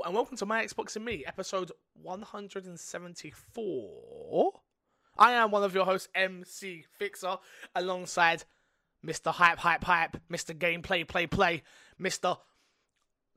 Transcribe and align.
Hello 0.00 0.08
and 0.08 0.16
welcome 0.16 0.38
to 0.38 0.46
My 0.46 0.64
Xbox 0.64 0.96
and 0.96 1.04
Me, 1.04 1.24
episode 1.26 1.72
174. 2.02 4.52
I 5.18 5.32
am 5.32 5.50
one 5.50 5.62
of 5.62 5.74
your 5.74 5.84
hosts, 5.84 6.08
MC 6.14 6.86
Fixer, 6.98 7.36
alongside 7.74 8.44
Mr. 9.06 9.30
Hype, 9.30 9.58
Hype, 9.58 9.84
Hype, 9.84 10.16
Mr. 10.32 10.56
Gameplay, 10.56 11.06
Play, 11.06 11.26
Play, 11.26 11.62
Mr. 12.00 12.38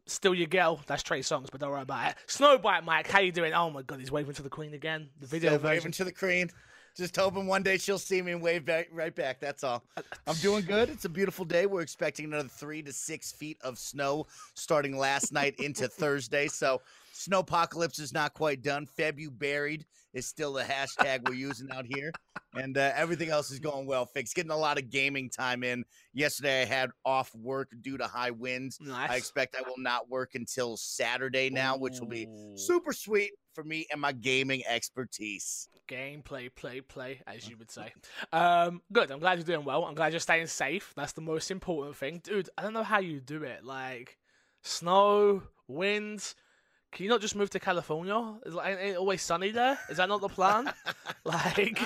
Still 0.05 0.33
Your 0.33 0.47
Girl. 0.47 0.79
That's 0.87 1.03
Trey 1.03 1.19
Songz, 1.19 1.49
but 1.51 1.59
don't 1.59 1.71
worry 1.71 1.81
about 1.81 2.11
it. 2.11 2.15
Snowbike 2.27 2.85
Mike, 2.85 3.09
how 3.09 3.19
you 3.19 3.33
doing? 3.33 3.53
Oh 3.53 3.69
my 3.69 3.81
god, 3.81 3.99
he's 3.99 4.09
waving 4.09 4.35
to 4.35 4.41
the 4.41 4.49
Queen 4.49 4.73
again. 4.73 5.09
The 5.19 5.27
video 5.27 5.49
Still 5.49 5.59
version. 5.59 5.75
waving 5.79 5.91
to 5.91 6.05
the 6.05 6.13
queen. 6.13 6.49
Just 6.95 7.15
hoping 7.15 7.47
one 7.47 7.63
day 7.63 7.77
she'll 7.77 7.97
see 7.97 8.21
me 8.21 8.33
and 8.33 8.41
wave 8.41 8.65
back 8.65 8.87
right 8.91 9.15
back. 9.15 9.39
That's 9.39 9.63
all. 9.63 9.83
I'm 10.27 10.35
doing 10.35 10.63
good. 10.63 10.89
It's 10.89 11.05
a 11.05 11.09
beautiful 11.09 11.43
day. 11.43 11.65
We're 11.65 11.81
expecting 11.81 12.25
another 12.25 12.47
three 12.47 12.83
to 12.83 12.93
six 12.93 13.31
feet 13.31 13.57
of 13.61 13.79
snow 13.79 14.27
starting 14.53 14.95
last 14.95 15.33
night 15.33 15.55
into 15.57 15.87
Thursday. 15.87 16.47
So 16.47 16.81
snowpocalypse 17.13 17.99
is 17.99 18.13
not 18.13 18.35
quite 18.35 18.61
done. 18.61 18.87
Febu 18.97 19.37
buried 19.37 19.85
is 20.13 20.27
still 20.27 20.53
the 20.53 20.61
hashtag 20.61 21.27
we're 21.27 21.33
using 21.33 21.71
out 21.71 21.85
here, 21.87 22.11
and 22.53 22.77
uh, 22.77 22.91
everything 22.95 23.29
else 23.29 23.49
is 23.49 23.59
going 23.59 23.87
well. 23.87 24.05
Fix 24.05 24.31
getting 24.31 24.51
a 24.51 24.57
lot 24.57 24.77
of 24.77 24.91
gaming 24.91 25.29
time 25.29 25.63
in. 25.63 25.83
Yesterday 26.13 26.61
I 26.61 26.65
had 26.65 26.91
off 27.03 27.33
work 27.33 27.69
due 27.81 27.97
to 27.97 28.05
high 28.05 28.29
winds. 28.29 28.77
Nice. 28.79 29.09
I 29.09 29.15
expect 29.15 29.55
I 29.55 29.67
will 29.67 29.79
not 29.79 30.09
work 30.09 30.35
until 30.35 30.77
Saturday 30.77 31.49
now, 31.49 31.75
which 31.75 31.99
will 31.99 32.07
be 32.07 32.27
super 32.55 32.93
sweet 32.93 33.31
for 33.53 33.63
me 33.63 33.85
and 33.91 34.01
my 34.01 34.11
gaming 34.11 34.63
expertise. 34.67 35.67
Gameplay, 35.87 36.53
play, 36.53 36.81
play, 36.81 37.21
as 37.27 37.47
you 37.47 37.57
would 37.57 37.69
say. 37.69 37.93
Um, 38.31 38.81
good. 38.91 39.11
I'm 39.11 39.19
glad 39.19 39.37
you're 39.37 39.45
doing 39.45 39.65
well. 39.65 39.85
I'm 39.85 39.95
glad 39.95 40.13
you're 40.13 40.19
staying 40.19 40.47
safe. 40.47 40.93
That's 40.95 41.13
the 41.13 41.21
most 41.21 41.51
important 41.51 41.95
thing, 41.95 42.21
dude. 42.23 42.49
I 42.57 42.61
don't 42.61 42.73
know 42.73 42.83
how 42.83 42.99
you 42.99 43.19
do 43.19 43.43
it. 43.43 43.63
Like 43.63 44.17
snow, 44.61 45.43
winds. 45.67 46.35
Can 46.91 47.03
you 47.03 47.09
not 47.09 47.21
just 47.21 47.35
move 47.35 47.49
to 47.51 47.59
California? 47.59 48.35
Is 48.45 48.53
like, 48.53 48.77
ain't 48.77 48.91
it 48.91 48.97
always 48.97 49.21
sunny 49.21 49.51
there? 49.51 49.79
Is 49.89 49.97
that 49.97 50.09
not 50.09 50.21
the 50.21 50.29
plan? 50.29 50.71
like, 51.23 51.79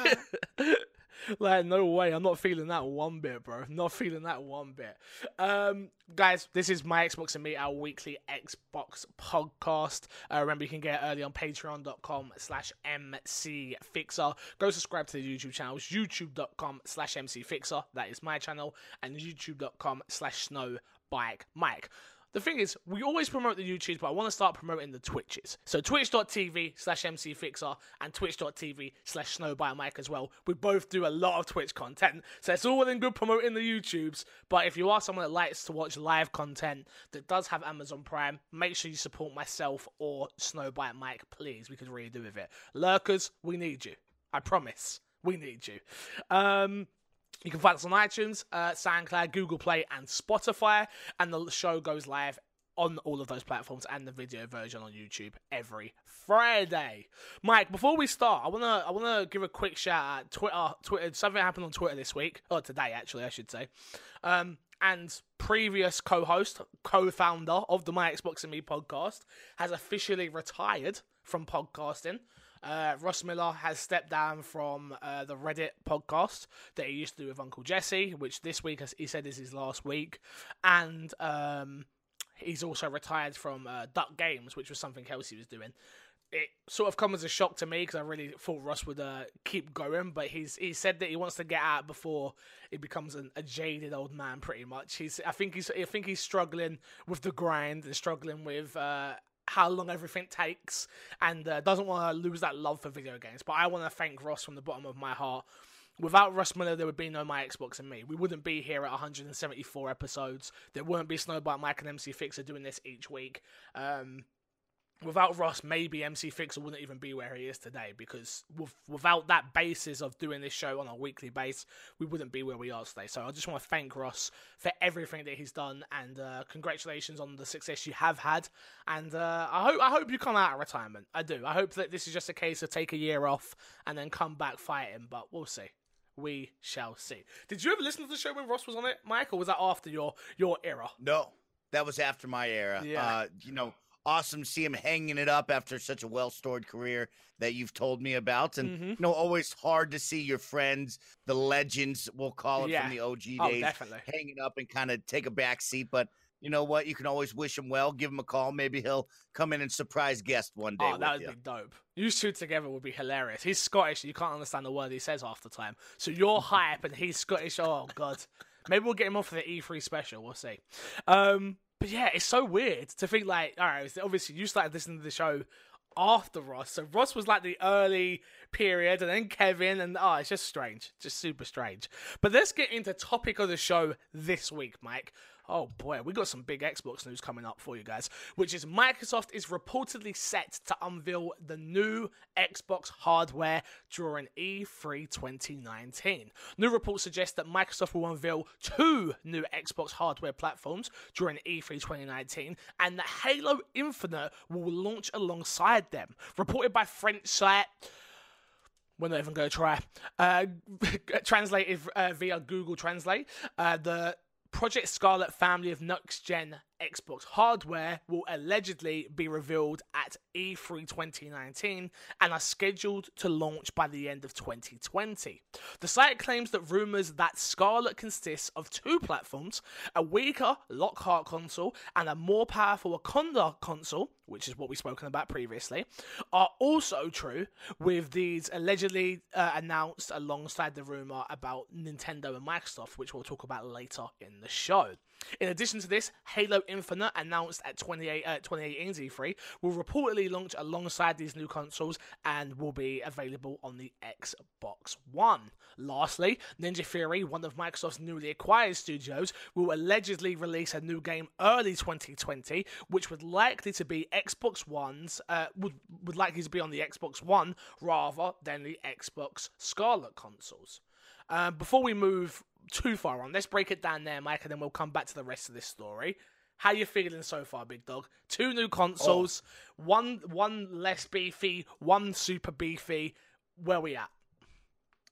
like 1.40 1.66
no 1.66 1.86
way. 1.86 2.12
I'm 2.12 2.24
not 2.24 2.40
feeling 2.40 2.68
that 2.68 2.86
one 2.86 3.20
bit, 3.20 3.44
bro. 3.44 3.66
Not 3.70 3.92
feeling 3.92 4.24
that 4.24 4.44
one 4.44 4.74
bit. 4.74 4.98
Um, 5.38 5.90
guys, 6.16 6.48
this 6.54 6.70
is 6.70 6.84
my 6.84 7.08
Xbox 7.08 7.36
and 7.36 7.44
me, 7.44 7.56
our 7.56 7.74
weekly 7.74 8.18
Xbox 8.30 9.06
podcast. 9.20 10.08
Uh, 10.34 10.40
remember, 10.40 10.64
you 10.64 10.70
can 10.70 10.80
get 10.80 11.02
early 11.04 11.24
on 11.24 11.34
patreon.com 11.34 12.34
slash 12.38 12.72
mcfixer. 12.86 14.36
Go 14.60 14.70
subscribe 14.70 15.08
to 15.08 15.14
the 15.14 15.38
YouTube 15.38 15.52
channels, 15.52 15.84
youtube.com 15.84 16.82
slash 16.86 17.16
mcfixer. 17.16 17.84
That 17.94 18.10
is 18.10 18.24
my 18.24 18.40
channel. 18.40 18.76
And 19.04 19.18
youtube.com 19.18 20.04
slash 20.08 20.48
snowbike 20.48 21.42
mike. 21.56 21.90
The 22.38 22.42
thing 22.42 22.60
is, 22.60 22.78
we 22.86 23.02
always 23.02 23.30
promote 23.30 23.58
the 23.58 23.68
YouTubes, 23.68 24.00
but 24.00 24.10
I 24.10 24.12
want 24.12 24.28
to 24.28 24.32
start 24.32 24.54
promoting 24.54 24.92
the 24.92 25.00
Twitches. 25.00 25.58
So 25.66 25.82
twitch.tv 25.82 26.74
slash 26.76 27.02
mcfixer 27.02 27.76
and 28.00 28.14
twitch.tv 28.14 28.94
slash 29.06 29.40
snowbike 29.40 29.98
as 29.98 30.08
well. 30.08 30.32
We 30.46 30.54
both 30.54 30.88
do 30.88 31.08
a 31.08 31.10
lot 31.10 31.40
of 31.40 31.48
Twitch 31.48 31.74
content. 31.74 32.24
So 32.42 32.54
it's 32.54 32.64
all 32.64 32.84
and 32.84 33.02
good 33.02 33.16
promoting 33.16 33.56
the 33.56 33.60
YouTubes, 33.60 34.24
but 34.50 34.68
if 34.68 34.78
you 34.78 34.92
are 34.92 35.02
someone 35.02 35.26
that 35.26 35.32
likes 35.32 35.64
to 35.64 35.72
watch 35.72 35.98
live 35.98 36.32
content 36.32 36.88
that 37.12 37.28
does 37.28 37.48
have 37.48 37.64
Amazon 37.64 38.04
Prime, 38.04 38.40
make 38.52 38.76
sure 38.76 38.92
you 38.92 38.98
support 38.98 39.34
myself 39.34 39.88
or 39.98 40.28
Snowbike 40.40 40.94
Mike, 40.94 41.24
please. 41.32 41.72
We 41.72 41.76
could 41.76 41.90
really 41.90 42.12
do 42.12 42.22
with 42.22 42.38
it. 42.38 42.52
Lurkers, 42.76 43.32
we 43.42 43.58
need 43.58 43.84
you. 43.84 43.96
I 44.32 44.42
promise. 44.42 45.00
We 45.24 45.38
need 45.38 45.68
you. 45.68 45.80
Um, 46.30 46.86
you 47.44 47.52
can 47.52 47.60
find 47.60 47.76
us 47.76 47.86
on 47.86 47.92
iTunes, 47.92 48.46
uh, 48.52 48.72
SoundCloud, 48.72 49.32
Google 49.32 49.58
Play, 49.58 49.86
and 49.96 50.08
Spotify. 50.08 50.88
And 51.20 51.34
the 51.34 51.50
show 51.50 51.80
goes 51.80 52.08
live 52.08 52.40
on 52.78 53.00
all 53.00 53.22
of 53.22 53.28
those 53.28 53.44
platforms 53.44 53.86
and 53.90 54.08
the 54.08 54.12
video 54.12 54.46
version 54.46 54.82
on 54.82 54.92
YouTube 54.92 55.34
every 55.52 55.94
Friday. 56.06 57.08
Mike, 57.42 57.72
before 57.72 57.98
we 57.98 58.06
start, 58.06 58.44
I 58.46 58.50
wanna 58.50 58.84
I 58.88 58.92
wanna 58.92 59.26
give 59.26 59.44
a 59.44 59.50
quick 59.50 59.78
shout 59.78 60.20
out. 60.20 60.32
Twitter, 60.32 60.74
Twitter, 60.84 61.14
something 61.14 61.42
happened 61.42 61.66
on 61.66 61.72
Twitter 61.72 61.96
this 61.96 62.14
week, 62.14 62.42
or 62.52 62.62
today 62.62 62.92
actually, 62.94 63.24
I 63.24 63.30
should 63.30 63.50
say. 63.50 63.68
Um, 64.24 64.58
and 64.80 65.22
previous 65.40 66.02
co-host, 66.02 66.62
co-founder 66.84 67.62
of 67.68 67.86
the 67.86 67.92
My 67.92 68.12
Xbox 68.12 68.44
and 68.44 68.52
Me 68.52 68.62
podcast, 68.62 69.22
has 69.58 69.72
officially 69.72 70.30
retired 70.30 71.02
from 71.24 71.48
podcasting. 71.48 72.20
Uh, 72.68 72.96
Ross 73.00 73.24
Miller 73.24 73.54
has 73.54 73.80
stepped 73.80 74.10
down 74.10 74.42
from 74.42 74.94
uh, 75.02 75.24
the 75.24 75.38
Reddit 75.38 75.70
podcast 75.88 76.48
that 76.76 76.88
he 76.88 76.94
used 76.94 77.16
to 77.16 77.24
do 77.24 77.30
with 77.30 77.40
Uncle 77.40 77.64
Jesse, 77.64 78.14
which 78.14 78.42
this 78.42 78.62
week 78.64 78.82
he 78.98 79.08
said 79.08 79.26
is 79.26 79.38
his 79.38 79.54
last 79.54 79.86
week, 79.86 80.20
and 80.66 81.14
um, 81.22 81.86
he's 82.36 82.64
also 82.64 82.90
retired 82.90 83.38
from 83.38 83.68
uh, 83.68 83.86
Duck 83.94 84.18
Games, 84.18 84.56
which 84.58 84.70
was 84.70 84.80
something 84.80 85.06
else 85.10 85.30
he 85.30 85.38
was 85.38 85.48
doing. 85.48 85.72
It 86.30 86.50
sort 86.68 86.90
of 86.90 86.98
come 86.98 87.14
as 87.14 87.24
a 87.24 87.30
shock 87.30 87.56
to 87.58 87.66
me 87.66 87.84
because 87.84 87.96
I 87.96 88.02
really 88.02 88.34
thought 88.38 88.62
Ross 88.62 88.86
would 88.86 89.00
uh, 89.00 89.24
keep 89.46 89.74
going, 89.74 90.12
but 90.12 90.28
he's 90.28 90.58
he 90.58 90.74
said 90.74 91.00
that 91.00 91.08
he 91.08 91.16
wants 91.16 91.36
to 91.36 91.46
get 91.46 91.62
out 91.62 91.88
before 91.88 92.34
he 92.70 92.76
becomes 92.76 93.16
an, 93.16 93.32
a 93.38 93.42
jaded 93.42 93.94
old 93.94 94.12
man. 94.12 94.42
Pretty 94.42 94.66
much, 94.66 94.96
he's 94.96 95.22
I 95.26 95.32
think 95.32 95.56
he's 95.56 95.72
I 95.72 95.86
think 95.86 96.06
he's 96.06 96.20
struggling 96.20 96.80
with 97.08 97.22
the 97.22 97.32
grind 97.32 97.86
and 97.86 97.96
struggling 97.96 98.44
with 98.44 98.76
uh, 98.76 99.14
how 99.48 99.70
long 99.70 99.90
everything 99.90 100.28
takes, 100.30 100.88
and 101.22 101.48
uh, 101.48 101.62
doesn't 101.62 101.88
want 101.88 102.16
to 102.16 102.30
lose 102.30 102.42
that 102.42 102.56
love 102.56 102.82
for 102.82 102.90
video 102.90 103.18
games. 103.18 103.42
But 103.44 103.54
I 103.54 103.68
want 103.68 103.84
to 103.84 103.90
thank 103.90 104.24
Ross 104.24 104.44
from 104.44 104.56
the 104.56 104.62
bottom 104.62 104.86
of 104.86 104.96
my 104.96 105.14
heart. 105.14 105.46
Without 106.00 106.36
Ross 106.36 106.56
Miller, 106.56 106.76
there 106.76 106.86
would 106.86 106.98
be 106.98 107.10
no 107.10 107.26
My 107.26 107.44
Xbox 107.44 107.80
and 107.80 107.90
me. 107.90 108.04
We 108.08 108.16
wouldn't 108.16 108.44
be 108.44 108.62
here 108.62 108.86
at 108.86 108.92
174 108.92 109.90
episodes. 109.90 110.52
There 110.74 110.84
wouldn't 110.84 111.10
be 111.10 111.18
Snowbike 111.18 111.60
Mike 111.60 111.80
and 111.80 111.90
MC 111.90 112.12
Fixer 112.12 112.44
doing 112.44 112.62
this 112.62 112.80
each 112.86 113.10
week. 113.10 113.42
Um, 113.74 114.26
without 115.04 115.38
Ross, 115.38 115.64
maybe 115.64 116.04
MC 116.04 116.30
Fixer 116.30 116.60
wouldn't 116.60 116.82
even 116.82 116.98
be 116.98 117.14
where 117.14 117.36
he 117.36 117.46
is 117.46 117.58
today 117.58 117.94
because 117.96 118.44
with, 118.58 118.74
without 118.90 119.28
that 119.28 119.54
basis 119.54 120.02
of 120.02 120.18
doing 120.18 120.42
this 120.42 120.54
show 120.54 120.80
on 120.80 120.88
a 120.88 120.96
weekly 120.96 121.30
base, 121.30 121.66
we 122.00 122.06
wouldn't 122.06 122.32
be 122.32 122.44
where 122.44 122.58
we 122.58 122.72
are 122.72 122.84
today. 122.84 123.08
So 123.08 123.24
I 123.24 123.32
just 123.32 123.48
want 123.48 123.62
to 123.62 123.68
thank 123.68 123.96
Ross 123.96 124.32
for 124.58 124.72
everything 124.82 125.26
that 125.26 125.36
he's 125.36 125.52
done 125.52 125.84
and 125.92 126.20
uh, 126.20 126.44
congratulations 126.50 127.20
on 127.20 127.36
the 127.36 127.46
success 127.46 127.86
you 127.86 127.94
have 127.94 128.20
had. 128.20 128.50
And 128.88 129.14
uh, 129.14 129.48
I 129.52 129.64
hope 129.64 129.82
I 129.82 129.90
hope 129.90 130.12
you 130.12 130.18
come 130.18 130.36
out 130.36 130.54
of 130.54 130.60
retirement. 130.60 131.06
I 131.14 131.24
do. 131.24 131.44
I 131.46 131.54
hope 131.54 131.74
that 131.76 131.92
this 131.92 132.08
is 132.08 132.14
just 132.14 132.30
a 132.30 132.34
case 132.34 132.64
of 132.64 132.70
take 132.70 132.94
a 132.94 132.98
year 132.98 133.26
off 133.28 133.56
and 133.86 133.98
then 133.98 134.10
come 134.10 134.36
back 134.36 134.58
fighting. 134.58 135.08
But 135.10 135.32
we'll 135.32 135.46
see. 135.46 135.70
We 136.16 136.50
shall 136.62 136.96
see. 136.96 137.24
Did 137.48 137.64
you 137.64 137.72
ever 137.72 137.82
listen 137.84 138.04
to 138.04 138.10
the 138.10 138.18
show 138.18 138.34
when 138.34 138.48
Ross 138.48 138.66
was 138.66 138.76
on 138.76 138.86
it, 138.86 138.98
Mike, 139.06 139.32
or 139.34 139.38
was 139.38 139.48
that 139.48 139.58
after 139.60 139.92
your 139.92 140.16
your 140.38 140.58
era? 140.64 140.90
No, 141.00 141.30
that 141.72 141.86
was 141.86 142.00
after 142.00 142.28
my 142.28 142.50
era. 142.50 142.82
Yeah. 142.84 143.06
Uh, 143.06 143.26
you 143.42 143.52
know, 143.52 143.74
awesome 144.08 144.42
to 144.44 144.50
see 144.50 144.64
him 144.66 144.74
hanging 144.74 145.18
it 145.18 145.28
up 145.30 145.52
after 145.52 145.78
such 145.78 146.02
a 146.02 146.08
well 146.08 146.30
stored 146.32 146.66
career 146.66 147.10
that 147.40 147.54
you've 147.54 147.74
told 147.74 148.02
me 148.02 148.14
about. 148.16 148.58
And, 148.58 148.70
Mhm. 148.80 148.90
you 148.92 148.96
know, 149.00 149.12
always 149.12 149.54
hard 149.54 149.92
to 149.92 150.00
see 150.00 150.22
your 150.22 150.40
friends, 150.40 150.98
the 151.26 151.36
legends, 151.36 152.10
we'll 152.16 152.32
call 152.32 152.66
it 152.66 152.70
Yeah. 152.72 152.82
from 152.82 152.90
the 152.92 153.00
OG 153.02 153.38
Oh, 153.40 153.50
days, 153.50 153.62
definitely. 153.62 154.00
hanging 154.12 154.40
up 154.40 154.58
and 154.58 154.68
kind 154.68 154.90
of 154.90 155.06
take 155.06 155.26
a 155.28 155.32
back 155.32 155.62
seat. 155.62 155.90
But 155.92 156.08
you 156.40 156.50
know 156.50 156.64
what? 156.64 156.88
You 156.88 156.96
can 156.96 157.06
always 157.06 157.36
wish 157.36 157.58
him 157.58 157.68
well, 157.68 157.92
give 157.92 158.10
him 158.12 158.20
a 158.20 158.24
call. 158.24 158.52
Maybe 158.52 158.82
he'll 158.82 159.10
come 159.34 159.54
in 159.54 159.62
and 159.62 159.72
surprise 159.72 160.22
guest 160.22 160.54
one 160.56 160.78
day. 160.78 160.90
Oh, 160.94 160.98
that 160.98 161.14
would 161.14 161.22
you. 161.24 161.28
be 161.30 161.36
dope. 161.36 161.76
You 161.96 162.10
two 162.10 162.32
together 162.32 162.70
would 162.70 162.84
be 162.84 162.92
hilarious. 162.92 163.44
He's 163.44 163.60
Scottish, 163.60 164.04
you 164.04 164.14
can't 164.14 164.34
understand 164.34 164.66
the 164.66 164.72
word 164.72 164.92
he 164.92 165.00
says 165.00 165.22
half 165.22 165.42
the 165.42 165.50
time. 165.50 165.76
So 165.98 166.12
you're 166.12 166.40
hype, 166.40 166.84
and 166.86 166.96
he's 166.96 167.18
Scottish. 167.18 167.60
Oh 167.60 167.88
god, 167.96 168.24
maybe 168.70 168.86
we'll 168.86 168.94
get 168.94 169.08
him 169.08 169.18
on 169.18 169.24
for 169.24 169.36
the 169.36 169.44
E3 169.44 169.82
special. 169.82 170.24
We'll 170.24 170.34
see. 170.36 170.60
Um, 171.08 171.58
but 171.80 171.90
yeah, 171.90 172.10
it's 172.14 172.26
so 172.26 172.44
weird 172.44 172.90
to 172.90 173.08
think 173.08 173.26
like, 173.26 173.56
all 173.60 173.68
right, 173.68 173.92
obviously 174.04 174.36
you 174.36 174.48
started 174.48 174.74
listening 174.74 174.98
to 174.98 175.04
the 175.04 175.12
show 175.12 175.44
after 175.96 176.40
Ross, 176.40 176.72
so 176.72 176.88
Ross 176.94 177.16
was 177.16 177.28
like 177.28 177.44
the 177.44 177.58
early 177.62 178.22
period, 178.52 179.02
and 179.02 179.10
then 179.10 179.28
Kevin, 179.28 179.82
and 179.82 179.98
oh, 180.00 180.14
it's 180.16 180.30
just 180.30 180.46
strange, 180.46 180.94
just 181.00 181.18
super 181.18 181.44
strange. 181.44 181.90
But 182.22 182.32
let's 182.32 182.52
get 182.52 182.72
into 182.72 182.94
topic 182.94 183.40
of 183.40 183.50
the 183.50 183.58
show 183.58 183.96
this 184.14 184.52
week, 184.52 184.76
Mike. 184.82 185.12
Oh 185.50 185.70
boy, 185.78 186.02
we 186.04 186.12
got 186.12 186.28
some 186.28 186.42
big 186.42 186.62
Xbox 186.62 187.06
news 187.06 187.22
coming 187.22 187.46
up 187.46 187.60
for 187.60 187.78
you 187.78 187.84
guys, 187.84 188.10
which 188.36 188.54
is 188.54 188.66
Microsoft 188.66 189.34
is 189.34 189.46
reportedly 189.46 190.16
set 190.16 190.60
to 190.66 190.76
unveil 190.82 191.32
the 191.46 191.56
new 191.56 192.10
Xbox 192.38 192.90
hardware 192.90 193.64
during 193.90 194.28
E 194.36 194.66
E3 194.66 195.10
2019. 195.10 196.32
New 196.58 196.70
reports 196.70 197.04
suggest 197.04 197.38
that 197.38 197.46
Microsoft 197.46 197.94
will 197.94 198.08
unveil 198.08 198.48
two 198.62 199.14
new 199.24 199.44
Xbox 199.54 199.92
hardware 199.92 200.34
platforms 200.34 200.92
during 201.16 201.38
E 201.46 201.62
E3 201.62 201.80
2019, 201.80 202.58
and 202.82 203.00
that 203.00 203.08
Halo 203.24 203.60
Infinite 203.74 204.32
will 204.50 204.72
launch 204.72 205.10
alongside 205.14 205.92
them. 205.92 206.16
Reported 206.38 206.74
by 206.74 206.84
French 206.84 207.28
site 207.28 207.66
we're 209.00 209.10
not 209.10 209.20
even 209.20 209.34
going 209.34 209.50
to 209.50 209.56
try. 209.56 209.80
Uh, 210.18 210.48
translated 211.24 211.80
uh, 211.96 212.14
via 212.14 212.40
Google 212.40 212.76
Translate, 212.76 213.28
uh, 213.58 213.78
the 213.78 214.18
Project 214.52 214.88
Scarlett 214.88 215.34
family 215.34 215.72
of 215.72 215.82
next 215.82 216.22
gen 216.22 216.62
Xbox 216.82 217.26
hardware 217.26 218.02
will 218.08 218.24
allegedly 218.28 219.08
be 219.14 219.28
revealed 219.28 219.82
at 219.94 220.18
E3 220.36 220.88
2019 220.88 221.92
and 222.22 222.34
are 222.34 222.40
scheduled 222.40 223.10
to 223.16 223.30
launch 223.30 223.74
by 223.74 223.88
the 223.88 224.10
end 224.10 224.26
of 224.26 224.34
2020. 224.34 225.42
The 225.80 225.88
site 225.88 226.20
claims 226.20 226.52
that 226.52 226.72
rumors 226.72 227.14
that 227.14 227.38
Scarlett 227.38 227.98
consists 227.98 228.52
of 228.56 228.70
two 228.70 229.00
platforms, 229.00 229.62
a 229.96 230.02
weaker 230.02 230.58
Lockhart 230.70 231.26
console 231.26 231.76
and 231.96 232.08
a 232.10 232.16
more 232.16 232.46
powerful 232.46 232.94
Anaconda 232.94 233.56
console, 233.62 234.12
which 234.26 234.48
is 234.48 234.58
what 234.58 234.70
we've 234.70 234.78
spoken 234.78 235.08
about 235.08 235.30
previously, 235.30 235.86
are 236.34 236.50
also 236.60 237.10
true, 237.10 237.48
with 237.80 238.12
these 238.12 238.50
allegedly 238.52 239.22
uh, 239.34 239.52
announced 239.56 240.12
alongside 240.14 240.76
the 240.76 240.84
rumor 240.84 241.24
about 241.30 241.68
Nintendo 241.76 242.36
and 242.36 242.46
Microsoft, 242.46 242.98
which 242.98 243.14
we'll 243.14 243.24
talk 243.24 243.44
about 243.44 243.66
later 243.66 244.04
in 244.20 244.42
the 244.42 244.50
show. 244.50 244.96
In 245.40 245.50
addition 245.50 245.80
to 245.82 245.88
this, 245.88 246.12
Halo 246.36 246.62
Infinite, 246.68 247.12
announced 247.16 247.62
at 247.66 247.78
28, 247.78 248.24
uh, 248.26 248.40
2018's 248.40 249.00
E3, 249.00 249.36
will 249.62 249.72
reportedly 249.72 250.30
launch 250.30 250.56
alongside 250.58 251.18
these 251.18 251.36
new 251.36 251.48
consoles 251.48 252.00
and 252.26 252.58
will 252.58 252.72
be 252.72 253.02
available 253.02 253.60
on 253.64 253.78
the 253.78 253.92
Xbox 254.04 254.98
One. 255.12 255.52
Lastly, 255.78 256.40
Ninja 256.62 256.86
Theory, 256.86 257.24
one 257.24 257.44
of 257.46 257.56
Microsoft's 257.56 258.00
newly 258.00 258.30
acquired 258.30 258.78
studios, 258.78 259.34
will 259.56 259.74
allegedly 259.74 260.36
release 260.36 260.74
a 260.74 260.82
new 260.82 261.02
game 261.02 261.28
early 261.40 261.76
2020, 261.76 262.66
which 262.90 263.10
would 263.10 263.24
likely 263.24 263.72
to 263.74 263.86
be 263.86 264.08
Xbox 264.12 264.68
One's, 264.68 265.22
uh, 265.30 265.48
would, 265.56 265.74
would 266.04 266.16
likely 266.16 266.42
to 266.42 266.50
be 266.50 266.60
on 266.60 266.72
the 266.72 266.80
Xbox 266.80 267.22
One 267.22 267.56
rather 267.82 268.32
than 268.44 268.64
the 268.64 268.80
Xbox 268.86 269.50
Scarlett 269.58 270.16
consoles. 270.16 270.82
Um, 271.30 271.56
before 271.56 271.84
we 271.84 271.94
move 271.94 272.44
too 272.72 272.98
far 272.98 273.22
on. 273.22 273.32
Let's 273.32 273.46
break 273.46 273.72
it 273.72 273.82
down 273.82 274.04
there, 274.04 274.22
Mike, 274.22 274.42
and 274.44 274.52
then 274.52 274.60
we'll 274.60 274.70
come 274.70 274.92
back 274.92 275.06
to 275.08 275.16
the 275.16 275.24
rest 275.24 275.50
of 275.50 275.56
this 275.56 275.66
story. 275.66 276.18
How 276.58 276.72
you 276.72 276.86
feeling 276.86 277.22
so 277.22 277.46
far, 277.46 277.66
big 277.66 277.86
dog? 277.86 278.08
Two 278.30 278.54
new 278.54 278.68
consoles, 278.68 279.44
oh. 279.46 279.84
one 279.86 280.22
one 280.26 280.68
less 280.72 281.06
beefy, 281.06 281.66
one 281.80 282.14
super 282.14 282.52
beefy. 282.52 283.16
Where 283.64 283.80
we 283.80 283.96
at? 283.96 284.10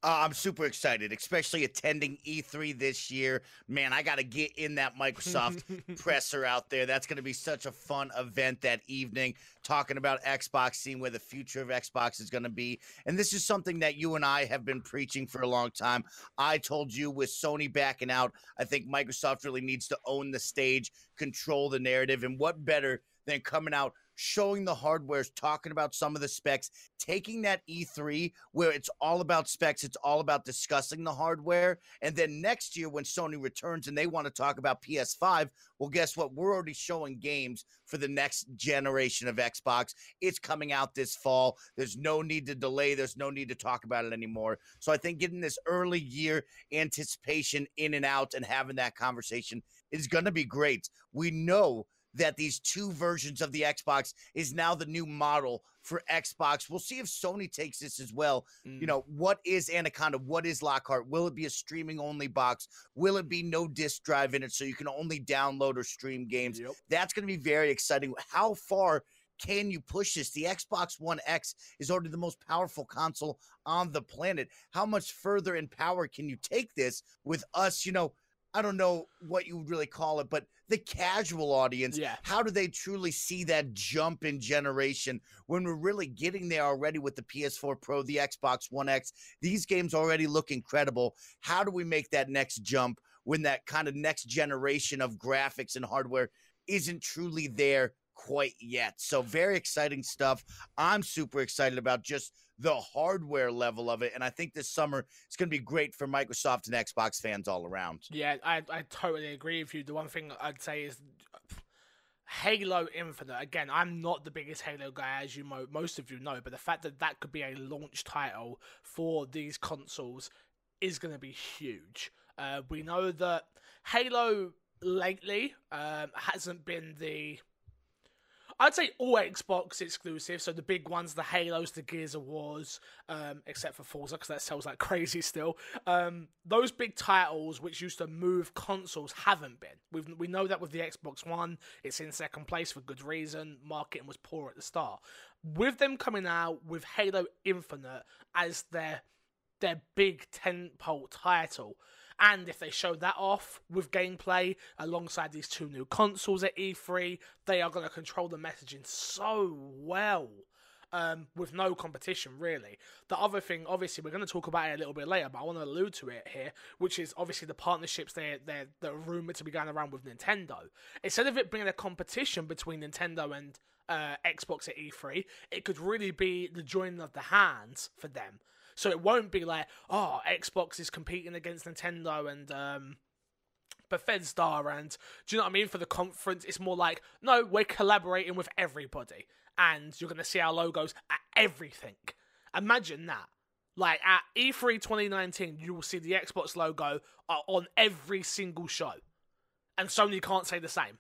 Uh, 0.06 0.20
I'm 0.22 0.34
super 0.34 0.66
excited, 0.66 1.12
especially 1.12 1.64
attending 1.64 2.20
E3 2.28 2.78
this 2.78 3.10
year. 3.10 3.42
Man, 3.68 3.92
I 3.92 4.04
got 4.04 4.20
to 4.20 4.24
get 4.24 4.52
in 4.56 4.76
that 4.76 4.96
Microsoft 4.96 5.64
presser 5.98 6.46
out 6.46 6.70
there. 6.70 6.86
That's 6.86 7.08
going 7.08 7.18
to 7.18 7.24
be 7.24 7.34
such 7.34 7.66
a 7.66 7.72
fun 7.72 8.12
event 8.16 8.62
that 8.62 8.82
evening, 8.86 9.34
talking 9.64 9.98
about 9.98 10.22
Xbox, 10.22 10.76
seeing 10.76 11.00
where 11.00 11.10
the 11.10 11.18
future 11.18 11.60
of 11.60 11.70
Xbox 11.70 12.22
is 12.22 12.30
going 12.30 12.44
to 12.44 12.50
be. 12.50 12.80
And 13.08 13.18
this 13.18 13.34
is 13.34 13.44
something 13.44 13.80
that 13.80 13.96
you 13.96 14.14
and 14.14 14.24
I 14.24 14.46
have 14.46 14.64
been 14.64 14.80
preaching 14.80 15.26
for 15.26 15.42
a 15.42 15.48
long 15.48 15.72
time. 15.72 16.04
I 16.38 16.60
told 16.60 16.94
you 16.94 17.10
with 17.10 17.32
Sony 17.32 17.74
backing 17.74 18.12
out, 18.12 18.32
I 18.60 18.64
think 18.64 18.88
Microsoft 18.88 19.44
really 19.44 19.62
needs 19.62 19.88
to 19.88 19.98
own 20.06 20.30
the 20.30 20.40
stage, 20.40 20.92
control 21.18 21.68
the 21.68 21.80
narrative. 21.80 22.24
And 22.24 22.38
what 22.38 22.64
better 22.64 23.02
than 23.26 23.42
coming 23.42 23.74
out 23.74 23.94
showing 24.16 24.66
the 24.66 24.74
hardwares, 24.74 25.30
talking 25.36 25.72
about 25.72 25.94
some 25.94 26.16
of 26.16 26.22
the 26.22 26.28
specs, 26.28 26.72
taking 27.00 27.42
that 27.44 27.62
E3 27.70 28.32
where 28.52 28.72
it's 28.72 28.90
all 29.02 29.22
about 29.22 29.50
specs, 29.50 29.84
it's 29.84 29.98
all 29.98 30.20
about 30.20 30.46
discussing 30.46 31.04
the 31.04 31.14
hardware. 31.14 31.80
And 32.02 32.16
then 32.16 32.42
next 32.42 32.78
year, 32.78 32.90
when 32.90 33.04
Sony 33.04 33.42
returns 33.42 33.88
and 33.88 33.98
they 33.98 34.08
want 34.08 34.26
to 34.26 34.32
talk 34.32 34.58
about 34.58 34.82
PS5, 34.82 35.50
well, 35.80 35.90
guess 35.90 36.16
what? 36.16 36.34
We're 36.34 36.54
already 36.54 36.74
showing 36.74 37.20
games 37.20 37.66
for 37.86 37.98
the 37.98 38.08
next 38.08 38.46
generation 38.56 39.28
of 39.28 39.36
Xbox. 39.36 39.94
It's 40.22 40.40
coming 40.40 40.72
out 40.72 40.96
this 40.96 41.16
fall. 41.16 41.58
There's 41.76 41.98
no 41.98 42.22
need 42.22 42.46
to 42.48 42.56
delay, 42.56 42.96
there's 42.96 43.18
no 43.18 43.30
need 43.30 43.50
to 43.50 43.56
talk 43.56 43.84
about 43.84 44.06
it 44.06 44.14
anymore. 44.14 44.58
So 44.80 44.92
I 44.92 44.98
think 44.98 45.20
getting 45.20 45.42
this 45.42 45.60
early 45.68 46.00
year 46.00 46.46
anticipation 46.72 47.68
in 47.78 47.94
and 47.94 48.06
out 48.06 48.34
and 48.34 48.46
having 48.46 48.78
that 48.78 48.96
conversation 48.96 49.62
is 49.92 50.08
going 50.08 50.26
to 50.26 50.32
be 50.32 50.46
great. 50.46 50.90
We 51.14 51.32
know 51.32 51.86
that 52.16 52.36
these 52.38 52.60
two 52.60 52.92
versions 52.92 53.42
of 53.42 53.52
the 53.52 53.62
Xbox 53.62 54.14
is 54.34 54.54
now 54.54 54.76
the 54.76 54.86
new 54.86 55.06
model 55.06 55.64
for 55.82 56.02
Xbox. 56.12 56.70
We'll 56.70 56.80
see 56.80 57.00
if 57.00 57.06
Sony 57.06 57.52
takes 57.52 57.80
this 57.80 58.00
as 58.00 58.12
well. 58.12 58.46
Mm. 58.68 58.82
You 58.82 58.88
know, 58.88 59.06
what 59.08 59.40
is 59.46 59.70
Anaconda? 59.70 60.18
What 60.18 60.46
is 60.46 60.64
Lockhart? 60.64 61.08
Will 61.08 61.28
it 61.28 61.36
be 61.36 61.46
a 61.46 61.50
streaming 61.50 62.00
only 62.00 62.28
box? 62.28 62.68
Will 62.96 63.18
it 63.18 63.30
be 63.30 63.44
no 63.44 63.68
disk 63.68 64.04
drive 64.04 64.34
in 64.34 64.44
it 64.44 64.52
so 64.52 64.66
you 64.66 64.74
can 64.74 64.88
only 64.88 65.20
download 65.20 65.78
or 65.78 65.84
stream 65.84 66.28
games? 66.28 66.60
Yep. 66.60 66.72
That's 66.90 67.14
going 67.14 67.24
to 67.24 67.28
be 67.28 67.42
very 67.42 67.70
exciting. 67.70 68.14
How 68.30 68.56
far 68.56 69.04
can 69.38 69.70
you 69.70 69.82
push 69.82 70.16
this? 70.16 70.32
The 70.32 70.46
Xbox 70.46 71.00
One 71.00 71.20
X 71.26 71.56
is 71.80 71.92
already 71.92 72.10
the 72.10 72.18
most 72.18 72.40
powerful 72.48 72.86
console 72.86 73.40
on 73.66 73.92
the 73.92 74.02
planet. 74.02 74.50
How 74.72 74.86
much 74.86 75.12
further 75.12 75.56
in 75.56 75.68
power 75.68 76.08
can 76.08 76.30
you 76.30 76.38
take 76.38 76.74
this 76.74 77.04
with 77.24 77.44
us, 77.54 77.86
you 77.86 77.92
know? 77.92 78.14
I 78.56 78.62
don't 78.62 78.78
know 78.78 79.08
what 79.20 79.46
you 79.46 79.58
would 79.58 79.70
really 79.70 79.86
call 79.86 80.22
it, 80.22 80.30
but 80.30 80.46
the 80.70 80.78
casual 80.78 81.52
audience, 81.52 81.98
yeah. 81.98 82.16
how 82.24 82.42
do 82.42 82.50
they 82.50 82.68
truly 82.68 83.12
see 83.12 83.44
that 83.44 83.74
jump 83.74 84.24
in 84.24 84.40
generation 84.40 85.20
when 85.48 85.66
we're 85.66 85.76
really 85.76 86.08
getting 86.08 86.48
there 86.48 86.64
already 86.64 86.98
with 86.98 87.18
the 87.18 87.22
PS4 87.24 87.80
Pro, 87.82 88.02
the 88.02 88.16
Xbox 88.16 88.72
One 88.72 88.88
X? 88.88 89.12
These 89.42 89.66
games 89.66 89.94
already 89.94 90.26
look 90.26 90.52
incredible. 90.52 91.16
How 91.42 91.66
do 91.66 91.70
we 91.70 91.84
make 91.84 92.10
that 92.12 92.30
next 92.30 92.60
jump 92.60 93.00
when 93.26 93.42
that 93.42 93.66
kind 93.66 93.90
of 93.90 93.96
next 93.96 94.24
generation 94.24 95.02
of 95.02 95.18
graphics 95.18 95.76
and 95.76 95.84
hardware 95.84 96.30
isn't 96.68 97.02
truly 97.02 97.48
there 97.48 97.94
quite 98.16 98.54
yet? 98.60 98.96
So, 98.98 99.22
very 99.22 99.56
exciting 99.56 100.04
stuff. 100.04 100.44
I'm 100.78 101.04
super 101.04 101.42
excited 101.42 101.78
about 101.78 102.04
just 102.04 102.34
the 102.60 102.76
hardware 102.76 103.52
level 103.52 103.90
of 103.90 104.02
it. 104.02 104.14
And 104.16 104.24
I 104.24 104.30
think 104.30 104.54
this 104.54 104.70
summer 104.70 105.06
it's 105.28 105.36
going 105.36 105.50
to 105.50 105.58
be 105.58 105.64
great 105.64 105.94
for 105.94 106.08
Microsoft 106.08 106.68
and 106.68 106.76
Xbox 106.76 107.22
fans 107.22 107.48
all 107.48 107.66
around. 107.66 108.04
Yeah, 108.12 108.38
I, 108.44 108.62
I 108.70 108.84
totally 108.90 109.34
agree 109.34 109.64
with 109.64 109.74
you. 109.74 109.84
The 109.84 109.94
one 109.94 110.08
thing 110.08 110.32
I'd 110.42 110.62
say 110.62 110.84
is 110.84 111.02
Halo 112.28 112.88
Infinite. 112.96 113.38
Again, 113.40 113.70
I'm 113.70 114.02
not 114.02 114.26
the 114.26 114.32
biggest 114.32 114.62
Halo 114.62 114.92
guy, 114.92 115.22
as 115.24 115.36
you 115.36 115.44
mo- 115.44 115.68
most 115.70 116.00
of 116.00 116.10
you 116.10 116.20
know, 116.20 116.40
but 116.44 116.52
the 116.52 116.58
fact 116.58 116.84
that 116.84 117.00
that 117.00 117.20
could 117.20 117.32
be 117.32 117.44
a 117.44 117.56
launch 117.56 118.04
title 118.04 118.60
for 118.82 119.26
these 119.28 119.58
consoles 119.58 120.30
is 120.82 121.00
going 121.00 121.14
to 121.14 121.20
be 121.20 121.32
huge. 121.32 122.12
Uh, 122.38 122.62
we 122.70 122.84
know 122.84 123.12
that 123.12 123.44
Halo 123.86 124.54
lately 124.82 125.54
um, 125.72 126.12
hasn't 126.16 126.66
been 126.66 126.96
the 127.00 127.40
I'd 128.60 128.74
say 128.74 128.92
all 129.00 129.16
Xbox 129.16 129.82
exclusive, 129.82 130.42
so 130.42 130.54
the 130.54 130.62
big 130.62 130.88
ones, 130.88 131.14
the 131.14 131.24
Halos, 131.24 131.72
the 131.72 131.82
Gears 131.82 132.16
of 132.16 132.26
Wars, 132.26 132.80
um, 133.10 133.42
except 133.48 133.76
for 133.76 133.84
Forza, 133.84 134.16
because 134.16 134.30
that 134.30 134.42
sells 134.42 134.66
like 134.66 134.78
crazy 134.80 135.22
still. 135.22 135.58
Um, 135.86 136.30
those 136.46 136.72
big 136.72 136.96
titles, 136.96 137.62
which 137.62 137.82
used 137.82 137.98
to 137.98 138.08
move 138.08 138.54
consoles, 138.54 139.12
haven't 139.12 139.60
been. 139.60 139.78
we 139.92 140.02
we 140.14 140.28
know 140.28 140.48
that 140.48 140.62
with 140.62 140.72
the 140.72 140.80
Xbox 140.80 141.26
One, 141.26 141.58
it's 141.84 142.00
in 142.00 142.12
second 142.12 142.48
place 142.48 142.72
for 142.72 142.80
good 142.82 143.04
reason. 143.04 143.58
Marketing 143.64 144.08
was 144.08 144.18
poor 144.18 144.50
at 144.50 144.56
the 144.56 144.62
start. 144.62 145.02
With 145.44 145.78
them 145.78 145.98
coming 145.98 146.26
out 146.26 146.66
with 146.66 146.86
Halo 146.86 147.26
Infinite 147.44 148.04
as 148.34 148.64
their 148.72 149.02
their 149.60 149.82
big 149.96 150.26
tentpole 150.32 151.08
title, 151.10 151.76
and 152.20 152.48
if 152.48 152.60
they 152.60 152.70
show 152.70 152.96
that 152.96 153.16
off 153.18 153.62
with 153.70 153.92
gameplay 153.92 154.56
alongside 154.78 155.32
these 155.32 155.48
two 155.48 155.68
new 155.68 155.86
consoles 155.86 156.44
at 156.44 156.58
E3, 156.58 157.18
they 157.46 157.62
are 157.62 157.70
going 157.70 157.86
to 157.86 157.92
control 157.92 158.28
the 158.28 158.38
messaging 158.38 158.86
so 158.86 159.58
well. 159.60 160.30
Um, 160.94 161.28
with 161.36 161.54
no 161.54 161.76
competition, 161.76 162.34
really. 162.40 162.78
The 163.10 163.18
other 163.18 163.42
thing, 163.42 163.66
obviously, 163.68 164.02
we're 164.02 164.12
going 164.12 164.26
to 164.26 164.32
talk 164.32 164.48
about 164.48 164.70
it 164.70 164.76
a 164.76 164.78
little 164.78 164.94
bit 164.94 165.10
later, 165.10 165.28
but 165.30 165.40
I 165.40 165.44
want 165.44 165.58
to 165.58 165.66
allude 165.66 165.94
to 165.96 166.08
it 166.08 166.26
here, 166.32 166.54
which 166.78 167.00
is 167.00 167.14
obviously 167.18 167.48
the 167.48 167.54
partnerships 167.54 168.14
they're, 168.14 168.38
they're, 168.46 168.68
that 168.80 168.92
are 168.92 168.98
rumored 168.98 169.36
to 169.38 169.44
be 169.44 169.52
going 169.52 169.68
around 169.68 169.92
with 169.92 170.06
Nintendo. 170.06 170.56
Instead 171.04 171.28
of 171.28 171.38
it 171.38 171.52
being 171.52 171.68
a 171.68 171.74
competition 171.74 172.46
between 172.46 172.80
Nintendo 172.80 173.36
and 173.36 173.60
uh, 173.90 174.16
Xbox 174.26 174.70
at 174.70 174.78
E3, 174.78 175.26
it 175.52 175.66
could 175.66 175.80
really 175.80 176.12
be 176.12 176.48
the 176.48 176.64
joining 176.64 177.02
of 177.02 177.12
the 177.12 177.20
hands 177.20 177.90
for 177.98 178.08
them. 178.08 178.40
So 178.76 178.90
it 178.90 179.02
won't 179.02 179.32
be 179.32 179.46
like, 179.46 179.68
oh, 179.90 180.20
Xbox 180.30 180.80
is 180.80 180.90
competing 180.90 181.34
against 181.34 181.66
Nintendo 181.66 182.30
and 182.30 182.52
um, 182.52 182.98
Bethesda, 183.90 184.64
and 184.70 184.98
do 185.26 185.36
you 185.36 185.38
know 185.40 185.46
what 185.46 185.50
I 185.50 185.54
mean? 185.54 185.68
For 185.68 185.78
the 185.78 185.86
conference, 185.86 186.44
it's 186.44 186.60
more 186.60 186.76
like, 186.76 187.02
no, 187.22 187.46
we're 187.46 187.64
collaborating 187.64 188.36
with 188.36 188.50
everybody, 188.58 189.28
and 189.58 190.00
you're 190.00 190.10
going 190.10 190.18
to 190.18 190.26
see 190.26 190.40
our 190.40 190.54
logos 190.54 190.94
at 191.10 191.20
everything. 191.36 191.96
Imagine 192.56 193.06
that. 193.08 193.28
Like 193.78 194.00
at 194.06 194.22
E3 194.38 194.82
2019, 194.82 195.58
you 195.60 195.74
will 195.74 195.82
see 195.82 196.00
the 196.00 196.12
Xbox 196.12 196.56
logo 196.56 197.02
uh, 197.28 197.38
on 197.48 197.68
every 197.76 198.24
single 198.24 198.68
show, 198.68 198.94
and 199.78 199.90
Sony 199.90 200.22
can't 200.22 200.48
say 200.48 200.60
the 200.60 200.70
same. 200.70 200.98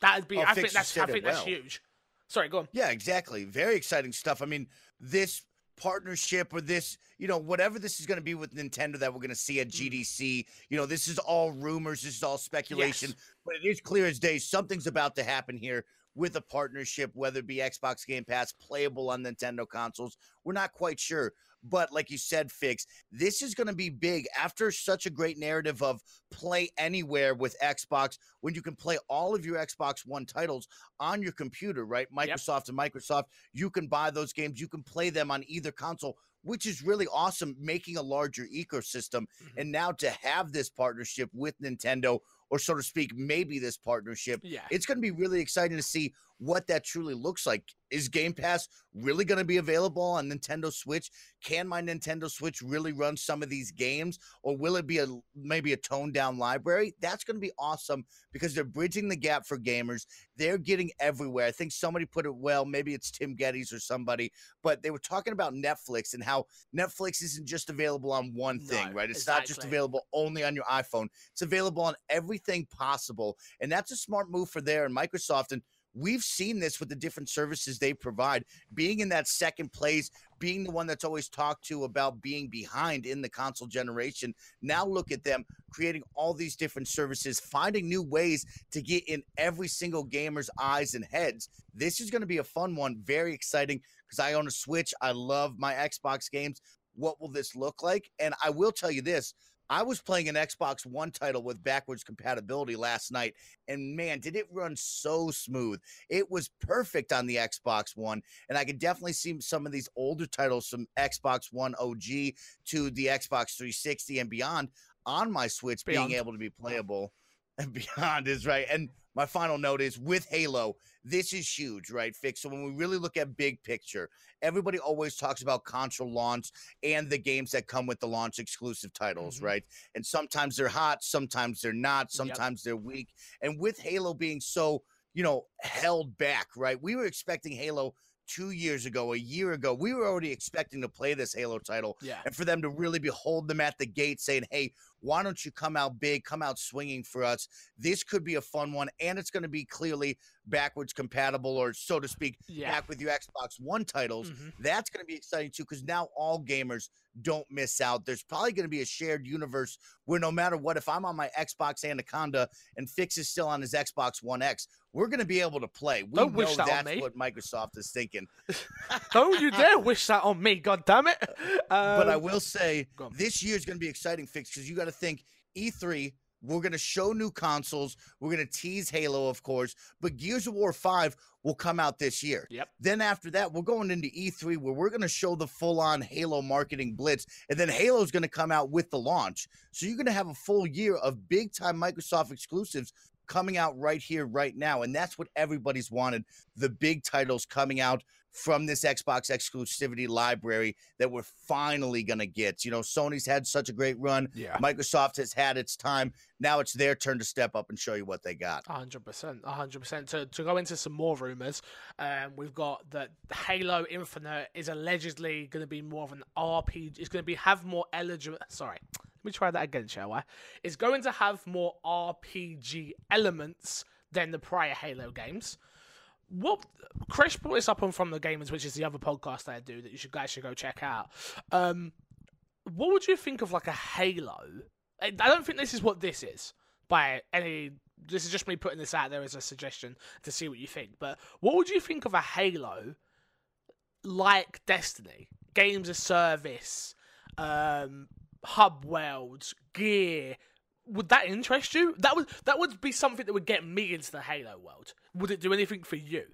That'd 0.00 0.28
be. 0.28 0.38
Oh, 0.38 0.44
I 0.46 0.54
think 0.54 0.70
that's. 0.70 0.96
I 0.98 1.06
think 1.06 1.24
well. 1.24 1.34
that's 1.34 1.44
huge. 1.44 1.82
Sorry, 2.28 2.48
go 2.48 2.58
on. 2.58 2.68
Yeah, 2.72 2.90
exactly. 2.90 3.44
Very 3.44 3.74
exciting 3.74 4.12
stuff. 4.12 4.40
I 4.40 4.46
mean, 4.46 4.68
this 5.00 5.42
partnership 5.76 6.52
or 6.52 6.60
this, 6.60 6.98
you 7.18 7.28
know, 7.28 7.38
whatever 7.38 7.78
this 7.78 8.00
is 8.00 8.06
going 8.06 8.18
to 8.18 8.24
be 8.24 8.34
with 8.34 8.54
Nintendo 8.54 8.98
that 8.98 9.12
we're 9.12 9.20
going 9.20 9.30
to 9.30 9.36
see 9.36 9.60
at 9.60 9.68
mm. 9.68 9.90
GDC. 9.90 10.46
You 10.68 10.76
know, 10.76 10.86
this 10.86 11.08
is 11.08 11.18
all 11.18 11.52
rumors, 11.52 12.02
this 12.02 12.16
is 12.16 12.22
all 12.22 12.38
speculation, 12.38 13.10
yes. 13.10 13.18
but 13.44 13.54
it 13.62 13.66
is 13.66 13.80
clear 13.80 14.06
as 14.06 14.18
day 14.18 14.38
something's 14.38 14.86
about 14.86 15.14
to 15.16 15.22
happen 15.22 15.56
here 15.56 15.84
with 16.14 16.36
a 16.36 16.40
partnership, 16.40 17.10
whether 17.14 17.40
it 17.40 17.46
be 17.46 17.56
Xbox 17.56 18.06
Game 18.06 18.24
Pass 18.24 18.52
playable 18.52 19.10
on 19.10 19.22
Nintendo 19.22 19.66
consoles. 19.66 20.16
We're 20.44 20.52
not 20.52 20.72
quite 20.72 21.00
sure. 21.00 21.32
But 21.64 21.92
like 21.92 22.10
you 22.10 22.18
said, 22.18 22.50
Fix, 22.50 22.86
this 23.10 23.42
is 23.42 23.54
going 23.54 23.68
to 23.68 23.74
be 23.74 23.88
big 23.88 24.26
after 24.38 24.70
such 24.70 25.06
a 25.06 25.10
great 25.10 25.38
narrative 25.38 25.82
of 25.82 26.00
play 26.30 26.70
anywhere 26.76 27.34
with 27.34 27.56
Xbox 27.60 28.18
when 28.40 28.54
you 28.54 28.62
can 28.62 28.74
play 28.74 28.98
all 29.08 29.34
of 29.34 29.46
your 29.46 29.56
Xbox 29.58 30.06
One 30.06 30.26
titles 30.26 30.68
on 30.98 31.22
your 31.22 31.32
computer, 31.32 31.84
right? 31.84 32.08
Microsoft 32.12 32.68
yep. 32.68 32.70
and 32.70 32.78
Microsoft, 32.78 33.24
you 33.52 33.70
can 33.70 33.86
buy 33.86 34.10
those 34.10 34.32
games, 34.32 34.60
you 34.60 34.68
can 34.68 34.82
play 34.82 35.10
them 35.10 35.30
on 35.30 35.44
either 35.46 35.70
console 35.70 36.16
which 36.42 36.66
is 36.66 36.82
really 36.82 37.06
awesome, 37.12 37.56
making 37.58 37.96
a 37.96 38.02
larger 38.02 38.46
ecosystem. 38.54 39.22
Mm-hmm. 39.22 39.58
And 39.58 39.72
now 39.72 39.92
to 39.92 40.10
have 40.10 40.52
this 40.52 40.68
partnership 40.68 41.30
with 41.32 41.58
Nintendo, 41.60 42.18
or 42.50 42.58
so 42.58 42.74
to 42.74 42.82
speak, 42.82 43.16
maybe 43.16 43.58
this 43.58 43.76
partnership, 43.76 44.40
yeah. 44.42 44.60
it's 44.70 44.84
going 44.84 44.98
to 44.98 45.02
be 45.02 45.10
really 45.10 45.40
exciting 45.40 45.76
to 45.76 45.82
see 45.82 46.12
what 46.42 46.66
that 46.66 46.84
truly 46.84 47.14
looks 47.14 47.46
like. 47.46 47.62
Is 47.92 48.08
Game 48.08 48.32
Pass 48.32 48.66
really 48.94 49.24
going 49.24 49.38
to 49.38 49.44
be 49.44 49.58
available 49.58 50.02
on 50.02 50.28
Nintendo 50.28 50.72
Switch? 50.72 51.10
Can 51.44 51.68
my 51.68 51.80
Nintendo 51.82 52.28
Switch 52.28 52.62
really 52.62 52.92
run 52.92 53.16
some 53.18 53.42
of 53.42 53.50
these 53.50 53.70
games, 53.70 54.18
or 54.42 54.56
will 54.56 54.76
it 54.76 54.86
be 54.86 54.98
a 54.98 55.06
maybe 55.36 55.74
a 55.74 55.76
toned 55.76 56.14
down 56.14 56.38
library? 56.38 56.94
That's 57.00 57.22
going 57.22 57.36
to 57.36 57.40
be 57.40 57.52
awesome 57.58 58.04
because 58.32 58.54
they're 58.54 58.64
bridging 58.64 59.08
the 59.08 59.16
gap 59.16 59.46
for 59.46 59.58
gamers. 59.58 60.06
They're 60.36 60.58
getting 60.58 60.90
everywhere. 60.98 61.46
I 61.46 61.50
think 61.50 61.70
somebody 61.70 62.06
put 62.06 62.24
it 62.24 62.34
well. 62.34 62.64
Maybe 62.64 62.94
it's 62.94 63.10
Tim 63.10 63.36
Gettys 63.36 63.72
or 63.72 63.78
somebody, 63.78 64.32
but 64.62 64.82
they 64.82 64.90
were 64.90 64.98
talking 64.98 65.34
about 65.34 65.52
Netflix 65.52 66.14
and 66.14 66.24
how 66.24 66.46
Netflix 66.76 67.22
isn't 67.22 67.46
just 67.46 67.68
available 67.68 68.10
on 68.10 68.32
one 68.34 68.58
thing, 68.58 68.88
no, 68.88 68.94
right? 68.94 69.10
It's 69.10 69.20
exactly. 69.20 69.40
not 69.42 69.46
just 69.46 69.64
available 69.64 70.06
only 70.14 70.42
on 70.44 70.56
your 70.56 70.64
iPhone. 70.64 71.08
It's 71.32 71.42
available 71.42 71.84
on 71.84 71.94
everything 72.08 72.66
possible, 72.74 73.36
and 73.60 73.70
that's 73.70 73.92
a 73.92 73.96
smart 73.96 74.30
move 74.30 74.48
for 74.48 74.62
there 74.62 74.86
and 74.86 74.96
Microsoft 74.96 75.52
and 75.52 75.62
We've 75.94 76.22
seen 76.22 76.58
this 76.58 76.80
with 76.80 76.88
the 76.88 76.96
different 76.96 77.28
services 77.28 77.78
they 77.78 77.92
provide, 77.92 78.44
being 78.74 79.00
in 79.00 79.08
that 79.10 79.28
second 79.28 79.72
place, 79.72 80.10
being 80.38 80.64
the 80.64 80.70
one 80.70 80.86
that's 80.86 81.04
always 81.04 81.28
talked 81.28 81.64
to 81.66 81.84
about 81.84 82.22
being 82.22 82.48
behind 82.48 83.04
in 83.06 83.20
the 83.20 83.28
console 83.28 83.68
generation. 83.68 84.34
Now 84.62 84.86
look 84.86 85.12
at 85.12 85.22
them 85.22 85.44
creating 85.70 86.02
all 86.14 86.34
these 86.34 86.56
different 86.56 86.88
services, 86.88 87.40
finding 87.40 87.88
new 87.88 88.02
ways 88.02 88.44
to 88.72 88.82
get 88.82 89.06
in 89.08 89.22
every 89.36 89.68
single 89.68 90.04
gamer's 90.04 90.50
eyes 90.60 90.94
and 90.94 91.04
heads. 91.04 91.48
This 91.74 92.00
is 92.00 92.10
going 92.10 92.20
to 92.20 92.26
be 92.26 92.38
a 92.38 92.44
fun 92.44 92.74
one, 92.74 93.00
very 93.04 93.34
exciting 93.34 93.80
because 94.06 94.18
I 94.18 94.34
own 94.34 94.46
a 94.46 94.50
Switch. 94.50 94.94
I 95.00 95.12
love 95.12 95.58
my 95.58 95.74
Xbox 95.74 96.30
games. 96.30 96.60
What 96.94 97.20
will 97.20 97.30
this 97.30 97.56
look 97.56 97.82
like? 97.82 98.10
And 98.18 98.34
I 98.44 98.50
will 98.50 98.72
tell 98.72 98.90
you 98.90 99.02
this 99.02 99.34
I 99.72 99.82
was 99.82 100.02
playing 100.02 100.28
an 100.28 100.34
Xbox 100.34 100.84
One 100.84 101.10
title 101.10 101.42
with 101.42 101.64
backwards 101.64 102.04
compatibility 102.04 102.76
last 102.76 103.10
night, 103.10 103.32
and 103.68 103.96
man, 103.96 104.20
did 104.20 104.36
it 104.36 104.46
run 104.52 104.76
so 104.76 105.30
smooth. 105.30 105.80
It 106.10 106.30
was 106.30 106.50
perfect 106.60 107.10
on 107.10 107.26
the 107.26 107.36
Xbox 107.36 107.96
One, 107.96 108.20
and 108.50 108.58
I 108.58 108.66
could 108.66 108.78
definitely 108.78 109.14
see 109.14 109.40
some 109.40 109.64
of 109.64 109.72
these 109.72 109.88
older 109.96 110.26
titles 110.26 110.68
from 110.68 110.86
Xbox 110.98 111.50
One 111.52 111.74
OG 111.80 112.34
to 112.66 112.90
the 112.90 113.06
Xbox 113.06 113.56
360 113.56 114.18
and 114.18 114.28
beyond 114.28 114.68
on 115.06 115.32
my 115.32 115.46
Switch 115.46 115.86
beyond. 115.86 116.10
being 116.10 116.20
able 116.20 116.32
to 116.32 116.38
be 116.38 116.50
playable. 116.50 117.14
And 117.58 117.72
beyond 117.96 118.28
is 118.28 118.46
right. 118.46 118.66
And 118.70 118.88
my 119.14 119.26
final 119.26 119.58
note 119.58 119.80
is 119.80 119.98
with 119.98 120.26
Halo, 120.30 120.76
this 121.04 121.32
is 121.32 121.48
huge, 121.48 121.90
right? 121.90 122.14
Fix. 122.14 122.40
So 122.40 122.48
when 122.48 122.64
we 122.64 122.70
really 122.72 122.96
look 122.96 123.16
at 123.16 123.36
big 123.36 123.62
picture, 123.62 124.08
everybody 124.40 124.78
always 124.78 125.16
talks 125.16 125.42
about 125.42 125.64
console 125.64 126.10
launch 126.10 126.50
and 126.82 127.10
the 127.10 127.18
games 127.18 127.50
that 127.50 127.66
come 127.66 127.86
with 127.86 128.00
the 128.00 128.06
launch 128.06 128.38
exclusive 128.38 128.92
titles, 128.92 129.36
mm-hmm. 129.36 129.46
right? 129.46 129.64
And 129.94 130.04
sometimes 130.04 130.56
they're 130.56 130.68
hot, 130.68 131.02
sometimes 131.02 131.60
they're 131.60 131.72
not, 131.72 132.10
sometimes 132.10 132.60
yep. 132.60 132.64
they're 132.64 132.76
weak. 132.76 133.08
And 133.42 133.58
with 133.58 133.78
Halo 133.78 134.14
being 134.14 134.40
so, 134.40 134.82
you 135.12 135.22
know, 135.22 135.44
held 135.60 136.16
back, 136.16 136.48
right? 136.56 136.80
We 136.80 136.96
were 136.96 137.06
expecting 137.06 137.52
Halo 137.52 137.94
two 138.28 138.52
years 138.52 138.86
ago, 138.86 139.12
a 139.12 139.16
year 139.16 139.52
ago, 139.52 139.74
we 139.74 139.92
were 139.92 140.06
already 140.06 140.30
expecting 140.30 140.80
to 140.80 140.88
play 140.88 141.14
this 141.14 141.34
Halo 141.34 141.58
title. 141.58 141.98
Yeah. 142.00 142.18
And 142.24 142.34
for 142.34 142.44
them 142.44 142.62
to 142.62 142.70
really 142.70 142.98
behold 142.98 143.48
them 143.48 143.60
at 143.60 143.76
the 143.78 143.86
gate 143.86 144.20
saying, 144.20 144.44
hey, 144.50 144.72
why 145.02 145.22
don't 145.22 145.44
you 145.44 145.50
come 145.50 145.76
out 145.76 146.00
big, 146.00 146.24
come 146.24 146.42
out 146.42 146.58
swinging 146.58 147.02
for 147.02 147.22
us? 147.22 147.48
This 147.76 148.02
could 148.02 148.24
be 148.24 148.36
a 148.36 148.40
fun 148.40 148.72
one. 148.72 148.88
And 149.00 149.18
it's 149.18 149.30
going 149.30 149.42
to 149.42 149.48
be 149.48 149.64
clearly 149.64 150.16
backwards 150.46 150.92
compatible, 150.92 151.56
or 151.56 151.72
so 151.72 152.00
to 152.00 152.08
speak, 152.08 152.38
yeah. 152.48 152.70
back 152.70 152.88
with 152.88 153.00
your 153.00 153.10
Xbox 153.10 153.60
One 153.60 153.84
titles. 153.84 154.30
Mm-hmm. 154.30 154.48
That's 154.60 154.90
going 154.90 155.02
to 155.02 155.06
be 155.06 155.14
exciting 155.14 155.50
too, 155.50 155.64
because 155.64 155.84
now 155.84 156.08
all 156.16 156.42
gamers 156.42 156.88
don't 157.20 157.46
miss 157.50 157.80
out. 157.80 158.06
There's 158.06 158.22
probably 158.22 158.52
going 158.52 158.64
to 158.64 158.70
be 158.70 158.80
a 158.80 158.86
shared 158.86 159.26
universe 159.26 159.78
where 160.06 160.18
no 160.18 160.32
matter 160.32 160.56
what, 160.56 160.76
if 160.76 160.88
I'm 160.88 161.04
on 161.04 161.16
my 161.16 161.30
Xbox 161.38 161.84
Anaconda 161.84 162.48
and 162.76 162.88
Fix 162.88 163.18
is 163.18 163.28
still 163.28 163.48
on 163.48 163.60
his 163.60 163.74
Xbox 163.74 164.22
One 164.22 164.42
X, 164.42 164.66
we're 164.92 165.06
going 165.06 165.20
to 165.20 165.26
be 165.26 165.40
able 165.40 165.60
to 165.60 165.68
play. 165.68 166.02
We 166.02 166.10
don't 166.16 166.34
know 166.34 166.44
that 166.56 166.84
that's 166.84 167.00
what 167.00 167.16
Microsoft 167.16 167.78
is 167.78 167.90
thinking. 167.90 168.26
don't 169.12 169.40
you 169.40 169.50
dare 169.50 169.78
wish 169.78 170.06
that 170.08 170.22
on 170.22 170.42
me, 170.42 170.56
God 170.56 170.84
damn 170.84 171.06
it! 171.06 171.16
Um, 171.22 171.98
but 171.98 172.08
I 172.08 172.14
um, 172.14 172.22
will 172.22 172.40
say 172.40 172.88
this 173.16 173.42
year 173.42 173.56
is 173.56 173.64
going 173.64 173.76
to 173.76 173.80
be 173.80 173.88
exciting, 173.88 174.26
Fix, 174.26 174.50
because 174.50 174.68
you 174.68 174.76
got 174.76 174.84
to 174.84 174.91
think 174.92 175.24
E3 175.56 176.12
we're 176.42 176.60
going 176.60 176.72
to 176.72 176.78
show 176.78 177.12
new 177.12 177.30
consoles. 177.30 177.96
We're 178.20 178.34
going 178.34 178.46
to 178.46 178.52
tease 178.52 178.90
Halo, 178.90 179.28
of 179.28 179.42
course, 179.42 179.74
but 180.00 180.16
Gears 180.16 180.46
of 180.46 180.54
War 180.54 180.72
5 180.72 181.16
will 181.44 181.54
come 181.54 181.78
out 181.78 181.98
this 181.98 182.22
year. 182.22 182.46
Yep. 182.50 182.68
Then 182.80 183.00
after 183.00 183.30
that, 183.30 183.52
we're 183.52 183.62
going 183.62 183.90
into 183.90 184.08
E3 184.08 184.58
where 184.58 184.74
we're 184.74 184.90
going 184.90 185.02
to 185.02 185.08
show 185.08 185.34
the 185.34 185.46
full 185.46 185.80
on 185.80 186.02
Halo 186.02 186.42
marketing 186.42 186.94
blitz. 186.94 187.26
And 187.48 187.58
then 187.58 187.68
Halo's 187.68 188.10
going 188.10 188.24
to 188.24 188.28
come 188.28 188.50
out 188.50 188.70
with 188.70 188.90
the 188.90 188.98
launch. 188.98 189.48
So 189.70 189.86
you're 189.86 189.96
going 189.96 190.06
to 190.06 190.12
have 190.12 190.28
a 190.28 190.34
full 190.34 190.66
year 190.66 190.96
of 190.96 191.28
big 191.28 191.52
time 191.52 191.80
Microsoft 191.80 192.32
exclusives 192.32 192.92
coming 193.28 193.56
out 193.56 193.78
right 193.78 194.02
here, 194.02 194.26
right 194.26 194.56
now. 194.56 194.82
And 194.82 194.94
that's 194.94 195.16
what 195.16 195.28
everybody's 195.36 195.90
wanted 195.90 196.24
the 196.56 196.68
big 196.68 197.04
titles 197.04 197.46
coming 197.46 197.80
out 197.80 198.02
from 198.32 198.66
this 198.66 198.82
Xbox 198.84 199.30
exclusivity 199.30 200.08
library 200.08 200.76
that 200.98 201.10
we're 201.10 201.22
finally 201.22 202.02
going 202.02 202.18
to 202.18 202.26
get. 202.26 202.64
You 202.64 202.70
know, 202.70 202.80
Sony's 202.80 203.26
had 203.26 203.46
such 203.46 203.68
a 203.68 203.72
great 203.72 203.98
run. 204.00 204.28
Yeah. 204.34 204.56
Microsoft 204.58 205.18
has 205.18 205.32
had 205.32 205.56
its 205.56 205.76
time. 205.76 206.12
Now 206.40 206.60
it's 206.60 206.72
their 206.72 206.94
turn 206.94 207.18
to 207.18 207.24
step 207.24 207.54
up 207.54 207.68
and 207.68 207.78
show 207.78 207.94
you 207.94 208.04
what 208.04 208.22
they 208.22 208.34
got. 208.34 208.64
100%. 208.64 209.42
100%. 209.42 210.06
To, 210.08 210.26
to 210.26 210.42
go 210.42 210.56
into 210.56 210.76
some 210.76 210.92
more 210.92 211.16
rumors, 211.16 211.62
um, 211.98 212.32
we've 212.36 212.54
got 212.54 212.88
that 212.90 213.10
Halo 213.46 213.84
Infinite 213.90 214.48
is 214.54 214.68
allegedly 214.68 215.46
going 215.48 215.62
to 215.62 215.68
be 215.68 215.82
more 215.82 216.04
of 216.04 216.12
an 216.12 216.22
RPG. 216.36 216.98
It's 216.98 217.08
going 217.08 217.22
to 217.22 217.26
be 217.26 217.34
have 217.34 217.64
more 217.64 217.84
eligible. 217.92 218.38
Sorry. 218.48 218.78
Let 218.94 219.24
me 219.24 219.32
try 219.32 219.50
that 219.50 219.62
again, 219.62 219.86
shall 219.86 220.12
I? 220.12 220.24
It's 220.64 220.74
going 220.74 221.02
to 221.02 221.12
have 221.12 221.46
more 221.46 221.74
RPG 221.84 222.92
elements 223.10 223.84
than 224.10 224.30
the 224.30 224.38
prior 224.38 224.74
Halo 224.74 225.10
games 225.10 225.58
what 226.32 226.64
Chris 227.10 227.36
brought 227.36 227.54
this 227.54 227.68
up 227.68 227.82
on 227.82 227.92
From 227.92 228.10
the 228.10 228.20
Gamers, 228.20 228.50
which 228.50 228.64
is 228.64 228.74
the 228.74 228.84
other 228.84 228.98
podcast 228.98 229.48
I 229.48 229.60
do 229.60 229.82
that 229.82 229.92
you 229.92 229.98
should 229.98 230.10
guys 230.10 230.30
should 230.30 230.42
go 230.42 230.54
check 230.54 230.82
out. 230.82 231.10
Um, 231.50 231.92
what 232.74 232.90
would 232.92 233.06
you 233.06 233.16
think 233.16 233.42
of 233.42 233.52
like 233.52 233.66
a 233.66 233.72
Halo? 233.72 234.40
I 235.00 235.10
don't 235.10 235.44
think 235.44 235.58
this 235.58 235.74
is 235.74 235.82
what 235.82 236.00
this 236.00 236.22
is 236.22 236.54
by 236.88 237.22
any. 237.32 237.72
This 238.04 238.24
is 238.24 238.32
just 238.32 238.48
me 238.48 238.56
putting 238.56 238.78
this 238.78 238.94
out 238.94 239.10
there 239.10 239.22
as 239.22 239.34
a 239.34 239.40
suggestion 239.40 239.96
to 240.22 240.32
see 240.32 240.48
what 240.48 240.58
you 240.58 240.66
think. 240.66 240.92
But 240.98 241.18
what 241.40 241.54
would 241.54 241.68
you 241.68 241.80
think 241.80 242.04
of 242.04 242.14
a 242.14 242.20
Halo 242.20 242.94
like 244.04 244.60
Destiny? 244.66 245.28
Games 245.54 245.88
of 245.88 245.96
service, 245.96 246.94
um, 247.36 248.08
hub 248.44 248.84
worlds, 248.84 249.54
gear. 249.74 250.36
Would 250.86 251.10
that 251.10 251.26
interest 251.26 251.74
you? 251.74 251.94
That 251.98 252.16
would 252.16 252.28
that 252.44 252.58
would 252.58 252.80
be 252.80 252.92
something 252.92 253.26
that 253.26 253.32
would 253.32 253.46
get 253.46 253.64
me 253.64 253.94
into 253.94 254.10
the 254.10 254.20
Halo 254.20 254.58
world 254.58 254.94
would 255.14 255.30
it 255.30 255.40
do 255.40 255.52
anything 255.52 255.82
for 255.82 255.96
you? 255.96 256.24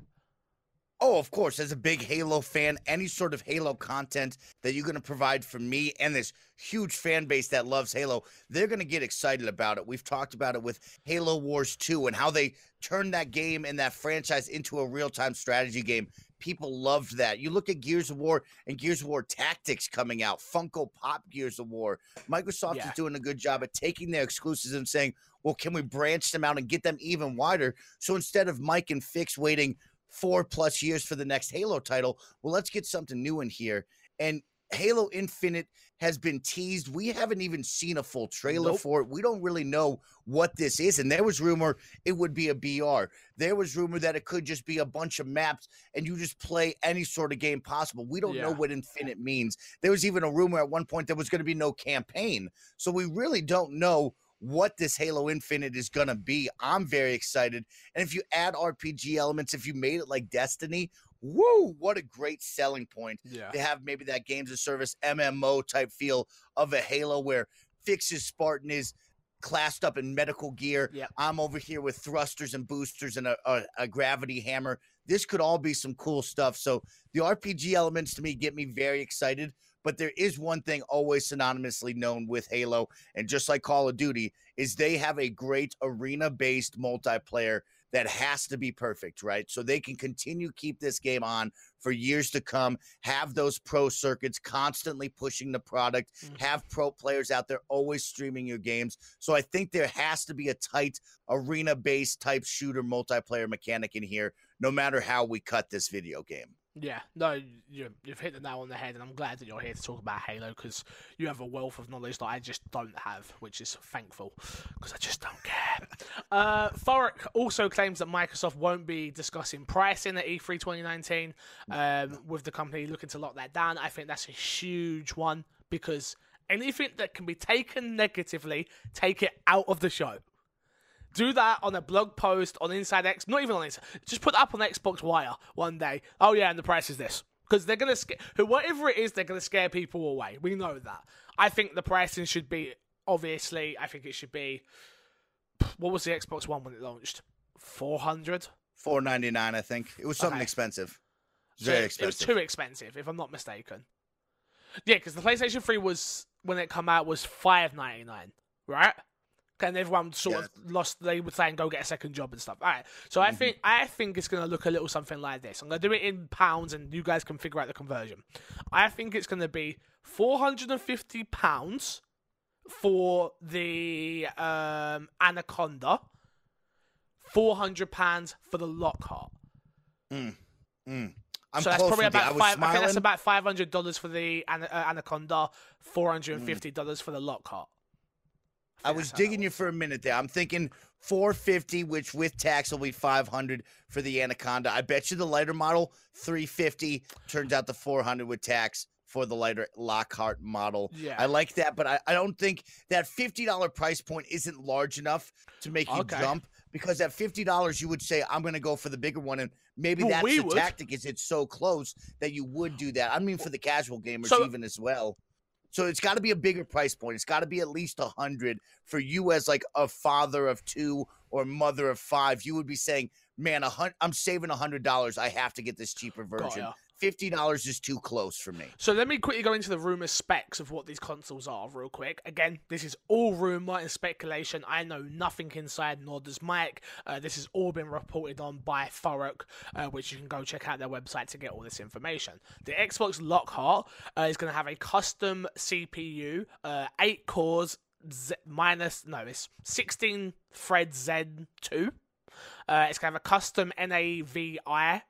Oh, 1.01 1.19
of 1.19 1.31
course. 1.31 1.61
As 1.61 1.71
a 1.71 1.77
big 1.77 2.03
Halo 2.03 2.41
fan, 2.41 2.77
any 2.85 3.07
sort 3.07 3.33
of 3.33 3.43
Halo 3.43 3.73
content 3.73 4.37
that 4.63 4.75
you're 4.75 4.85
going 4.85 4.97
to 4.97 5.01
provide 5.01 5.45
for 5.45 5.61
me 5.61 5.93
and 6.01 6.13
this 6.13 6.33
huge 6.57 6.97
fan 6.97 7.27
base 7.27 7.49
that 7.49 7.67
loves 7.67 7.93
Halo, 7.93 8.25
they're 8.51 8.67
going 8.67 8.81
to 8.81 8.85
get 8.85 9.05
excited 9.05 9.47
about 9.47 9.79
it. 9.79 9.87
We've 9.87 10.03
talked 10.03 10.35
about 10.35 10.57
it 10.57 10.63
with 10.63 10.81
Halo 11.05 11.37
Wars 11.37 11.77
2 11.77 12.09
and 12.09 12.17
how 12.17 12.33
they 12.33 12.55
turned 12.83 13.15
that 13.15 13.31
game 13.31 13.65
and 13.65 13.79
that 13.79 13.93
franchise 13.93 14.49
into 14.49 14.81
a 14.81 14.89
real 14.89 15.09
time 15.09 15.35
strategy 15.35 15.83
game. 15.83 16.09
People 16.39 16.81
loved 16.81 17.17
that. 17.17 17.39
You 17.39 17.51
look 17.51 17.69
at 17.69 17.81
Gears 17.81 18.11
of 18.11 18.19
War 18.19 18.45
and 18.67 18.79
Gears 18.79 19.03
of 19.03 19.09
War 19.09 19.23
Tactics 19.23 19.89
coming 19.89 20.23
out, 20.23 20.41
Funko 20.41 20.89
Pop 20.95 21.23
Gears 21.31 21.59
of 21.59 21.71
War. 21.71 21.99
Microsoft 22.31 22.77
yeah. 22.77 22.89
is 22.89 22.95
doing 22.95 23.15
a 23.17 23.21
good 23.21 23.39
job 23.39 23.63
at 23.63 23.73
taking 23.73 24.11
their 24.11 24.23
exclusives 24.23 24.75
and 24.75 24.87
saying, 24.87 25.15
well, 25.43 25.55
can 25.55 25.73
we 25.73 25.83
branch 25.83 26.31
them 26.31 26.45
out 26.45 26.59
and 26.59 26.69
get 26.69 26.83
them 26.83 26.97
even 27.01 27.37
wider? 27.37 27.75
So 27.99 28.17
instead 28.17 28.49
of 28.49 28.61
Mike 28.61 28.91
and 28.91 29.03
Fix 29.03 29.39
waiting 29.39 29.77
four 30.09 30.45
plus 30.45 30.83
years 30.83 31.05
for 31.05 31.15
the 31.15 31.25
next 31.25 31.51
Halo 31.51 31.79
title, 31.79 32.19
well, 32.43 32.53
let's 32.53 32.71
get 32.71 32.87
something 32.87 33.23
new 33.23 33.41
in 33.41 33.51
here. 33.51 33.87
And 34.19 34.43
Halo 34.73 35.09
Infinite 35.13 35.67
has 35.99 36.19
been 36.19 36.41
teased. 36.41 36.95
We 36.95 37.09
haven't 37.09 37.41
even 37.41 37.65
seen 37.65 37.99
a 37.99 38.03
full 38.03 38.29
trailer 38.29 38.73
nope. 38.73 38.81
for 38.81 39.01
it. 39.01 39.09
We 39.09 39.23
don't 39.23 39.43
really 39.43 39.65
know 39.65 40.01
what 40.25 40.55
this 40.57 40.79
is. 40.79 40.99
And 40.99 41.11
there 41.11 41.25
was 41.25 41.41
rumor 41.41 41.77
it 42.05 42.13
would 42.13 42.35
be 42.35 42.49
a 42.49 42.55
BR. 42.55 43.11
There 43.37 43.57
was 43.57 43.77
rumor 43.77 43.99
that 43.99 44.15
it 44.15 44.25
could 44.25 44.45
just 44.45 44.65
be 44.65 44.79
a 44.79 44.85
bunch 44.85 45.19
of 45.19 45.27
maps 45.27 45.69
and 45.95 46.07
you 46.07 46.17
just 46.17 46.39
play 46.39 46.75
any 46.83 47.05
sort 47.05 47.33
of 47.33 47.39
game 47.39 47.61
possible. 47.61 48.07
We 48.07 48.21
don't 48.21 48.35
yeah. 48.35 48.43
know 48.43 48.53
what 48.53 48.71
Infinite 48.71 49.19
means. 49.19 49.57
There 49.83 49.91
was 49.91 50.07
even 50.07 50.23
a 50.23 50.31
rumor 50.31 50.59
at 50.59 50.71
one 50.71 50.85
point 50.85 51.07
there 51.07 51.17
was 51.17 51.31
going 51.31 51.41
to 51.41 51.45
be 51.45 51.55
no 51.55 51.73
campaign. 51.73 52.49
So 52.77 52.93
we 52.93 53.07
really 53.07 53.43
don't 53.43 53.73
know 53.73 54.15
what 54.41 54.77
this 54.77 54.97
Halo 54.97 55.29
Infinite 55.29 55.75
is 55.75 55.89
going 55.89 56.07
to 56.07 56.15
be. 56.15 56.49
I'm 56.61 56.87
very 56.87 57.13
excited. 57.13 57.65
And 57.95 58.07
if 58.07 58.15
you 58.15 58.23
add 58.33 58.55
RPG 58.55 59.17
elements, 59.17 59.55
if 59.55 59.67
you 59.67 59.75
made 59.75 60.01
it 60.01 60.09
like 60.09 60.31
Destiny, 60.31 60.91
woo, 61.21 61.75
what 61.79 61.97
a 61.97 62.03
great 62.03 62.43
selling 62.43 62.87
point 62.87 63.19
Yeah. 63.25 63.51
to 63.51 63.61
have 63.61 63.83
maybe 63.85 64.05
that 64.07 64.27
games 64.27 64.51
of 64.51 64.59
service 64.59 64.97
MMO 65.05 65.63
type 65.67 65.91
feel 65.91 66.29
of 66.57 66.73
a 66.73 66.81
Halo 66.81 67.21
where 67.21 67.49
Fix's 67.85 68.25
Spartan 68.25 68.71
is 68.71 68.93
classed 69.41 69.85
up 69.85 69.99
in 69.99 70.15
medical 70.15 70.51
gear. 70.53 70.91
Yep. 70.93 71.11
I'm 71.17 71.39
over 71.41 71.59
here 71.59 71.81
with 71.81 71.97
thrusters 71.97 72.55
and 72.55 72.67
boosters 72.67 73.17
and 73.17 73.27
a, 73.27 73.37
a, 73.47 73.63
a 73.79 73.89
gravity 73.89 74.41
hammer. 74.41 74.81
This 75.07 75.25
could 75.25 75.41
all 75.41 75.59
be 75.59 75.73
some 75.75 75.95
cool 75.95 76.23
stuff. 76.23 76.57
So 76.57 76.83
the 77.15 77.21
RPG 77.21 77.73
elements 77.75 78.15
to 78.15 78.23
me 78.23 78.35
get 78.35 78.55
me 78.55 78.65
very 78.67 79.01
excited. 79.01 79.53
But 79.85 79.97
there 79.97 80.13
is 80.17 80.39
one 80.41 80.61
thing 80.63 80.83
always 80.83 81.29
synonymously 81.29 81.95
known 81.95 82.27
with 82.27 82.49
Halo, 82.51 82.89
and 83.15 83.29
just 83.29 83.49
like 83.49 83.63
Call 83.63 83.89
of 83.89 83.97
Duty, 83.97 84.33
is 84.57 84.75
they 84.75 84.97
have 84.99 85.19
a 85.21 85.31
great 85.31 85.75
arena-based 85.81 86.79
multiplayer 86.79 87.61
that 87.93 88.07
has 88.07 88.47
to 88.49 88.59
be 88.59 88.71
perfect, 88.71 89.23
right? 89.23 89.51
So 89.51 89.63
they 89.63 89.81
can 89.81 89.97
continue 89.97 90.53
keep 90.53 90.79
this 90.79 90.99
game 90.99 91.25
on 91.25 91.51
for 91.81 91.91
years 91.91 92.31
to 92.33 92.41
come, 92.41 92.79
have 93.03 93.35
those 93.35 93.59
pro 93.59 93.89
circuits 93.89 94.39
constantly 94.39 95.09
pushing 95.09 95.53
the 95.53 95.61
product, 95.61 96.11
Mhm. 96.23 96.39
have 96.41 96.69
pro 96.69 96.91
players 96.91 97.31
out 97.31 97.49
there 97.49 97.61
always 97.69 98.05
streaming 98.05 98.47
your 98.47 98.59
games. 98.59 98.99
So 99.19 99.35
I 99.35 99.43
think 99.43 99.73
there 99.73 99.89
has 99.89 100.25
to 100.27 100.35
be 100.35 100.49
a 100.49 100.55
tight 100.55 101.01
arena 101.31 101.75
based 101.77 102.21
type 102.21 102.45
shooter 102.45 102.83
multiplayer 102.83 103.49
mechanic 103.49 103.95
in 103.95 104.03
here, 104.03 104.35
no 104.61 104.71
matter 104.71 105.01
how 105.01 105.25
we 105.25 105.41
cut 105.41 105.71
this 105.71 105.89
video 105.89 106.23
game. 106.23 106.55
Yeah, 106.81 107.01
no, 107.17 107.41
you, 107.71 107.89
you've 108.05 108.21
hit 108.21 108.35
the 108.35 108.41
nail 108.41 108.61
on 108.61 108.69
the 108.69 108.75
head, 108.75 108.95
and 108.95 109.03
I'm 109.03 109.15
glad 109.15 109.39
that 109.39 109.49
you're 109.49 109.61
here 109.61 109.75
to 109.75 109.83
talk 109.83 110.01
about 110.01 110.21
Halo 110.21 110.49
because 110.49 110.85
you 111.17 111.27
have 111.27 111.41
a 111.41 111.47
wealth 111.47 111.79
of 111.79 111.89
knowledge 111.89 112.19
that 112.19 112.27
I 112.27 112.39
just 112.39 112.69
don't 112.71 112.97
have, 112.99 113.33
which 113.41 113.61
is 113.61 113.77
thankful 113.83 114.33
because 114.75 114.93
I 114.93 114.97
just 114.99 115.21
don't 115.21 115.43
care. 115.43 115.89
uh, 116.33 116.71
Thoric 116.71 117.27
also 117.35 117.69
claims 117.69 117.99
that 117.99 118.09
Microsoft 118.09 118.57
won't 118.57 118.87
be 118.87 119.11
discussing 119.11 119.65
pricing 119.65 120.17
at 120.17 120.27
E 120.27 120.39
E3 120.39 120.61
2019 120.61 121.35
um, 121.71 122.19
with 122.27 122.45
the 122.45 122.51
company 122.51 122.87
looking 122.87 123.09
to 123.11 123.19
lock 123.19 123.37
that 123.37 123.53
down. 123.53 123.79
I 123.79 123.89
think 123.89 124.09
that's 124.09 124.29
a 124.29 124.33
huge 124.33 125.11
one 125.11 125.45
because 125.71 126.17
anything 126.51 126.91
that 126.97 127.15
can 127.15 127.27
be 127.27 127.35
taken 127.35 127.97
negatively, 127.97 128.69
take 128.95 129.23
it 129.23 129.33
out 129.47 129.65
of 129.69 129.81
the 129.81 129.91
show. 129.91 130.19
Do 131.19 131.33
that 131.33 131.59
on 131.65 131.75
a 131.75 131.81
blog 131.83 132.15
post 132.15 132.57
on 132.61 132.71
Inside 132.71 133.05
X, 133.05 133.27
not 133.27 133.43
even 133.43 133.57
on 133.57 133.65
Inside. 133.65 133.83
Just 134.07 134.21
put 134.23 134.35
that 134.35 134.43
up 134.43 134.55
on 134.55 134.61
Xbox 134.61 135.03
Wire 135.03 135.35
one 135.57 135.77
day. 135.77 136.03
Oh 136.21 136.33
yeah, 136.33 136.49
and 136.49 136.57
the 136.57 136.63
price 136.63 136.91
is 136.91 136.97
this 136.97 137.25
because 137.49 137.67
they're 137.67 137.75
gonna 137.75 137.97
scare 137.97 138.19
whatever 138.37 138.89
it 138.89 138.99
is. 138.99 139.13
They're 139.13 139.25
gonna 139.25 139.41
scare 139.41 139.69
people 139.69 140.09
away. 140.09 140.39
We 140.41 140.55
know 140.55 140.79
that. 140.79 141.03
I 141.37 141.49
think 141.49 141.75
the 141.75 141.83
pricing 141.83 142.25
should 142.25 142.49
be 142.49 142.75
obviously. 143.05 143.77
I 143.77 143.89
think 143.89 144.05
it 144.07 144.15
should 144.15 144.31
be. 144.31 144.63
What 145.79 145.93
was 145.93 146.05
the 146.05 146.13
Xbox 146.13 146.47
One 146.47 146.63
when 146.63 146.75
it 146.75 146.81
launched? 146.81 147.23
Four 147.59 147.99
hundred. 147.99 148.47
Four 148.77 149.01
ninety 149.01 149.33
nine, 149.33 149.57
I 149.57 149.61
think 149.61 149.89
it 149.99 150.07
was 150.07 150.19
something 150.19 150.37
Okay. 150.37 150.45
expensive. 150.45 151.01
So 151.57 151.73
Very 151.73 151.87
it- 151.87 152.01
It 152.01 152.07
was 152.07 152.19
too 152.19 152.39
expensive, 152.39 152.97
if 152.97 153.09
I'm 153.09 153.17
not 153.17 153.33
mistaken. 153.33 153.85
Yeah, 154.85 154.95
because 154.97 155.17
the 155.17 155.23
PlayStation 155.23 155.61
3 155.61 155.79
was 155.79 156.27
when 156.43 156.59
it 156.59 156.69
come 156.71 156.89
out 156.89 157.07
was 157.07 157.25
five 157.25 157.75
ninety 157.75 158.05
nine, 158.05 158.31
right? 158.69 158.95
And 159.63 159.77
everyone 159.77 160.13
sort 160.13 160.37
of 160.45 160.51
lost. 160.67 161.03
They 161.03 161.21
would 161.21 161.35
say 161.35 161.49
and 161.49 161.57
go 161.59 161.69
get 161.69 161.83
a 161.83 161.85
second 161.85 162.13
job 162.15 162.33
and 162.33 162.41
stuff. 162.41 162.59
All 162.63 162.69
right. 162.69 162.85
So 163.09 163.21
I 163.21 163.31
Mhm. 163.33 163.37
think 163.37 163.59
I 163.65 163.87
think 163.87 164.17
it's 164.19 164.29
gonna 164.29 164.47
look 164.47 164.67
a 164.67 164.71
little 164.71 164.89
something 164.89 165.21
like 165.21 165.43
this. 165.43 165.63
I'm 165.63 165.69
gonna 165.69 165.79
do 165.79 165.93
it 165.93 166.03
in 166.03 166.29
pounds, 166.29 166.73
and 166.73 166.93
you 166.95 167.03
guys 167.03 167.25
can 167.25 167.39
figure 167.39 167.61
out 167.61 167.67
the 167.67 167.75
conversion. 167.75 168.23
I 168.73 168.89
think 168.89 169.15
it's 169.15 169.27
gonna 169.27 169.49
be 169.49 169.79
four 170.03 170.39
hundred 170.39 170.71
and 170.71 170.81
fifty 170.81 171.25
pounds 171.25 172.03
for 172.69 173.33
the 173.43 174.29
um, 174.37 175.09
Anaconda. 175.21 176.01
Four 177.25 177.57
hundred 177.57 177.91
pounds 177.91 178.37
for 178.51 178.59
the 178.59 178.67
Lockhart. 178.67 179.31
Mm. 180.13 180.35
I'm 180.87 181.15
so 181.63 181.71
that's 181.71 181.83
probably. 181.83 182.05
I 182.05 182.09
about 182.09 182.37
five. 182.39 182.63
I 182.63 182.73
think 182.73 182.85
that's 182.85 182.97
about 182.97 183.21
five 183.21 183.45
hundred 183.45 183.71
dollars 183.71 183.99
for 183.99 184.09
the 184.09 184.45
Ana- 184.49 184.69
uh, 184.71 184.85
Anaconda, 184.89 185.51
four 185.81 186.11
hundred 186.13 186.37
and 186.39 186.47
fifty 186.47 186.71
dollars 186.71 187.01
for 187.01 187.11
the 187.11 187.21
Lockhart. 187.21 187.69
I 188.85 188.91
was 188.93 189.13
digging 189.13 189.43
you 189.43 189.51
for 189.51 189.69
a 189.69 189.73
minute 189.73 190.03
there. 190.03 190.15
I'm 190.15 190.29
thinking 190.29 190.71
450, 191.01 191.85
which 191.85 192.15
with 192.15 192.37
tax 192.37 192.71
will 192.71 192.79
be 192.79 192.91
500 192.93 193.63
for 193.89 194.03
the 194.03 194.23
Anaconda. 194.23 194.73
I 194.73 194.81
bet 194.83 195.11
you 195.11 195.17
the 195.17 195.27
lighter 195.27 195.55
model 195.55 195.93
350 196.15 197.03
turns 197.29 197.53
out 197.53 197.67
the 197.67 197.75
400 197.75 198.27
with 198.27 198.41
tax 198.41 198.87
for 199.07 199.25
the 199.25 199.35
lighter 199.35 199.67
Lockhart 199.77 200.41
model. 200.43 200.93
Yeah. 200.95 201.17
I 201.19 201.27
like 201.27 201.55
that, 201.55 201.75
but 201.77 201.87
I, 201.87 201.99
I 202.07 202.13
don't 202.13 202.37
think 202.39 202.65
that 202.91 203.07
$50 203.07 203.75
price 203.75 204.01
point 204.03 204.27
isn't 204.31 204.61
large 204.61 204.99
enough 204.99 205.33
to 205.63 205.71
make 205.71 205.89
you 205.89 206.01
Okay. 206.01 206.19
jump 206.21 206.47
because 206.73 207.01
at 207.01 207.11
$50 207.11 207.81
you 207.81 207.89
would 207.89 208.03
say 208.03 208.23
I'm 208.29 208.43
going 208.43 208.53
to 208.55 208.61
go 208.61 208.77
for 208.77 208.91
the 208.91 208.99
bigger 208.99 209.21
one 209.21 209.41
and 209.41 209.51
maybe 209.79 210.03
Well, 210.03 210.11
that's 210.13 210.27
the 210.37 210.41
would. 210.43 210.57
tactic 210.57 210.93
is 210.93 211.07
it's 211.07 211.23
so 211.23 211.47
close 211.47 211.95
that 212.21 212.33
you 212.33 212.45
would 212.45 212.77
do 212.77 212.93
that. 212.93 213.11
I 213.13 213.19
mean 213.19 213.39
for 213.39 213.49
the 213.49 213.59
casual 213.59 213.99
gamers 214.01 214.27
So- 214.27 214.45
even 214.45 214.63
as 214.63 214.79
well. 214.79 215.17
So 215.71 215.87
it's 215.87 216.01
got 216.01 216.15
to 216.17 216.23
be 216.23 216.31
a 216.31 216.37
bigger 216.37 216.65
price 216.65 216.95
point. 216.95 217.15
It's 217.15 217.25
got 217.25 217.41
to 217.41 217.47
be 217.47 217.61
at 217.61 217.69
least 217.69 218.01
a 218.01 218.09
hundred 218.17 218.59
for 218.85 218.99
you 218.99 219.33
as 219.33 219.49
like 219.49 219.65
a 219.75 219.87
father 219.89 220.49
of 220.49 220.65
two 220.65 221.07
or 221.31 221.45
mother 221.45 221.91
of 221.91 221.99
five. 221.99 222.43
You 222.43 222.55
would 222.55 222.67
be 222.67 222.75
saying, 222.77 223.11
"Man, 223.37 223.63
a 223.63 223.69
hun- 223.69 223.95
I'm 224.01 224.13
saving 224.13 224.51
a 224.51 224.57
hundred 224.57 224.83
dollars. 224.83 225.19
I 225.19 225.29
have 225.29 225.53
to 225.55 225.63
get 225.63 225.77
this 225.77 225.93
cheaper 225.95 226.25
version. 226.25 226.63
ya. 226.63 226.73
Fifty 226.99 227.31
dollars 227.31 227.67
is 227.67 227.81
too 227.81 228.01
close 228.01 228.37
for 228.37 228.53
me." 228.53 228.67
So 228.77 228.93
let 228.93 229.09
me 229.09 229.19
quickly 229.19 229.43
go 229.43 229.53
into 229.53 229.71
the 229.71 229.79
rumor 229.79 230.07
specs 230.07 230.61
of 230.61 230.71
what 230.71 230.87
these 230.87 230.99
consoles 230.99 231.47
are, 231.47 231.69
real 231.73 231.89
quick. 231.89 232.21
Again, 232.25 232.59
this 232.69 232.85
is 232.85 232.97
all 233.09 233.35
rumor 233.35 233.79
and 233.79 233.91
speculation. 233.91 234.65
I 234.67 234.85
know 234.85 235.03
nothing 235.03 235.53
inside, 235.55 236.01
nor 236.05 236.21
does 236.21 236.43
Mike. 236.43 236.83
Uh, 237.07 237.21
this 237.21 237.37
has 237.37 237.49
all 237.53 237.73
been 237.73 237.89
reported 237.89 238.41
on 238.41 238.59
by 238.59 238.87
Thorok, 238.87 239.43
uh, 239.75 239.87
which 239.87 240.13
you 240.13 240.19
can 240.19 240.29
go 240.29 240.43
check 240.45 240.69
out 240.69 240.79
their 240.79 240.89
website 240.89 241.27
to 241.29 241.39
get 241.39 241.51
all 241.51 241.61
this 241.63 241.81
information. 241.81 242.35
The 242.65 242.73
Xbox 242.73 243.21
Lockhart 243.23 243.87
uh, 244.17 244.23
is 244.23 244.37
going 244.37 244.51
to 244.51 244.57
have 244.57 244.67
a 244.67 244.75
custom 244.75 245.47
CPU, 245.57 246.47
uh, 246.65 246.87
eight 247.01 247.27
cores, 247.27 247.79
Z- 248.13 248.35
minus 248.47 249.05
no, 249.07 249.19
it's 249.19 249.49
16 249.65 250.35
thread 250.53 250.93
Z2. 250.93 251.91
Uh, 252.69 252.87
it's 252.91 252.99
going 252.99 253.11
to 253.11 253.15
have 253.15 253.17
a 253.17 253.21
custom 253.21 253.73
NAVI 253.79 254.59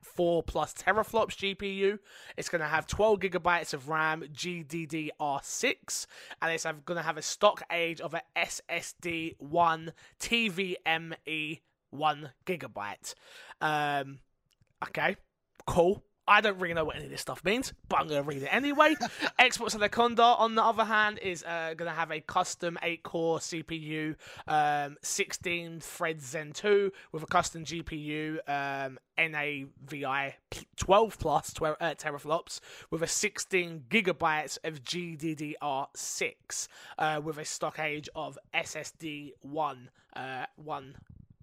4 0.03 0.42
plus 0.44 0.75
teraflops 0.75 1.57
GPU. 1.57 1.99
It's 2.37 2.49
going 2.49 2.61
to 2.61 2.68
have 2.68 2.87
12 2.87 3.18
gigabytes 3.18 3.75
of 3.75 3.88
RAM 3.88 4.23
GDDR6. 4.33 6.07
And 6.40 6.53
it's 6.53 6.64
going 6.64 6.97
to 6.97 7.03
have 7.03 7.16
a 7.16 7.23
stock 7.23 7.62
age 7.73 8.01
of 8.01 8.14
a 8.14 8.23
SSD 8.37 9.35
1 9.38 9.92
NVMe 10.21 11.61
1 11.90 12.31
gigabyte. 12.47 13.14
Um, 13.61 14.18
okay, 14.85 15.16
cool. 15.66 16.05
I 16.29 16.41
don't 16.41 16.59
really 16.59 16.75
know 16.75 16.85
what 16.85 16.97
any 16.97 17.07
of 17.07 17.11
this 17.11 17.23
stuff 17.23 17.43
means, 17.43 17.73
but 17.88 18.01
I'm 18.01 18.09
going 18.09 18.23
to 18.23 18.29
read 18.29 18.43
it 18.43 18.49
anyway. 18.53 18.95
Xbox 19.41 19.75
Anaconda, 19.75 20.23
on 20.23 20.55
the 20.55 20.62
other 20.62 20.85
hand, 20.85 21.19
is 21.21 21.43
uh, 21.43 21.75
going 21.77 21.91
to 21.91 21.97
have 21.97 22.11
a 22.11 22.21
custom 22.21 22.77
8 22.83 23.03
core 23.03 23.38
CPU, 23.38 24.14
um, 24.47 24.97
16 25.03 25.81
thread 25.81 26.21
Zen 26.21 26.53
2 26.53 26.93
with 27.12 27.23
a 27.23 27.27
custom 27.27 27.64
GPU, 27.64 28.38
um, 28.47 28.99
NAVI 29.19 30.35
12 30.77 31.19
plus 31.19 31.53
12, 31.55 31.77
uh, 31.81 31.95
teraflops, 31.95 32.61
with 32.91 33.03
a 33.03 33.07
16 33.07 33.85
gigabytes 33.88 34.59
of 34.64 34.85
GDDR6, 34.85 36.69
uh, 36.99 37.21
with 37.25 37.38
a 37.38 37.45
stock 37.45 37.79
age 37.79 38.09
of 38.14 38.38
SSD 38.55 39.33
1, 39.41 39.91
uh, 40.14 40.47
1 40.57 40.95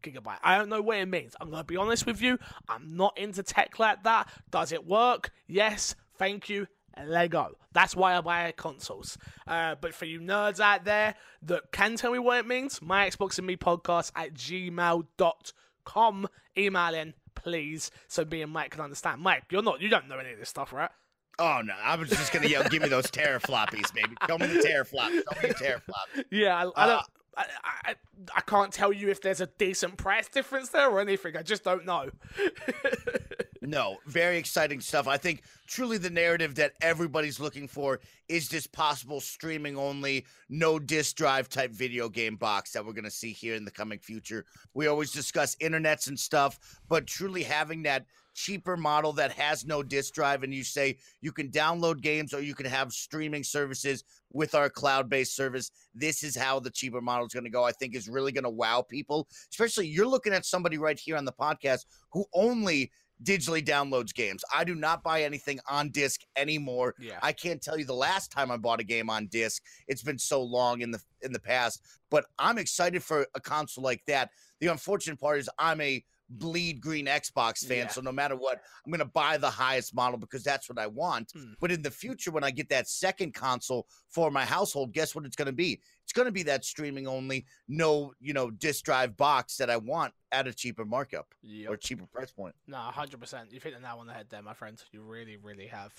gigabyte. 0.06 0.40
I 0.44 0.58
don't 0.58 0.70
know 0.70 0.82
what 0.82 0.98
it 0.98 1.08
means. 1.08 1.36
I'm 1.40 1.50
going 1.50 1.62
to 1.62 1.66
be 1.66 1.78
honest 1.78 2.06
with 2.06 2.22
you. 2.22 2.38
I'm 2.70 2.96
not 2.96 3.18
into 3.18 3.44
tech 3.44 3.80
like 3.80 4.04
that. 4.04 4.30
Does 4.52 4.72
it 4.72 4.86
work? 4.86 5.32
Yes. 5.48 5.96
Thank 6.18 6.50
you. 6.50 6.68
Lego. 7.04 7.58
That's 7.74 7.96
why 7.96 8.16
I 8.16 8.22
buy 8.22 8.54
consoles. 8.56 9.18
Uh, 9.48 9.76
but 9.80 9.94
for 9.94 10.06
you 10.06 10.20
nerds 10.22 10.60
out 10.60 10.86
there 10.86 11.16
that 11.44 11.72
can 11.72 11.98
tell 11.98 12.12
me 12.12 12.20
what 12.20 12.40
it 12.40 12.48
means, 12.48 12.82
my 12.82 13.10
Xbox 13.10 13.38
and 13.38 13.48
me 13.48 13.58
podcast 13.58 14.12
at 14.16 14.34
gmail.com. 14.34 16.28
Email 16.58 16.94
in, 16.94 17.14
please, 17.36 17.92
so 18.08 18.24
me 18.24 18.42
and 18.42 18.52
Mike 18.54 18.72
can 18.72 18.82
understand. 18.82 19.22
Mike, 19.22 19.44
you're 19.52 19.62
not, 19.62 19.82
you 19.82 19.90
don't 19.90 20.08
know 20.08 20.18
any 20.18 20.32
of 20.32 20.40
this 20.40 20.48
stuff, 20.50 20.72
right? 20.72 20.90
Oh 21.38 21.62
no, 21.66 21.74
I 21.84 21.98
was 21.98 22.10
just 22.10 22.32
gonna 22.32 22.48
yell, 22.48 22.64
"Give 22.64 22.82
me 22.82 22.88
those 22.88 23.08
terafloppies, 23.12 23.94
baby! 23.94 24.16
Show 24.26 24.38
me 24.38 24.48
the 24.48 24.60
teraflops! 24.60 25.12
Show 25.12 25.42
me 25.44 25.50
the 25.50 25.54
teraflops!" 25.56 26.24
Yeah, 26.32 26.56
I, 26.56 26.84
I 26.84 26.88
don't. 26.88 27.00
Uh, 27.00 27.04
I, 27.38 27.96
I, 28.36 28.42
can't 28.42 28.72
tell 28.72 28.94
you 28.94 29.10
if 29.10 29.22
there's 29.22 29.42
a 29.42 29.48
decent 29.48 29.98
price 29.98 30.28
difference 30.30 30.70
there 30.70 30.90
or 30.90 31.00
anything. 31.00 31.36
I 31.36 31.44
just 31.44 31.64
don't 31.64 31.86
know. 31.86 32.10
No, 33.66 33.98
very 34.06 34.38
exciting 34.38 34.80
stuff. 34.80 35.08
I 35.08 35.18
think 35.18 35.42
truly 35.68 35.98
the 35.98 36.10
narrative 36.10 36.56
that 36.56 36.74
everybody's 36.82 37.40
looking 37.40 37.68
for 37.68 38.00
is 38.30 38.48
this 38.48 38.68
possible 38.68 39.20
streaming 39.20 39.78
only, 39.78 40.26
no 40.50 40.78
disk 40.78 41.16
drive 41.16 41.50
type 41.50 41.72
video 41.72 42.08
game 42.08 42.36
box 42.36 42.72
that 42.72 42.86
we're 42.86 42.94
going 42.94 43.06
to 43.06 43.12
see 43.12 43.32
here 43.32 43.56
in 43.56 43.66
the 43.66 43.72
coming 43.72 44.00
future. 44.00 44.46
We 44.74 44.88
always 44.88 45.12
discuss 45.12 45.56
internets 45.56 46.08
and 46.08 46.20
stuff, 46.20 46.60
but 46.88 47.08
truly 47.08 47.44
having 47.44 47.84
that 47.84 48.06
cheaper 48.36 48.78
model 48.78 49.14
that 49.14 49.32
has 49.32 49.66
no 49.66 49.82
disk 49.82 50.14
drive 50.14 50.44
and 50.44 50.54
you 50.54 50.64
say 50.64 50.98
you 51.22 51.32
can 51.32 51.50
download 51.50 52.02
games 52.02 52.34
or 52.34 52.42
you 52.42 52.54
can 52.54 52.66
have 52.66 52.92
streaming 52.92 53.44
services 53.44 54.04
with 54.32 54.54
our 54.54 54.70
cloud-based 54.70 55.36
service 55.36 55.72
this 55.96 56.22
is 56.22 56.36
how 56.36 56.60
the 56.60 56.70
cheaper 56.70 57.02
model 57.02 57.26
is 57.26 57.34
going 57.34 57.46
to 57.46 57.50
go 57.50 57.64
i 57.64 57.72
think 57.72 57.96
is 57.96 58.10
really 58.10 58.32
going 58.32 58.44
to 58.44 58.50
wow 58.50 58.84
people 58.88 59.28
especially 59.50 59.88
you're 59.88 60.06
looking 60.06 60.34
at 60.34 60.46
somebody 60.46 60.78
right 60.78 61.00
here 61.00 61.16
on 61.16 61.26
the 61.26 61.32
podcast 61.32 61.86
who 62.12 62.26
only 62.34 62.92
digitally 63.24 63.64
downloads 63.64 64.14
games. 64.14 64.44
I 64.54 64.64
do 64.64 64.76
not 64.76 65.04
buy 65.04 65.24
anything 65.24 65.60
on 65.70 65.90
disc 65.90 66.22
anymore. 66.36 66.96
Yeah. 67.00 67.20
I 67.22 67.32
can't 67.32 67.62
tell 67.62 67.78
you 67.78 67.86
the 67.86 67.94
last 67.94 68.32
time 68.32 68.52
I 68.52 68.58
bought 68.58 68.80
a 68.80 68.84
game 68.84 69.10
on 69.10 69.28
disc. 69.28 69.64
It's 69.88 70.04
been 70.04 70.20
so 70.20 70.42
long 70.42 70.82
in 70.82 70.92
the 70.92 71.02
in 71.22 71.32
the 71.32 71.40
past, 71.40 71.82
but 72.12 72.26
I'm 72.38 72.58
excited 72.58 73.04
for 73.04 73.26
a 73.34 73.40
console 73.40 73.84
like 73.84 74.02
that. 74.08 74.32
The 74.60 74.68
unfortunate 74.68 75.20
part 75.20 75.40
is 75.40 75.50
I'm 75.58 75.82
a 75.82 76.04
bleed 76.30 76.82
green 76.82 77.06
Xbox 77.06 77.66
fan, 77.66 77.78
Yeah. 77.78 77.88
so 77.88 78.02
no 78.02 78.12
matter 78.12 78.36
what, 78.36 78.62
I'm 78.86 78.92
going 78.92 79.00
to 79.00 79.06
buy 79.06 79.38
the 79.38 79.50
highest 79.50 79.94
model 79.94 80.18
because 80.18 80.44
that's 80.44 80.68
what 80.70 80.80
I 80.80 80.88
want. 80.88 81.32
Hmm. 81.36 81.54
But 81.60 81.72
in 81.72 81.82
the 81.82 81.92
future 81.92 82.32
when 82.32 82.44
I 82.44 82.52
get 82.52 82.70
that 82.70 82.88
second 82.88 83.34
console 83.34 83.88
for 84.10 84.32
my 84.32 84.46
household, 84.46 84.92
guess 84.94 85.14
what 85.14 85.26
it's 85.26 85.36
going 85.36 85.46
to 85.48 85.52
be? 85.54 85.80
It's 86.06 86.14
going 86.14 86.28
to 86.28 86.32
be 86.32 86.44
that 86.44 86.64
streaming 86.64 87.08
only, 87.08 87.46
no, 87.68 88.14
you 88.20 88.32
know, 88.34 88.52
disc 88.52 88.86
drive 88.86 89.18
box 89.18 89.58
that 89.58 89.70
I 89.72 89.78
want 89.78 90.14
at 90.32 90.48
a 90.48 90.54
cheaper 90.54 90.84
markup 90.86 91.28
Yep. 91.44 91.70
or 91.72 91.78
cheaper 91.78 92.06
price 92.08 92.30
point. 92.32 92.54
No, 92.68 92.78
hundred 92.78 93.20
percent. 93.22 93.52
You've 93.52 93.64
hit 93.64 93.74
the 93.74 93.80
nail 93.80 93.98
on 94.02 94.08
the 94.08 94.14
head 94.14 94.28
there, 94.30 94.42
my 94.42 94.54
friend. 94.54 94.82
You 94.92 95.02
really, 95.02 95.38
really 95.38 95.68
have. 95.68 95.94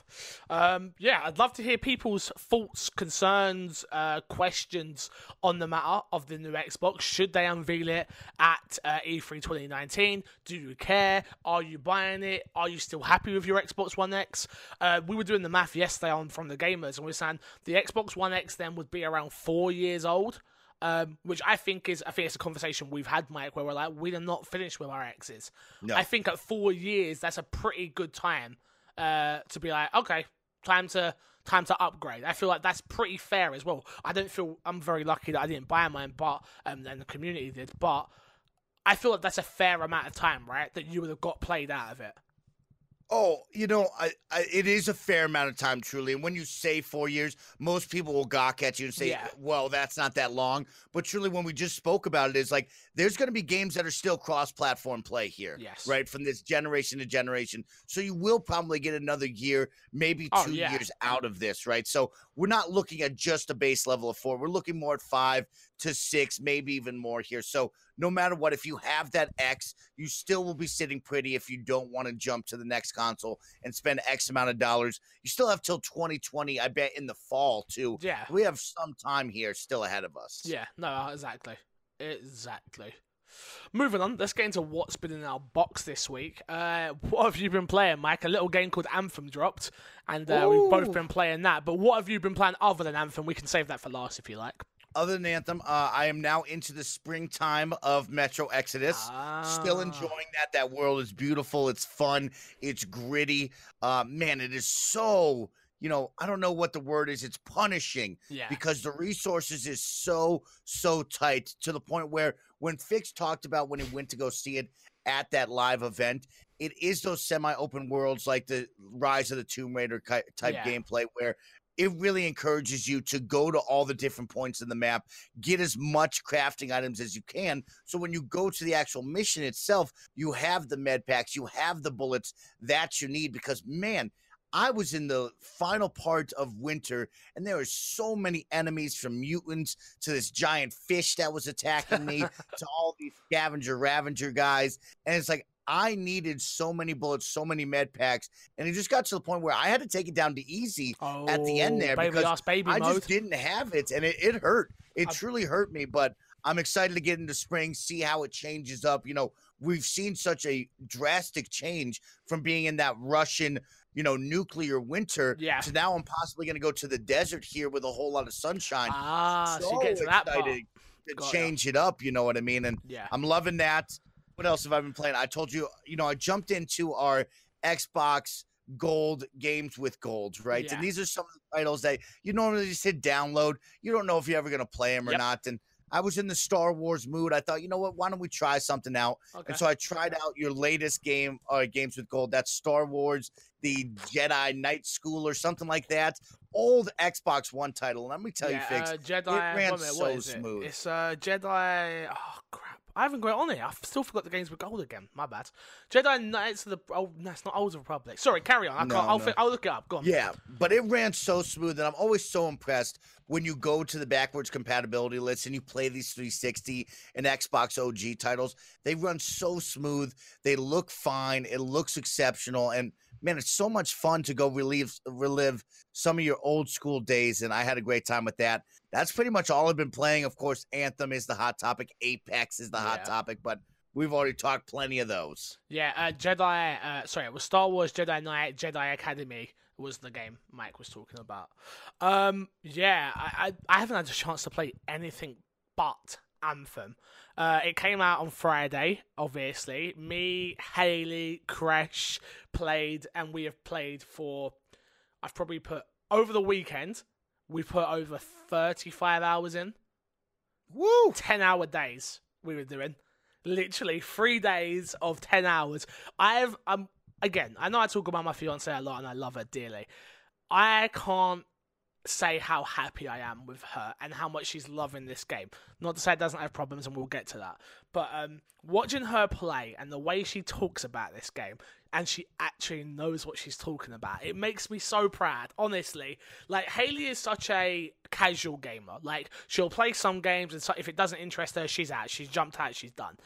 Um, 0.50 0.92
yeah, 0.98 1.22
I'd 1.24 1.38
love 1.38 1.54
to 1.54 1.62
hear 1.62 1.78
people's 1.78 2.30
thoughts, 2.38 2.90
concerns, 2.90 3.84
uh, 3.90 4.20
questions 4.28 5.10
on 5.42 5.58
the 5.58 5.66
matter 5.66 6.02
of 6.12 6.26
the 6.26 6.38
new 6.38 6.52
Xbox. 6.52 7.00
Should 7.00 7.32
they 7.32 7.46
unveil 7.46 7.88
it 7.88 8.08
at 8.38 8.78
uh, 8.84 8.98
E3 9.06 9.40
2019? 9.42 10.22
Do 10.44 10.56
you 10.56 10.74
care? 10.76 11.24
Are 11.44 11.62
you 11.62 11.78
buying 11.78 12.22
it? 12.22 12.42
Are 12.54 12.68
you 12.68 12.78
still 12.78 13.00
happy 13.02 13.32
with 13.34 13.46
your 13.46 13.60
Xbox 13.60 13.96
One 13.96 14.12
X? 14.12 14.46
Uh, 14.80 15.00
we 15.06 15.16
were 15.16 15.24
doing 15.24 15.42
the 15.42 15.48
math 15.48 15.74
yesterday 15.74 16.12
on 16.12 16.28
from 16.28 16.48
the 16.48 16.56
gamers, 16.56 16.98
and 16.98 17.06
we 17.06 17.10
are 17.10 17.14
saying 17.14 17.38
the 17.64 17.74
Xbox 17.74 18.14
One 18.16 18.32
X 18.34 18.54
then 18.56 18.74
would 18.76 18.90
be 18.90 19.04
around 19.04 19.32
four 19.32 19.72
years 19.72 19.95
old 20.04 20.40
um, 20.82 21.18
which 21.22 21.40
I 21.46 21.56
think 21.56 21.88
is 21.88 22.04
I 22.06 22.10
think 22.10 22.26
it's 22.26 22.36
a 22.36 22.38
conversation 22.38 22.90
we've 22.90 23.06
had, 23.06 23.30
Mike, 23.30 23.56
where 23.56 23.64
we're 23.64 23.72
like, 23.72 23.92
we 23.96 24.14
are 24.14 24.20
not 24.20 24.46
finished 24.46 24.78
with 24.78 24.88
our 24.88 25.02
exes. 25.02 25.50
No. 25.82 25.94
I 25.94 26.02
think 26.02 26.28
at 26.28 26.38
four 26.38 26.72
years, 26.72 27.20
that's 27.20 27.38
a 27.38 27.42
pretty 27.42 27.88
good 27.88 28.12
time 28.12 28.56
uh, 28.98 29.38
to 29.48 29.60
be 29.60 29.70
like, 29.70 29.94
okay, 29.94 30.26
time 30.64 30.88
to 30.88 31.14
time 31.44 31.64
to 31.64 31.80
upgrade. 31.80 32.24
I 32.24 32.32
feel 32.32 32.48
like 32.48 32.62
that's 32.62 32.80
pretty 32.80 33.16
fair 33.16 33.54
as 33.54 33.64
well. 33.64 33.86
I 34.04 34.12
don't 34.12 34.30
feel 34.30 34.58
I'm 34.66 34.80
very 34.80 35.04
lucky 35.04 35.32
that 35.32 35.40
I 35.40 35.46
didn't 35.46 35.68
buy 35.68 35.88
mine, 35.88 36.12
but 36.16 36.44
um, 36.66 36.86
and 36.86 37.00
the 37.00 37.06
community 37.06 37.50
did, 37.50 37.72
but 37.78 38.08
I 38.84 38.96
feel 38.96 39.12
like 39.12 39.22
that's 39.22 39.38
a 39.38 39.42
fair 39.42 39.82
amount 39.82 40.06
of 40.06 40.12
time, 40.12 40.44
right? 40.46 40.72
That 40.74 40.86
you 40.86 41.00
would 41.00 41.10
have 41.10 41.20
got 41.20 41.40
played 41.40 41.70
out 41.70 41.92
of 41.92 42.00
it. 42.00 42.12
Oh, 43.08 43.42
you 43.52 43.68
know, 43.68 43.88
I, 44.00 44.10
I, 44.32 44.44
it 44.52 44.66
is 44.66 44.88
a 44.88 44.94
fair 44.94 45.26
amount 45.26 45.48
of 45.48 45.56
time, 45.56 45.80
truly. 45.80 46.12
And 46.12 46.24
when 46.24 46.34
you 46.34 46.44
say 46.44 46.80
four 46.80 47.08
years, 47.08 47.36
most 47.60 47.88
people 47.88 48.12
will 48.12 48.24
gawk 48.24 48.64
at 48.64 48.80
you 48.80 48.86
and 48.86 48.94
say, 48.94 49.10
Yeah. 49.10 49.28
well, 49.38 49.68
that's 49.68 49.96
not 49.96 50.12
that 50.16 50.32
long. 50.32 50.66
But 50.92 51.04
truly, 51.04 51.28
when 51.28 51.44
we 51.44 51.52
just 51.52 51.76
spoke 51.76 52.06
about 52.06 52.30
it, 52.30 52.36
is 52.36 52.50
like 52.50 52.68
there's 52.96 53.16
going 53.16 53.28
to 53.28 53.32
be 53.32 53.42
games 53.42 53.74
that 53.74 53.86
are 53.86 53.92
still 53.92 54.16
cross 54.18 54.50
platform 54.50 55.02
play 55.04 55.28
here. 55.28 55.56
Yes. 55.60 55.86
Right. 55.86 56.08
From 56.08 56.24
this 56.24 56.42
generation 56.42 56.98
to 56.98 57.06
generation. 57.06 57.62
So 57.86 58.00
you 58.00 58.12
will 58.12 58.40
probably 58.40 58.80
get 58.80 58.94
another 58.94 59.26
year, 59.26 59.70
maybe 59.92 60.28
Oh, 60.32 60.44
two 60.44 60.54
yeah. 60.54 60.72
years 60.72 60.90
out 61.00 61.24
of 61.24 61.38
this. 61.38 61.64
Right. 61.64 61.86
So 61.86 62.10
we're 62.36 62.46
not 62.46 62.70
looking 62.70 63.02
at 63.02 63.16
just 63.16 63.50
a 63.50 63.54
base 63.54 63.86
level 63.86 64.10
of 64.10 64.16
four. 64.16 64.38
We're 64.38 64.48
looking 64.48 64.78
more 64.78 64.94
at 64.94 65.00
five 65.00 65.46
to 65.80 65.94
six, 65.94 66.38
maybe 66.38 66.74
even 66.74 66.96
more 66.96 67.20
here. 67.20 67.42
So 67.42 67.72
no 67.98 68.10
matter 68.10 68.34
what, 68.34 68.52
if 68.52 68.66
you 68.66 68.76
have 68.76 69.10
that 69.12 69.30
X, 69.38 69.74
you 69.96 70.06
still 70.06 70.44
will 70.44 70.54
be 70.54 70.66
sitting 70.66 71.00
pretty 71.00 71.34
if 71.34 71.48
you 71.50 71.58
don't 71.58 71.90
want 71.90 72.08
to 72.08 72.14
jump 72.14 72.46
to 72.46 72.56
the 72.56 72.64
next 72.64 72.92
console 72.92 73.40
and 73.64 73.74
spend 73.74 74.00
X 74.06 74.30
amount 74.30 74.50
of 74.50 74.58
dollars. 74.58 75.00
You 75.22 75.30
still 75.30 75.48
have 75.48 75.62
till 75.62 75.80
2020, 75.80 76.60
I 76.60 76.68
bet, 76.68 76.92
in 76.96 77.06
the 77.06 77.14
fall, 77.14 77.64
too. 77.70 77.98
Yeah. 78.00 78.24
We 78.30 78.42
have 78.42 78.58
some 78.58 78.94
time 79.02 79.28
here 79.28 79.54
still 79.54 79.84
ahead 79.84 80.04
of 80.04 80.16
us. 80.16 80.42
Yeah, 80.44 80.66
no, 80.76 81.08
exactly. 81.12 81.56
Exactly. 81.98 82.92
Moving 83.72 84.00
on, 84.00 84.16
let's 84.16 84.32
get 84.32 84.46
into 84.46 84.60
what's 84.62 84.96
been 84.96 85.12
in 85.12 85.24
our 85.24 85.40
box 85.40 85.82
this 85.82 86.08
week. 86.08 86.42
Uh, 86.48 86.90
what 87.10 87.24
have 87.24 87.36
you 87.36 87.50
been 87.50 87.66
playing, 87.66 87.98
Mike? 88.00 88.24
A 88.24 88.28
little 88.28 88.48
game 88.48 88.70
called 88.70 88.86
Anthem 88.94 89.28
dropped, 89.28 89.70
and 90.08 90.30
uh, 90.30 90.46
we've 90.50 90.70
both 90.70 90.92
been 90.92 91.08
playing 91.08 91.42
that. 91.42 91.64
But 91.64 91.74
what 91.78 91.96
have 91.96 92.08
you 92.08 92.20
been 92.20 92.34
playing 92.34 92.54
other 92.60 92.84
than 92.84 92.94
Anthem? 92.96 93.26
We 93.26 93.34
can 93.34 93.46
save 93.46 93.68
that 93.68 93.80
for 93.80 93.90
last 93.90 94.18
if 94.18 94.28
you 94.30 94.36
like. 94.38 94.62
Other 94.94 95.12
than 95.12 95.26
Anthem, 95.26 95.60
uh, 95.66 95.90
I 95.92 96.06
am 96.06 96.22
now 96.22 96.42
into 96.44 96.72
the 96.72 96.82
springtime 96.82 97.74
of 97.82 98.08
Metro 98.08 98.46
Exodus. 98.46 98.96
Still 99.42 99.78
Ah. 99.78 99.82
enjoying 99.82 100.26
that. 100.38 100.52
That 100.54 100.70
world 100.70 101.00
is 101.00 101.12
beautiful. 101.12 101.68
It's 101.68 101.84
fun. 101.84 102.30
It's 102.62 102.84
gritty. 102.86 103.52
Uh, 103.82 104.04
man, 104.08 104.40
it 104.40 104.54
is 104.54 104.64
so, 104.64 105.50
you 105.80 105.90
know, 105.90 106.12
I 106.18 106.26
don't 106.26 106.40
know 106.40 106.52
what 106.52 106.72
the 106.72 106.80
word 106.80 107.10
is. 107.10 107.24
It's 107.24 107.36
punishing. 107.36 108.16
Yeah. 108.30 108.48
because 108.48 108.82
the 108.82 108.92
resources 108.92 109.66
is 109.66 109.82
so 109.82 110.44
so 110.64 111.02
tight 111.02 111.54
to 111.60 111.72
the 111.72 111.80
point 111.80 112.08
where 112.08 112.36
when 112.58 112.76
Fix 112.76 113.12
talked 113.12 113.44
about 113.44 113.68
when 113.68 113.80
he 113.80 113.94
went 113.94 114.08
to 114.10 114.16
go 114.16 114.30
see 114.30 114.56
it 114.58 114.68
at 115.04 115.30
that 115.30 115.48
live 115.48 115.82
event, 115.82 116.26
it 116.58 116.72
is 116.80 117.02
those 117.02 117.22
semi-open 117.22 117.88
worlds 117.88 118.26
like 118.26 118.46
the 118.46 118.66
Rise 118.80 119.30
of 119.30 119.36
the 119.36 119.44
Tomb 119.44 119.74
Raider 119.74 120.00
type 120.00 120.24
Yeah. 120.40 120.64
gameplay 120.64 121.04
where 121.14 121.36
it 121.76 121.92
really 121.92 122.26
encourages 122.26 122.88
you 122.88 123.02
to 123.02 123.20
go 123.20 123.50
to 123.50 123.58
all 123.58 123.84
the 123.84 123.92
different 123.92 124.30
points 124.30 124.62
in 124.62 124.68
the 124.68 124.74
map, 124.74 125.04
get 125.42 125.60
as 125.60 125.76
much 125.76 126.24
crafting 126.24 126.72
items 126.72 127.00
as 127.00 127.14
you 127.14 127.20
can. 127.26 127.62
So 127.84 127.98
when 127.98 128.14
you 128.14 128.22
go 128.22 128.48
to 128.48 128.64
the 128.64 128.72
actual 128.72 129.02
mission 129.02 129.42
itself, 129.42 129.92
you 130.14 130.32
have 130.32 130.68
the 130.68 130.78
med 130.78 131.06
packs, 131.06 131.36
you 131.36 131.44
have 131.46 131.82
the 131.82 131.90
bullets 131.90 132.32
that 132.62 133.02
you 133.02 133.08
need. 133.08 133.32
Because 133.32 133.62
man, 133.66 134.10
I 134.56 134.70
was 134.70 134.94
in 134.94 135.06
the 135.06 135.30
final 135.38 135.90
part 135.90 136.32
of 136.32 136.58
winter 136.58 137.10
and 137.36 137.46
there 137.46 137.56
were 137.56 137.66
so 137.66 138.16
many 138.16 138.46
enemies 138.52 138.94
from 138.94 139.20
mutants 139.20 139.76
to 140.00 140.12
this 140.12 140.30
giant 140.30 140.72
fish 140.72 141.14
that 141.16 141.30
was 141.30 141.46
attacking 141.46 142.06
me 142.06 142.20
to 142.56 142.66
all 142.66 142.96
these 142.98 143.12
scavenger 143.26 143.76
ravager 143.76 144.32
guys. 144.32 144.78
And 145.04 145.14
it's 145.14 145.28
like 145.28 145.46
i 145.68 145.96
needed 145.96 146.40
so 146.40 146.72
many 146.72 146.92
bullets 146.92 147.26
so 147.26 147.44
many 147.44 147.64
med 147.64 147.92
packs 147.92 148.30
and 148.56 148.68
it 148.68 148.72
just 148.72 148.88
got 148.88 149.04
to 149.04 149.16
the 149.16 149.20
point 149.20 149.42
where 149.42 149.52
i 149.52 149.66
had 149.66 149.80
to 149.80 149.88
take 149.88 150.06
it 150.06 150.14
down 150.14 150.32
to 150.32 150.48
easy 150.48 150.94
at 151.02 151.44
the 151.44 151.60
end 151.60 151.74
Oh, 151.82 151.86
there 151.86 151.96
baby 151.96 152.10
because 152.16 152.40
i 152.46 152.78
mode. 152.78 152.94
just 152.94 153.08
didn't 153.08 153.34
have 153.34 153.74
it 153.74 153.90
and 153.90 154.04
it, 154.04 154.14
it 154.22 154.36
hurt. 154.36 154.70
It 154.94 155.08
I'm- 155.08 155.14
truly 155.16 155.42
hurt 155.42 155.72
me 155.72 155.84
but 155.84 156.14
i'm 156.44 156.60
excited 156.60 156.94
to 156.94 157.00
get 157.00 157.18
into 157.18 157.34
spring 157.34 157.74
see 157.74 157.98
how 158.00 158.22
it 158.22 158.30
changes 158.30 158.84
up. 158.84 159.08
You 159.08 159.14
know 159.14 159.32
we've 159.58 159.82
seen 159.84 160.14
such 160.14 160.46
a 160.46 160.68
drastic 160.86 161.50
change 161.50 162.00
from 162.28 162.42
being 162.42 162.66
in 162.66 162.76
that 162.76 162.94
russian 163.00 163.58
you 163.96 164.02
know 164.04 164.14
nuclear 164.16 164.78
winter 164.78 165.36
Yeah. 165.40 165.58
So 165.60 165.72
now 165.72 165.94
i'm 165.96 166.04
possibly 166.04 166.46
going 166.46 166.54
to 166.54 166.60
go 166.60 166.70
to 166.70 166.86
the 166.86 166.98
desert 166.98 167.44
here 167.44 167.68
with 167.68 167.82
a 167.84 167.90
whole 167.90 168.12
lot 168.12 168.26
of 168.28 168.34
sunshine 168.34 168.90
Ah, 168.92 169.58
so, 169.60 169.72
you 169.72 169.82
get 169.82 169.96
to 169.96 170.04
that 170.04 170.26
part. 170.26 170.44
to 170.44 170.60
Got 171.16 171.32
change 171.32 171.66
it 171.66 171.76
up 171.76 172.02
you 172.02 172.12
know 172.12 172.22
what 172.22 172.36
i 172.36 172.40
mean 172.40 172.64
and 172.66 172.78
Yeah. 172.86 173.08
I'm 173.10 173.22
loving 173.24 173.56
that. 173.58 173.98
What 174.36 174.46
else 174.46 174.64
have 174.64 174.72
I 174.74 174.80
been 174.82 174.92
playing? 174.92 175.14
I 175.16 175.24
told 175.24 175.50
you, 175.50 175.66
you 175.86 175.96
know, 175.96 176.06
I 176.06 176.14
jumped 176.14 176.50
into 176.50 176.92
our 176.92 177.24
Xbox 177.64 178.44
Gold 178.76 179.24
games 179.38 179.78
with 179.78 179.98
gold, 180.00 180.44
right? 180.44 180.64
Yeah. 180.64 180.74
And 180.74 180.84
these 180.84 180.98
are 180.98 181.06
some 181.06 181.24
of 181.24 181.30
the 181.50 181.56
titles 181.58 181.80
that 181.82 182.00
you 182.24 182.32
normally 182.34 182.66
just 182.68 182.82
hit 182.84 183.00
download. 183.00 183.54
You 183.80 183.92
don't 183.92 184.06
know 184.06 184.18
if 184.18 184.26
you're 184.28 184.36
ever 184.38 184.50
going 184.50 184.60
to 184.60 184.66
play 184.66 184.94
them 184.96 185.08
or 185.08 185.12
Yep. 185.12 185.18
not. 185.20 185.46
And 185.46 185.58
I 185.92 186.00
was 186.00 186.18
in 186.18 186.26
the 186.26 186.34
Star 186.34 186.72
Wars 186.72 187.06
mood. 187.06 187.32
I 187.32 187.40
thought, 187.40 187.62
you 187.62 187.68
know 187.68 187.78
what? 187.78 187.96
Why 187.96 188.10
don't 188.10 188.18
we 188.18 188.28
try 188.28 188.58
something 188.58 188.96
out? 188.96 189.18
Okay. 189.34 189.44
And 189.48 189.56
so 189.56 189.66
I 189.66 189.74
tried 189.74 190.14
out 190.14 190.36
your 190.36 190.50
latest 190.50 191.02
game, 191.02 191.38
uh, 191.48 191.66
games 191.70 191.96
with 191.96 192.08
gold. 192.08 192.32
That's 192.32 192.50
Star 192.50 192.86
Wars, 192.86 193.30
the 193.62 193.88
Jedi 194.12 194.56
Night 194.56 194.84
School, 194.84 195.26
or 195.26 195.34
something 195.34 195.68
like 195.68 195.86
that. 195.88 196.18
Old 196.54 196.90
Xbox 196.98 197.52
One 197.52 197.72
title. 197.72 198.04
And 198.04 198.10
let 198.10 198.20
me 198.22 198.30
tell 198.32 198.50
you, 198.50 198.58
Fix, 198.68 198.90
uh, 198.90 198.96
Jedi. 198.96 199.26
ran 199.26 199.56
minute, 199.56 199.80
so 199.80 200.06
it? 200.06 200.22
smooth. 200.22 200.64
It's 200.64 200.86
uh, 200.86 201.14
Jedi. 201.20 202.08
Oh 202.10 202.38
crap! 202.50 202.65
I 202.96 203.02
haven't 203.02 203.20
got 203.20 203.28
it 203.28 203.34
on 203.34 203.54
here. 203.54 203.62
I've 203.62 203.78
still 203.82 204.02
forgot 204.02 204.24
the 204.24 204.30
games 204.30 204.50
with 204.50 204.58
gold 204.58 204.80
again. 204.80 205.08
My 205.14 205.26
bad. 205.26 205.50
Jedi 205.90 206.24
Knights 206.24 206.64
of 206.64 206.70
the. 206.70 206.78
Oh, 206.90 207.10
no, 207.18 207.30
it's 207.30 207.44
not 207.44 207.54
Old 207.54 207.74
Republic. 207.74 208.18
Sorry, 208.18 208.40
carry 208.40 208.68
on. 208.68 208.76
I 208.76 208.84
No, 208.84 208.94
can't. 208.94 209.08
I'll, 209.08 209.18
no. 209.18 209.32
I'll 209.36 209.50
look 209.50 209.66
it 209.66 209.72
up. 209.72 209.86
Go 209.88 209.98
on. 209.98 210.04
Yeah, 210.04 210.32
but 210.58 210.72
it 210.72 210.82
ran 210.84 211.12
so 211.12 211.42
smooth, 211.42 211.78
and 211.78 211.86
I'm 211.86 211.94
always 211.98 212.24
so 212.24 212.48
impressed 212.48 212.98
when 213.26 213.44
you 213.44 213.54
go 213.54 213.84
to 213.84 213.98
the 213.98 214.06
backwards 214.06 214.48
compatibility 214.48 215.18
list 215.18 215.44
and 215.44 215.54
you 215.54 215.60
play 215.60 215.90
these 215.90 216.12
360 216.12 216.88
and 217.14 217.26
Xbox 217.26 217.78
OG 217.78 218.18
titles. 218.18 218.56
They 218.84 218.94
run 218.94 219.18
so 219.18 219.58
smooth. 219.58 220.14
They 220.42 220.56
look 220.56 220.90
fine. 220.90 221.44
It 221.44 221.60
looks 221.60 221.98
exceptional, 221.98 222.70
and 222.70 222.92
man, 223.20 223.36
it's 223.36 223.50
so 223.50 223.68
much 223.68 223.94
fun 223.94 224.22
to 224.22 224.32
go 224.32 224.48
relive 224.48 224.98
relive 225.06 225.62
some 225.92 226.18
of 226.18 226.24
your 226.24 226.38
old 226.42 226.70
school 226.70 227.00
days. 227.00 227.42
And 227.42 227.52
I 227.52 227.62
had 227.62 227.76
a 227.76 227.82
great 227.82 228.06
time 228.06 228.24
with 228.24 228.38
that. 228.38 228.62
That's 228.96 229.12
pretty 229.12 229.28
much 229.30 229.50
all 229.50 229.68
I've 229.68 229.76
been 229.76 229.90
playing. 229.90 230.24
Of 230.24 230.36
course, 230.36 230.64
Anthem 230.72 231.12
is 231.12 231.26
the 231.26 231.34
hot 231.34 231.58
topic. 231.58 231.94
Apex 232.00 232.60
is 232.60 232.70
the 232.70 232.78
hot 232.78 233.04
topic, 233.04 233.40
but 233.42 233.60
we've 233.92 234.14
already 234.14 234.32
talked 234.32 234.70
plenty 234.70 235.00
of 235.00 235.08
those. 235.08 235.58
Yeah, 235.68 235.92
uh, 235.94 236.12
Jedi. 236.12 236.78
Uh, 236.82 237.04
sorry, 237.04 237.26
it 237.26 237.32
was 237.34 237.44
Star 237.44 237.68
Wars 237.68 237.92
Jedi 237.92 238.22
Knight 238.22 238.56
Jedi 238.56 238.94
Academy 238.94 239.50
was 239.76 239.98
the 239.98 240.10
game 240.10 240.38
Mike 240.50 240.78
was 240.78 240.88
talking 240.88 241.20
about. 241.20 241.50
Um, 242.00 242.48
yeah, 242.62 243.10
I, 243.14 243.52
I 243.68 243.76
I 243.76 243.80
haven't 243.80 243.96
had 243.96 244.08
a 244.08 244.12
chance 244.12 244.44
to 244.44 244.50
play 244.50 244.72
anything 244.88 245.36
but 245.76 246.16
Anthem. 246.42 246.96
Uh, 247.36 247.60
it 247.66 247.76
came 247.76 248.00
out 248.00 248.20
on 248.20 248.30
Friday, 248.30 249.02
obviously. 249.18 249.92
Me, 249.98 250.56
Haley, 250.74 251.42
Crash 251.46 252.18
played, 252.54 253.06
and 253.14 253.34
we 253.34 253.44
have 253.44 253.62
played 253.62 254.02
for. 254.02 254.54
I've 255.22 255.34
probably 255.34 255.58
put 255.58 255.82
over 256.10 256.32
the 256.32 256.40
weekend. 256.40 257.02
We 257.48 257.62
put 257.62 257.88
over 257.88 258.18
thirty-five 258.18 259.22
hours 259.22 259.54
in. 259.54 259.74
Woo! 260.72 261.12
10 261.14 261.42
hour 261.42 261.64
days 261.64 262.20
we 262.42 262.56
were 262.56 262.64
doing 262.64 262.96
literally 263.44 264.00
three 264.00 264.40
days 264.40 264.96
of 265.00 265.20
10 265.20 265.46
hours 265.46 265.86
i've 266.18 266.56
i'm 266.66 266.80
um, 266.80 266.88
again, 267.22 267.56
I 267.58 267.68
know 267.68 267.80
I 267.80 267.86
talk 267.86 268.08
about 268.08 268.24
my 268.24 268.32
fiance 268.32 268.72
a 268.72 268.80
lot 268.80 268.98
and 268.98 269.06
I 269.06 269.12
love 269.12 269.34
her 269.34 269.44
dearly. 269.44 269.86
I 270.50 270.88
can't 270.92 271.44
say 272.08 272.38
how 272.38 272.64
happy 272.64 273.08
I 273.08 273.18
am 273.18 273.46
with 273.46 273.62
her 273.62 273.94
and 274.00 274.12
how 274.14 274.28
much 274.28 274.46
she's 274.46 274.68
loving 274.68 275.06
this 275.06 275.24
game. 275.24 275.50
Not 275.80 275.96
to 275.96 276.00
say 276.00 276.12
it 276.12 276.18
doesn't 276.18 276.40
have 276.40 276.52
problems, 276.52 276.86
and 276.86 276.96
we'll 276.96 277.06
get 277.06 277.26
to 277.28 277.38
that. 277.38 277.60
But 277.92 278.08
um, 278.14 278.40
watching 278.66 279.04
her 279.04 279.26
play 279.26 279.74
and 279.78 279.90
the 279.90 279.98
way 279.98 280.24
she 280.24 280.42
talks 280.42 280.84
about 280.84 281.14
this 281.14 281.30
game, 281.30 281.56
and 281.92 282.06
she 282.06 282.26
actually 282.40 282.84
knows 282.84 283.24
what 283.24 283.38
she's 283.38 283.56
talking 283.56 283.94
about, 283.94 284.24
it 284.24 284.36
makes 284.36 284.70
me 284.70 284.78
so 284.78 285.08
proud. 285.08 285.48
Honestly, 285.58 286.18
like 286.48 286.68
Haley 286.68 287.06
is 287.06 287.18
such 287.18 287.48
a 287.50 287.92
casual 288.10 288.56
gamer. 288.58 288.98
Like 289.02 289.30
she'll 289.46 289.70
play 289.70 289.92
some 289.92 290.20
games, 290.20 290.52
and 290.52 290.62
so 290.62 290.74
if 290.76 290.88
it 290.88 290.96
doesn't 290.96 291.18
interest 291.18 291.54
her, 291.54 291.68
she's 291.68 291.90
out. 291.90 292.10
She's 292.10 292.28
jumped 292.28 292.60
out. 292.60 292.74
She's 292.74 292.92
done 292.92 293.16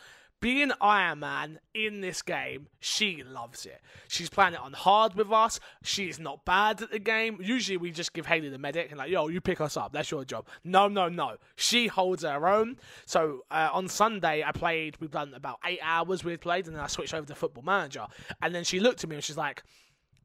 being 0.41 0.73
Iron 0.81 1.21
Man 1.21 1.61
in 1.75 2.01
this 2.01 2.23
game, 2.23 2.69
she 2.79 3.23
loves 3.23 3.67
it. 3.67 3.81
She's 4.09 4.31
playing 4.31 4.55
it 4.55 4.61
on 4.61 4.73
hard 4.73 5.15
with 5.15 5.31
us. 5.31 5.61
She's 5.83 6.19
not 6.19 6.45
bad 6.45 6.83
at 6.83 6.91
the 6.91 6.99
game. 6.99 7.39
Usually 7.41 7.77
we 7.77 7.91
just 7.91 8.13
give 8.13 8.27
Haley 8.27 8.49
the 8.49 8.59
medic 8.59 8.91
and 8.91 8.99
like, 8.99 9.11
yo, 9.11 9.29
you 9.29 9.41
pick 9.41 9.61
us 9.61 9.77
up. 9.77 9.93
That's 9.93 10.11
your 10.11 10.25
job. 10.25 10.47
No, 10.65 10.89
no, 10.89 11.09
no. 11.09 11.37
She 11.57 11.87
holds 11.89 12.23
her 12.23 12.49
own. 12.49 12.77
So 13.07 13.45
uh, 13.51 13.69
on 13.73 13.89
Sunday, 13.89 14.43
I 14.43 14.53
played, 14.53 14.97
we've 15.01 15.11
done 15.11 15.35
about 15.35 15.59
eight 15.65 15.81
hours 15.83 16.25
we've 16.25 16.41
played, 16.41 16.67
and 16.67 16.75
then 16.75 16.83
I 16.83 16.87
switched 16.87 17.15
over 17.15 17.27
to 17.27 17.35
Football 17.35 17.65
Manager. 17.65 18.07
And 18.41 18.55
then 18.55 18.65
she 18.65 18.81
looked 18.81 19.05
at 19.05 19.11
me 19.11 19.17
and 19.17 19.25
she's 19.25 19.37
like, 19.37 19.63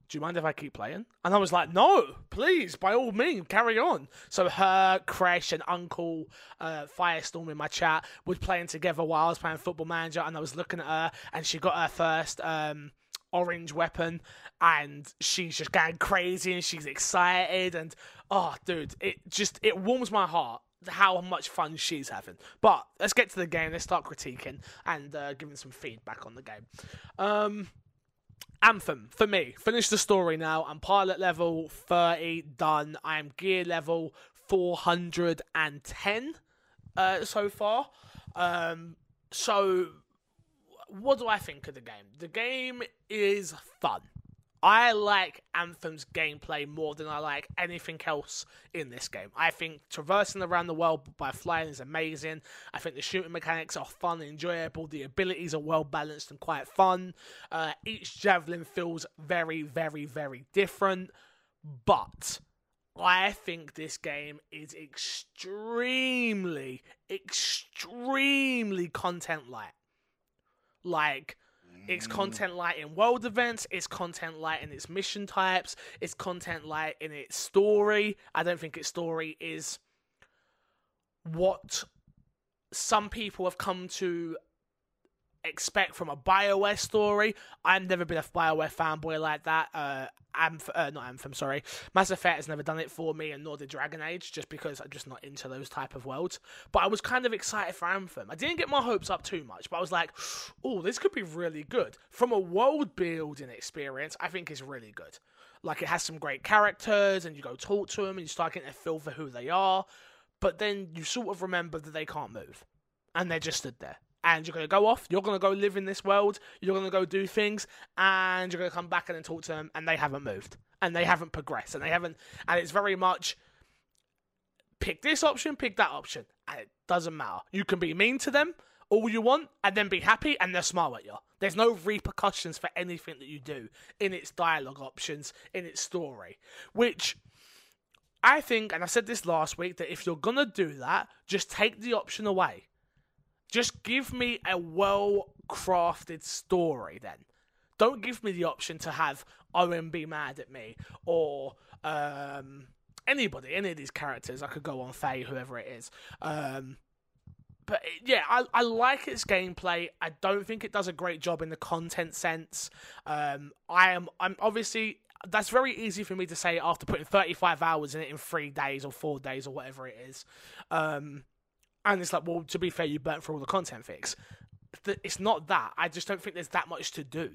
do 0.07 0.17
you 0.17 0.21
mind 0.21 0.37
if 0.37 0.45
I 0.45 0.53
keep 0.53 0.73
playing? 0.73 1.05
And 1.23 1.33
I 1.33 1.37
was 1.37 1.51
like, 1.51 1.73
no, 1.73 2.15
please, 2.29 2.75
by 2.75 2.93
all 2.93 3.11
means, 3.11 3.47
carry 3.47 3.77
on. 3.77 4.07
So 4.29 4.49
her, 4.49 4.99
Crash, 5.05 5.51
and 5.51 5.63
Uncle 5.67 6.25
uh, 6.59 6.85
Firestorm 6.97 7.49
in 7.49 7.57
my 7.57 7.67
chat 7.67 8.05
were 8.25 8.35
playing 8.35 8.67
together 8.67 9.03
while 9.03 9.25
I 9.25 9.29
was 9.29 9.39
playing 9.39 9.57
Football 9.57 9.87
Manager, 9.87 10.23
and 10.25 10.37
I 10.37 10.39
was 10.39 10.55
looking 10.55 10.79
at 10.79 10.85
her, 10.85 11.11
and 11.33 11.45
she 11.45 11.57
got 11.59 11.75
her 11.75 11.87
first 11.87 12.41
um, 12.41 12.91
orange 13.31 13.73
weapon, 13.73 14.21
and 14.61 15.11
she's 15.19 15.57
just 15.57 15.71
going 15.71 15.97
crazy, 15.97 16.53
and 16.53 16.63
she's 16.63 16.85
excited, 16.85 17.75
and 17.75 17.95
oh, 18.31 18.55
dude, 18.65 18.95
it 18.99 19.15
just 19.27 19.59
it 19.61 19.77
warms 19.77 20.11
my 20.11 20.27
heart 20.27 20.61
how 20.87 21.19
much 21.21 21.49
fun 21.49 21.75
she's 21.75 22.09
having. 22.09 22.37
But 22.61 22.85
let's 22.99 23.13
get 23.13 23.29
to 23.31 23.35
the 23.37 23.47
game. 23.47 23.71
Let's 23.71 23.83
start 23.83 24.05
critiquing 24.05 24.59
and 24.85 25.15
uh, 25.15 25.33
giving 25.33 25.55
some 25.55 25.71
feedback 25.71 26.25
on 26.25 26.35
the 26.35 26.41
game. 26.41 26.65
Um, 27.17 27.67
Anthem, 28.61 29.09
for 29.11 29.27
me, 29.27 29.55
finish 29.59 29.89
the 29.89 29.97
story 29.97 30.37
now. 30.37 30.65
I'm 30.65 30.79
pilot 30.79 31.19
level 31.19 31.69
30, 31.69 32.41
done. 32.57 32.97
I 33.03 33.19
am 33.19 33.31
gear 33.37 33.63
level 33.63 34.13
410 34.47 36.33
uh, 36.97 37.25
so 37.25 37.49
far. 37.49 37.89
Um, 38.35 38.95
so, 39.31 39.87
what 40.87 41.19
do 41.19 41.27
I 41.27 41.37
think 41.37 41.67
of 41.67 41.75
the 41.75 41.81
game? 41.81 42.05
The 42.17 42.27
game 42.27 42.81
is 43.09 43.53
fun. 43.79 44.01
I 44.63 44.93
like 44.93 45.43
Anthem's 45.53 46.05
gameplay 46.05 46.67
more 46.67 46.95
than 46.95 47.07
I 47.07 47.19
like 47.19 47.47
anything 47.57 47.99
else 48.05 48.45
in 48.73 48.89
this 48.89 49.07
game. 49.07 49.29
I 49.35 49.51
think 49.51 49.81
traversing 49.89 50.41
around 50.41 50.67
the 50.67 50.73
world 50.73 51.15
by 51.17 51.31
flying 51.31 51.69
is 51.69 51.79
amazing. 51.79 52.41
I 52.73 52.79
think 52.79 52.95
the 52.95 53.01
shooting 53.01 53.31
mechanics 53.31 53.77
are 53.77 53.85
fun 53.85 54.21
and 54.21 54.29
enjoyable. 54.29 54.87
The 54.87 55.03
abilities 55.03 55.53
are 55.53 55.59
well 55.59 55.83
balanced 55.83 56.31
and 56.31 56.39
quite 56.39 56.67
fun. 56.67 57.13
Uh, 57.51 57.73
each 57.85 58.19
javelin 58.19 58.63
feels 58.63 59.05
very, 59.19 59.61
very, 59.61 60.05
very 60.05 60.45
different. 60.51 61.11
But 61.85 62.39
I 62.97 63.31
think 63.33 63.73
this 63.73 63.97
game 63.97 64.39
is 64.51 64.73
extremely, 64.73 66.01
extremely 67.09 68.87
content 68.87 69.49
light. 69.49 69.73
Like, 70.83 71.37
it's 71.87 72.07
mm. 72.07 72.11
content 72.11 72.55
light 72.55 72.77
in 72.77 72.95
world 72.95 73.25
events, 73.25 73.67
it's 73.71 73.87
content 73.87 74.39
light 74.39 74.61
in 74.61 74.71
its 74.71 74.89
mission 74.89 75.27
types, 75.27 75.75
it's 76.01 76.13
content 76.13 76.65
light 76.65 76.95
in 76.99 77.11
its 77.11 77.35
story. 77.37 78.17
I 78.33 78.43
don't 78.43 78.59
think 78.59 78.77
its 78.77 78.87
story 78.87 79.37
is 79.39 79.79
what 81.31 81.83
some 82.71 83.09
people 83.09 83.45
have 83.45 83.57
come 83.57 83.87
to 83.87 84.37
expect 85.47 85.95
from 85.95 86.09
a 86.09 86.15
Bioware 86.15 86.77
story. 86.77 87.35
I've 87.63 87.87
never 87.87 88.05
been 88.05 88.17
a 88.17 88.23
Bioware 88.23 88.73
fanboy 88.73 89.19
like 89.19 89.43
that. 89.43 89.69
Uh, 89.73 90.07
Amph- 90.37 90.69
uh, 90.75 90.89
not 90.89 91.07
Anthem, 91.07 91.33
sorry. 91.33 91.63
Mass 91.93 92.11
Effect 92.11 92.35
has 92.37 92.47
never 92.47 92.63
done 92.63 92.79
it 92.79 92.91
for 92.91 93.13
me, 93.13 93.31
and 93.31 93.43
nor 93.43 93.57
did 93.57 93.69
Dragon 93.69 94.01
Age, 94.01 94.31
just 94.31 94.49
because 94.49 94.79
I'm 94.81 94.89
just 94.89 95.07
not 95.07 95.23
into 95.23 95.47
those 95.47 95.69
type 95.69 95.95
of 95.95 96.05
worlds. 96.05 96.39
But 96.71 96.83
I 96.83 96.87
was 96.87 97.01
kind 97.01 97.25
of 97.25 97.33
excited 97.33 97.75
for 97.75 97.87
Anthem. 97.87 98.29
I 98.29 98.35
didn't 98.35 98.57
get 98.57 98.69
my 98.69 98.81
hopes 98.81 99.09
up 99.09 99.23
too 99.23 99.43
much, 99.43 99.69
but 99.69 99.77
I 99.77 99.81
was 99.81 99.91
like, 99.91 100.11
oh, 100.63 100.81
this 100.81 100.99
could 100.99 101.13
be 101.13 101.23
really 101.23 101.63
good. 101.63 101.97
From 102.09 102.31
a 102.31 102.39
world 102.39 102.95
building 102.95 103.49
experience, 103.49 104.17
I 104.19 104.27
think 104.27 104.51
it's 104.51 104.61
really 104.61 104.91
good. 104.91 105.17
Like, 105.63 105.81
it 105.81 105.87
has 105.87 106.03
some 106.03 106.17
great 106.17 106.43
characters, 106.43 107.25
and 107.25 107.35
you 107.35 107.41
go 107.41 107.55
talk 107.55 107.89
to 107.89 108.01
them, 108.01 108.17
and 108.17 108.21
you 108.21 108.27
start 108.27 108.53
getting 108.53 108.69
a 108.69 108.73
feel 108.73 108.99
for 108.99 109.11
who 109.11 109.29
they 109.29 109.49
are. 109.49 109.85
But 110.41 110.59
then 110.59 110.89
you 110.93 111.03
sort 111.03 111.29
of 111.29 111.41
remember 111.41 111.79
that 111.79 111.93
they 111.93 112.05
can't 112.05 112.33
move, 112.33 112.65
and 113.15 113.31
they 113.31 113.39
just 113.39 113.59
stood 113.59 113.75
there 113.79 113.97
and 114.25 114.45
you're 114.45 114.53
going 114.53 114.63
to 114.63 114.67
go 114.67 114.87
off, 114.87 115.05
you're 115.09 115.21
going 115.21 115.35
to 115.35 115.39
go 115.39 115.51
live 115.51 115.77
in 115.77 115.85
this 115.85 116.03
world, 116.03 116.39
you're 116.59 116.73
going 116.73 116.85
to 116.85 116.91
go 116.91 117.05
do 117.05 117.27
things, 117.27 117.67
and 117.97 118.51
you're 118.51 118.59
going 118.59 118.71
to 118.71 118.75
come 118.75 118.87
back 118.87 119.07
and 119.07 119.15
then 119.15 119.23
talk 119.23 119.43
to 119.43 119.49
them, 119.49 119.71
and 119.75 119.87
they 119.87 119.95
haven't 119.95 120.23
moved, 120.23 120.57
and 120.81 120.95
they 120.95 121.05
haven't 121.05 121.31
progressed, 121.31 121.75
and 121.75 121.83
they 121.83 121.89
haven't, 121.89 122.17
and 122.47 122.59
it's 122.59 122.71
very 122.71 122.95
much 122.95 123.37
pick 124.79 125.03
this 125.03 125.23
option, 125.23 125.55
pick 125.55 125.77
that 125.77 125.91
option, 125.91 126.25
and 126.47 126.59
it 126.59 126.69
doesn't 126.87 127.15
matter. 127.15 127.39
You 127.51 127.63
can 127.63 127.79
be 127.79 127.93
mean 127.93 128.17
to 128.19 128.31
them 128.31 128.55
all 128.89 129.09
you 129.09 129.21
want, 129.21 129.49
and 129.63 129.75
then 129.75 129.87
be 129.87 129.99
happy, 129.99 130.39
and 130.39 130.53
they'll 130.53 130.63
smile 130.63 130.95
at 130.95 131.05
you. 131.05 131.13
There's 131.39 131.55
no 131.55 131.73
repercussions 131.73 132.57
for 132.57 132.69
anything 132.75 133.15
that 133.19 133.27
you 133.27 133.39
do 133.39 133.69
in 133.99 134.13
its 134.13 134.31
dialogue 134.31 134.79
options, 134.79 135.33
in 135.53 135.65
its 135.65 135.79
story, 135.79 136.39
which. 136.73 137.15
I 138.27 138.41
think, 138.41 138.73
and 138.73 138.81
I 138.81 138.87
said 138.87 139.05
this 139.05 139.27
last 139.27 139.59
week, 139.59 139.77
that 139.77 139.91
if 139.91 140.07
you're 140.07 140.15
gonna 140.15 140.47
do 140.47 140.73
that, 140.79 141.09
just 141.27 141.51
take 141.51 141.79
the 141.79 141.93
option 141.93 142.25
away 142.25 142.63
just 143.55 143.83
give 143.83 144.11
me 144.11 144.37
a 144.45 144.57
well 144.57 145.29
crafted 145.47 146.21
story 146.21 146.99
then. 147.01 147.15
Don't 147.77 148.01
give 148.01 148.21
me 148.21 148.33
the 148.33 148.43
option 148.43 148.77
to 148.79 148.91
have 148.91 149.23
Owen 149.53 149.89
be 149.89 150.05
mad 150.05 150.39
at 150.39 150.51
me 150.51 150.75
or 151.05 151.53
um, 151.85 152.67
anybody, 153.07 153.55
any 153.55 153.71
of 153.71 153.77
these 153.77 153.91
characters. 153.91 154.43
I 154.43 154.47
could 154.47 154.63
go 154.63 154.81
on 154.81 154.91
Faye, 154.91 155.23
whoever 155.23 155.57
it 155.57 155.67
is. 155.67 155.89
Um, 156.21 156.75
but 157.65 157.81
yeah, 158.03 158.23
I, 158.29 158.43
I 158.53 158.61
like 158.63 159.07
its 159.07 159.23
gameplay. 159.23 159.87
I 160.01 160.09
don't 160.19 160.45
think 160.45 160.65
it 160.65 160.73
does 160.73 160.89
a 160.89 160.93
great 160.93 161.21
job 161.21 161.41
in 161.41 161.47
the 161.47 161.55
content 161.55 162.13
sense. 162.13 162.69
Um, 163.05 163.53
I 163.69 163.91
am 163.91 164.09
I'm 164.19 164.35
obviously 164.39 164.99
that's 165.29 165.47
very 165.47 165.73
easy 165.73 166.03
for 166.03 166.17
me 166.17 166.25
to 166.25 166.35
say 166.35 166.59
after 166.59 166.85
putting 166.85 167.05
35 167.05 167.61
hours 167.61 167.95
in 167.95 168.01
it 168.01 168.09
in 168.09 168.17
three 168.17 168.49
days 168.49 168.83
or 168.83 168.91
four 168.91 169.17
days 169.17 169.47
or 169.47 169.51
whatever 169.51 169.87
it 169.87 169.95
is. 170.09 170.25
Um, 170.69 171.23
and 171.85 172.01
it's 172.01 172.11
like, 172.11 172.27
well, 172.27 172.43
to 172.43 172.59
be 172.59 172.69
fair, 172.69 172.85
you 172.85 172.99
burnt 172.99 173.23
for 173.23 173.33
all 173.33 173.39
the 173.39 173.45
content 173.45 173.85
fix. 173.85 174.15
It's 175.03 175.19
not 175.19 175.47
that. 175.47 175.71
I 175.77 175.87
just 175.87 176.07
don't 176.07 176.21
think 176.21 176.33
there's 176.33 176.49
that 176.49 176.67
much 176.67 176.91
to 176.93 177.03
do. 177.03 177.31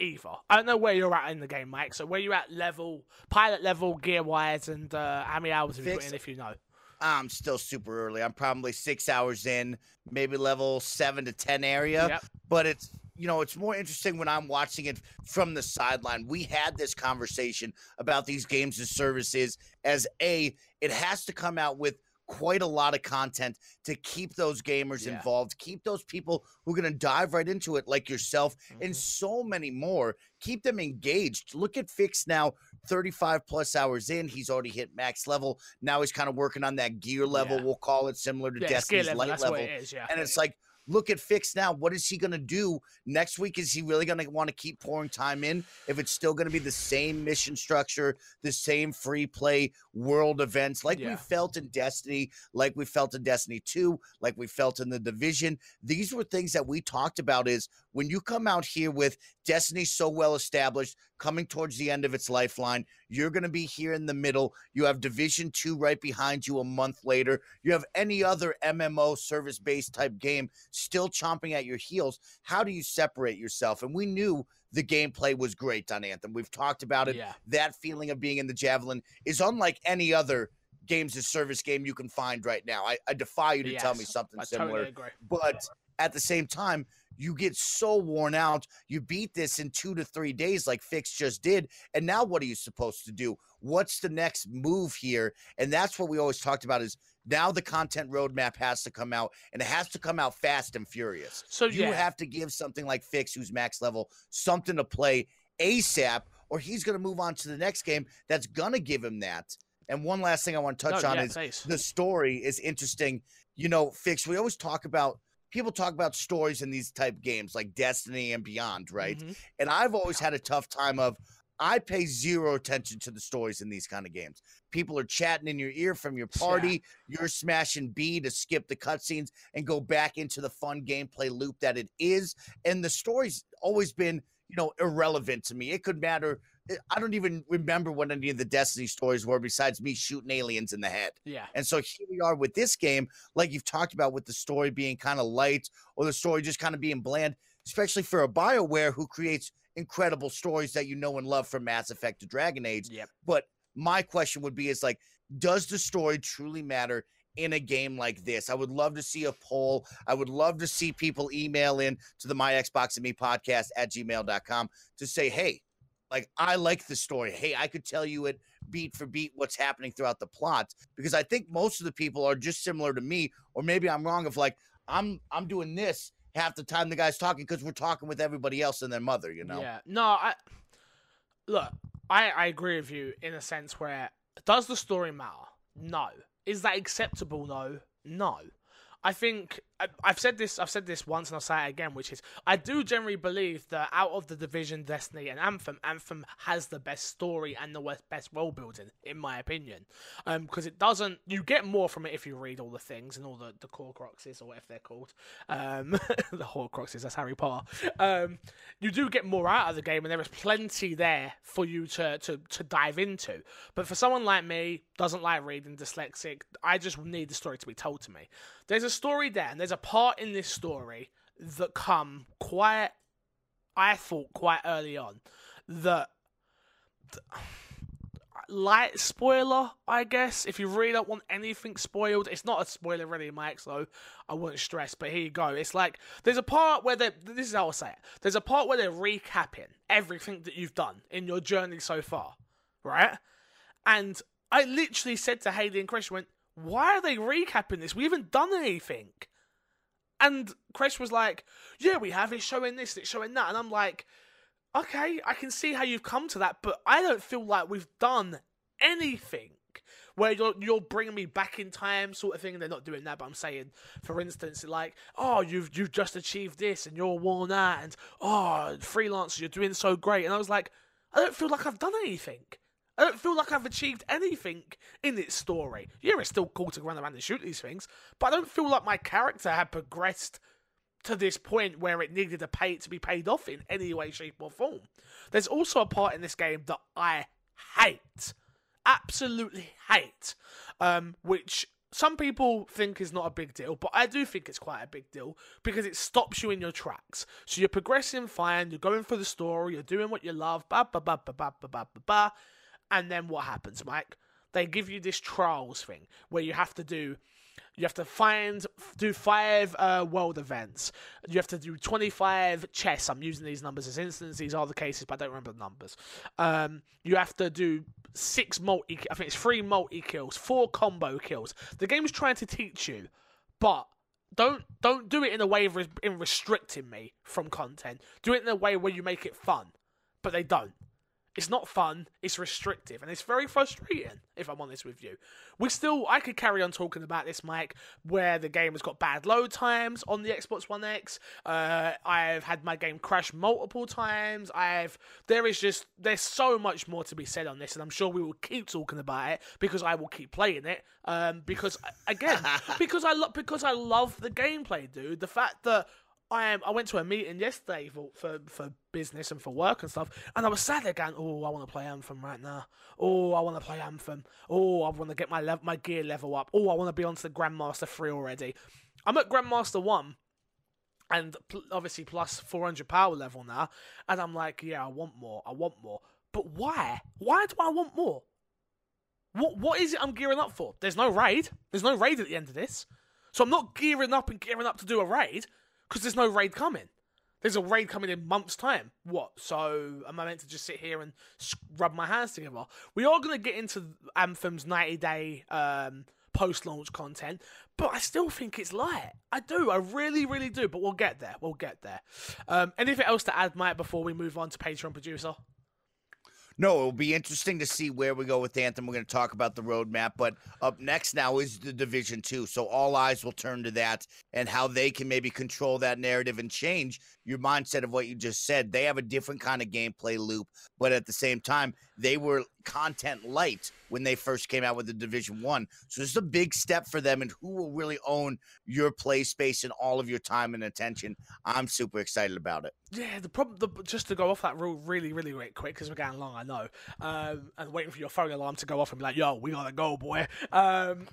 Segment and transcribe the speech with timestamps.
[0.00, 0.30] Either.
[0.50, 1.94] I don't know where you're at in the game, Mike.
[1.94, 5.86] So where you at level, pilot level, gear wise, and uh, how many hours have
[5.86, 6.54] you put in, if you know?
[7.00, 8.22] I'm still super early.
[8.22, 9.76] I'm probably six hours in,
[10.10, 12.08] maybe level seven to ten area.
[12.08, 12.24] Yep.
[12.48, 16.26] But it's you know, it's more interesting when I'm watching it from the sideline.
[16.26, 21.56] We had this conversation about these games and services as a it has to come
[21.56, 25.14] out with quite a lot of content to keep those gamers yeah.
[25.14, 28.82] involved, keep those people who are going to dive right into it, like yourself, mm-hmm.
[28.82, 30.16] and so many more.
[30.40, 31.54] Keep them engaged.
[31.54, 32.52] Look at Fix now,
[32.88, 34.28] 35 plus hours in.
[34.28, 35.58] He's already hit max level.
[35.80, 37.64] Now he's kind of working on that gear level, yeah.
[37.64, 39.58] we'll call it similar to yeah, Destiny's light level.
[39.58, 40.06] yeah.
[40.10, 40.56] And it's like,
[40.86, 41.72] look at Fix now.
[41.72, 43.58] What is he going to do next week?
[43.58, 46.46] Is he really going to want to keep pouring time in if it's still going
[46.46, 51.10] to be the same mission structure, the same free play world events like yeah.
[51.10, 54.98] we felt in Destiny, like we felt in Destiny 2, like we felt in the
[54.98, 55.58] Division?
[55.82, 59.84] These were things that we talked about is when you come out here with Destiny
[59.84, 62.84] so well established, coming towards the end of its lifeline.
[63.08, 64.52] You're going to be here in the middle.
[64.74, 67.40] You have Division 2 right behind you a month later.
[67.62, 72.18] You have any other MMO service based type game still chomping at your heels.
[72.42, 73.82] How do you separate yourself?
[73.82, 76.34] And we knew the gameplay was great on Anthem.
[76.34, 77.16] We've talked about it.
[77.16, 77.32] Yeah.
[77.46, 80.50] That feeling of being in the Javelin is unlike any other
[80.84, 82.84] games as service game you can find right now.
[82.84, 85.66] I, I defy you to tell me something I similar totally but
[85.98, 90.04] at the same time you get so worn out you beat this in two to
[90.04, 93.36] three days like fix just did and now what are you supposed to do?
[93.60, 95.32] What's the next move here?
[95.58, 99.12] And that's what we always talked about is now the content roadmap has to come
[99.12, 101.44] out and it has to come out fast and furious.
[101.48, 105.28] So you yeah, have to give something like fix who's max level something to play
[105.60, 109.04] asap or he's going to move on to the next game that's going to give
[109.04, 109.56] him that.
[109.88, 112.58] And one last thing i want to touch no, on yeah, is the story is
[112.58, 113.22] interesting.
[113.54, 115.20] You know, Fix, we always talk about
[115.54, 119.16] people talk about stories in these type games like Destiny and beyond, right?
[119.18, 119.36] Mhm.
[119.60, 121.16] And I've always had a tough time of
[121.60, 124.42] I pay zero attention to the stories in these kind of games.
[124.72, 126.40] People are chatting in your ear from your Yeah.
[126.40, 126.82] party.
[127.06, 131.60] You're smashing B to skip the cutscenes and go back into the fun gameplay loop
[131.60, 132.34] that it is.
[132.64, 135.70] And the story's always been, you know, irrelevant to me.
[135.70, 136.40] It could matter.
[136.70, 140.30] Eh, I don't even remember what any of the Destiny stories were besides me shooting
[140.30, 141.12] aliens in the head.
[141.24, 141.46] Yeah.
[141.54, 144.70] And so here we are with this game, like you've talked about with the story
[144.70, 148.28] being kind of light or the story just kind of being bland, especially for a
[148.28, 152.66] BioWare who creates incredible stories that you know and love from Mass Effect to Dragon
[152.66, 152.88] Age.
[152.90, 153.08] Yep.
[153.26, 154.98] But my question would be is like,
[155.38, 157.04] does the story truly matter
[157.36, 158.50] in a game like this?
[158.50, 159.86] I would love to see a poll.
[160.06, 163.66] I would love to see people email in to the My Xbox and Me podcast
[163.76, 165.60] at gmail.com to say, hey,
[166.14, 167.32] like I like the story.
[167.32, 171.12] Hey, I could tell you it beat for beat what's happening throughout the plot because
[171.12, 174.24] I think most of the people are just similar to me, or maybe I'm wrong.
[174.24, 178.08] Of like I'm I'm doing this half the time the guy's talking because we're talking
[178.08, 179.32] with everybody else and their mother.
[179.32, 179.60] You know?
[179.60, 179.80] Yeah.
[179.86, 180.34] No, I
[181.48, 181.72] look.
[182.08, 184.08] I I agree with you in a sense where
[184.44, 185.48] does the story matter?
[185.74, 186.10] No.
[186.46, 187.44] Is that acceptable?
[187.44, 187.80] No.
[188.04, 188.38] No.
[189.02, 189.58] I think
[190.02, 190.58] I've said this.
[190.58, 193.68] I've said this once, and I'll say it again, which is I do generally believe
[193.70, 197.98] that out of the Division, Destiny, and Anthem, Anthem has the best story and the
[198.08, 199.86] best world building, in my opinion.
[200.26, 201.18] Um, because it doesn't.
[201.26, 203.68] You get more from it if you read all the things and all the the
[203.68, 205.12] core croxes or whatever they're called.
[205.48, 205.90] Um,
[206.32, 207.02] the Horcruxes.
[207.02, 207.66] That's Harry Potter.
[207.98, 208.38] Um,
[208.78, 211.86] you do get more out of the game, and there is plenty there for you
[211.88, 213.42] to to to dive into.
[213.74, 217.66] But for someone like me, doesn't like reading, dyslexic, I just need the story to
[217.66, 218.28] be told to me.
[218.66, 221.08] There's a story there, and there's a part in this story
[221.40, 222.90] that come quite,
[223.74, 225.20] I thought quite early on,
[225.66, 226.10] that
[228.50, 230.44] light spoiler, I guess.
[230.44, 233.58] If you really don't want anything spoiled, it's not a spoiler really, Mike.
[233.58, 233.86] So
[234.28, 234.94] I wouldn't stress.
[234.94, 235.46] But here you go.
[235.46, 237.12] It's like there's a part where they.
[237.24, 237.98] This is how I say it.
[238.20, 242.34] There's a part where they're recapping everything that you've done in your journey so far,
[242.82, 243.16] right?
[243.86, 244.20] And
[244.52, 247.96] I literally said to Haley and Chris, went, "Why are they recapping this?
[247.96, 249.08] We haven't done anything."
[250.20, 251.44] And Chris was like,
[251.78, 252.32] "Yeah, we have.
[252.32, 252.96] It's showing this.
[252.96, 254.06] It's showing that." And I'm like,
[254.74, 257.88] "Okay, I can see how you've come to that, but I don't feel like we've
[257.98, 258.40] done
[258.80, 259.50] anything."
[260.16, 262.58] Where you're you're bringing me back in time, sort of thing.
[262.60, 263.72] They're not doing that, but I'm saying,
[264.04, 268.76] for instance, like, oh, you've you've just achieved this, and you're worn out, and oh,
[268.78, 270.24] freelancer, you're doing so great.
[270.24, 270.70] And I was like,
[271.12, 272.44] I don't feel like I've done anything.
[272.96, 274.62] I don't feel like I've achieved anything
[275.02, 275.88] in its story.
[276.00, 278.70] Yeah, it's still cool to run around and shoot these things, but I don't feel
[278.70, 280.38] like my character had progressed
[281.04, 284.10] to this point where it needed to pay to be paid off in any way,
[284.10, 284.80] shape, or form.
[285.30, 287.26] There's also a part in this game that I
[287.78, 288.34] hate,
[288.86, 290.34] absolutely hate,
[290.80, 294.58] um, which some people think is not a big deal, but I do think it's
[294.58, 297.26] quite a big deal because it stops you in your tracks.
[297.46, 300.88] So you're progressing fine, you're going through the story, you're doing what you love, ba
[300.90, 302.32] ba ba ba ba ba ba ba ba,
[302.94, 304.16] and then what happens, Mike?
[304.52, 307.16] They give you this trials thing where you have to do
[307.76, 308.64] you have to find
[308.98, 310.92] do five uh, world events.
[311.28, 313.08] You have to do twenty five chess.
[313.10, 314.38] I'm using these numbers as instances.
[314.38, 315.96] These are the cases, but I don't remember the numbers.
[316.38, 318.98] Um, you have to do six multi.
[319.10, 321.52] I think it's three multi kills, four combo kills.
[321.78, 323.08] The game's trying to teach you,
[323.60, 323.88] but
[324.34, 328.02] don't don't do it in a way of in restricting me from content.
[328.22, 329.66] Do it in a way where you make it fun,
[330.22, 330.72] but they don't.
[331.36, 332.06] It's not fun.
[332.22, 334.20] It's restrictive, and it's very frustrating.
[334.36, 335.16] If I'm honest with you,
[335.58, 338.98] we still I could carry on talking about this, Mike, where the game has got
[338.98, 341.18] bad load times on the Xbox One X.
[341.44, 344.50] Uh, I've had my game crash multiple times.
[344.54, 347.90] I've there is just there's so much more to be said on this, and I'm
[347.90, 350.84] sure we will keep talking about it because I will keep playing it.
[351.04, 351.76] Um, because
[352.06, 352.40] again,
[352.78, 355.20] because I love because I love the gameplay, dude.
[355.20, 355.88] The fact that
[356.34, 356.60] I am.
[356.66, 360.10] I went to a meeting yesterday for, for for business and for work and stuff,
[360.34, 362.66] and I was sat there going, "Oh, I want to play Anthem right now.
[362.98, 364.24] Oh, I want to play Anthem.
[364.50, 366.50] Oh, I want to get my my gear level up.
[366.52, 368.54] Oh, I want to be onto the Grandmaster three already.
[369.06, 370.16] I'm at Grandmaster one."
[371.10, 373.68] And pl- obviously plus 400 power level now,
[374.08, 376.00] and I'm like, yeah, I want more, I want more.
[376.32, 377.02] But why?
[377.18, 378.22] Why do I want more?
[379.34, 380.74] What what is it I'm gearing up for?
[380.80, 381.50] There's no raid.
[381.70, 382.86] There's no raid at the end of this.
[383.32, 385.46] So I'm not gearing up and gearing up to do a raid
[385.94, 386.88] because there's no raid coming.
[387.40, 388.90] There's a raid coming in months' time.
[389.04, 389.30] What?
[389.36, 391.12] So am I meant to just sit here and
[391.76, 392.64] rub my hands together?
[392.96, 397.42] We are going to get into Anthem's 90 day um, post launch content,
[397.78, 399.12] but I still think it's light.
[399.30, 399.70] I do.
[399.70, 400.66] I really, really do.
[400.66, 401.36] But we'll get there.
[401.40, 402.00] We'll get there.
[402.48, 405.34] Um, anything else to add, Mike, before we move on to Patreon producer?
[406.56, 408.86] No, it'll be interesting to see where we go with Anthem.
[408.86, 412.46] We're going to talk about the roadmap, but up next now is the Division Two,
[412.46, 416.38] so all eyes will turn to that and how they can maybe control that narrative
[416.38, 418.72] and change your mindset of what you just said.
[418.72, 420.46] They have a different kind of gameplay loop,
[420.78, 424.86] but at the same time, they were content light when they first came out with
[424.86, 425.66] the Division One.
[425.88, 429.64] So is a big step for them, and who will really own your play space
[429.64, 431.16] and all of your time and attention.
[431.44, 432.72] I'm super excited about it.
[432.90, 435.96] Yeah, the problem, the, just to go off that rule really, really quick because we're
[435.96, 436.68] getting long, I know,
[437.00, 439.50] um, and waiting for your phone alarm to go off and be like, "Yo, we
[439.50, 441.06] gotta go, boy." Um,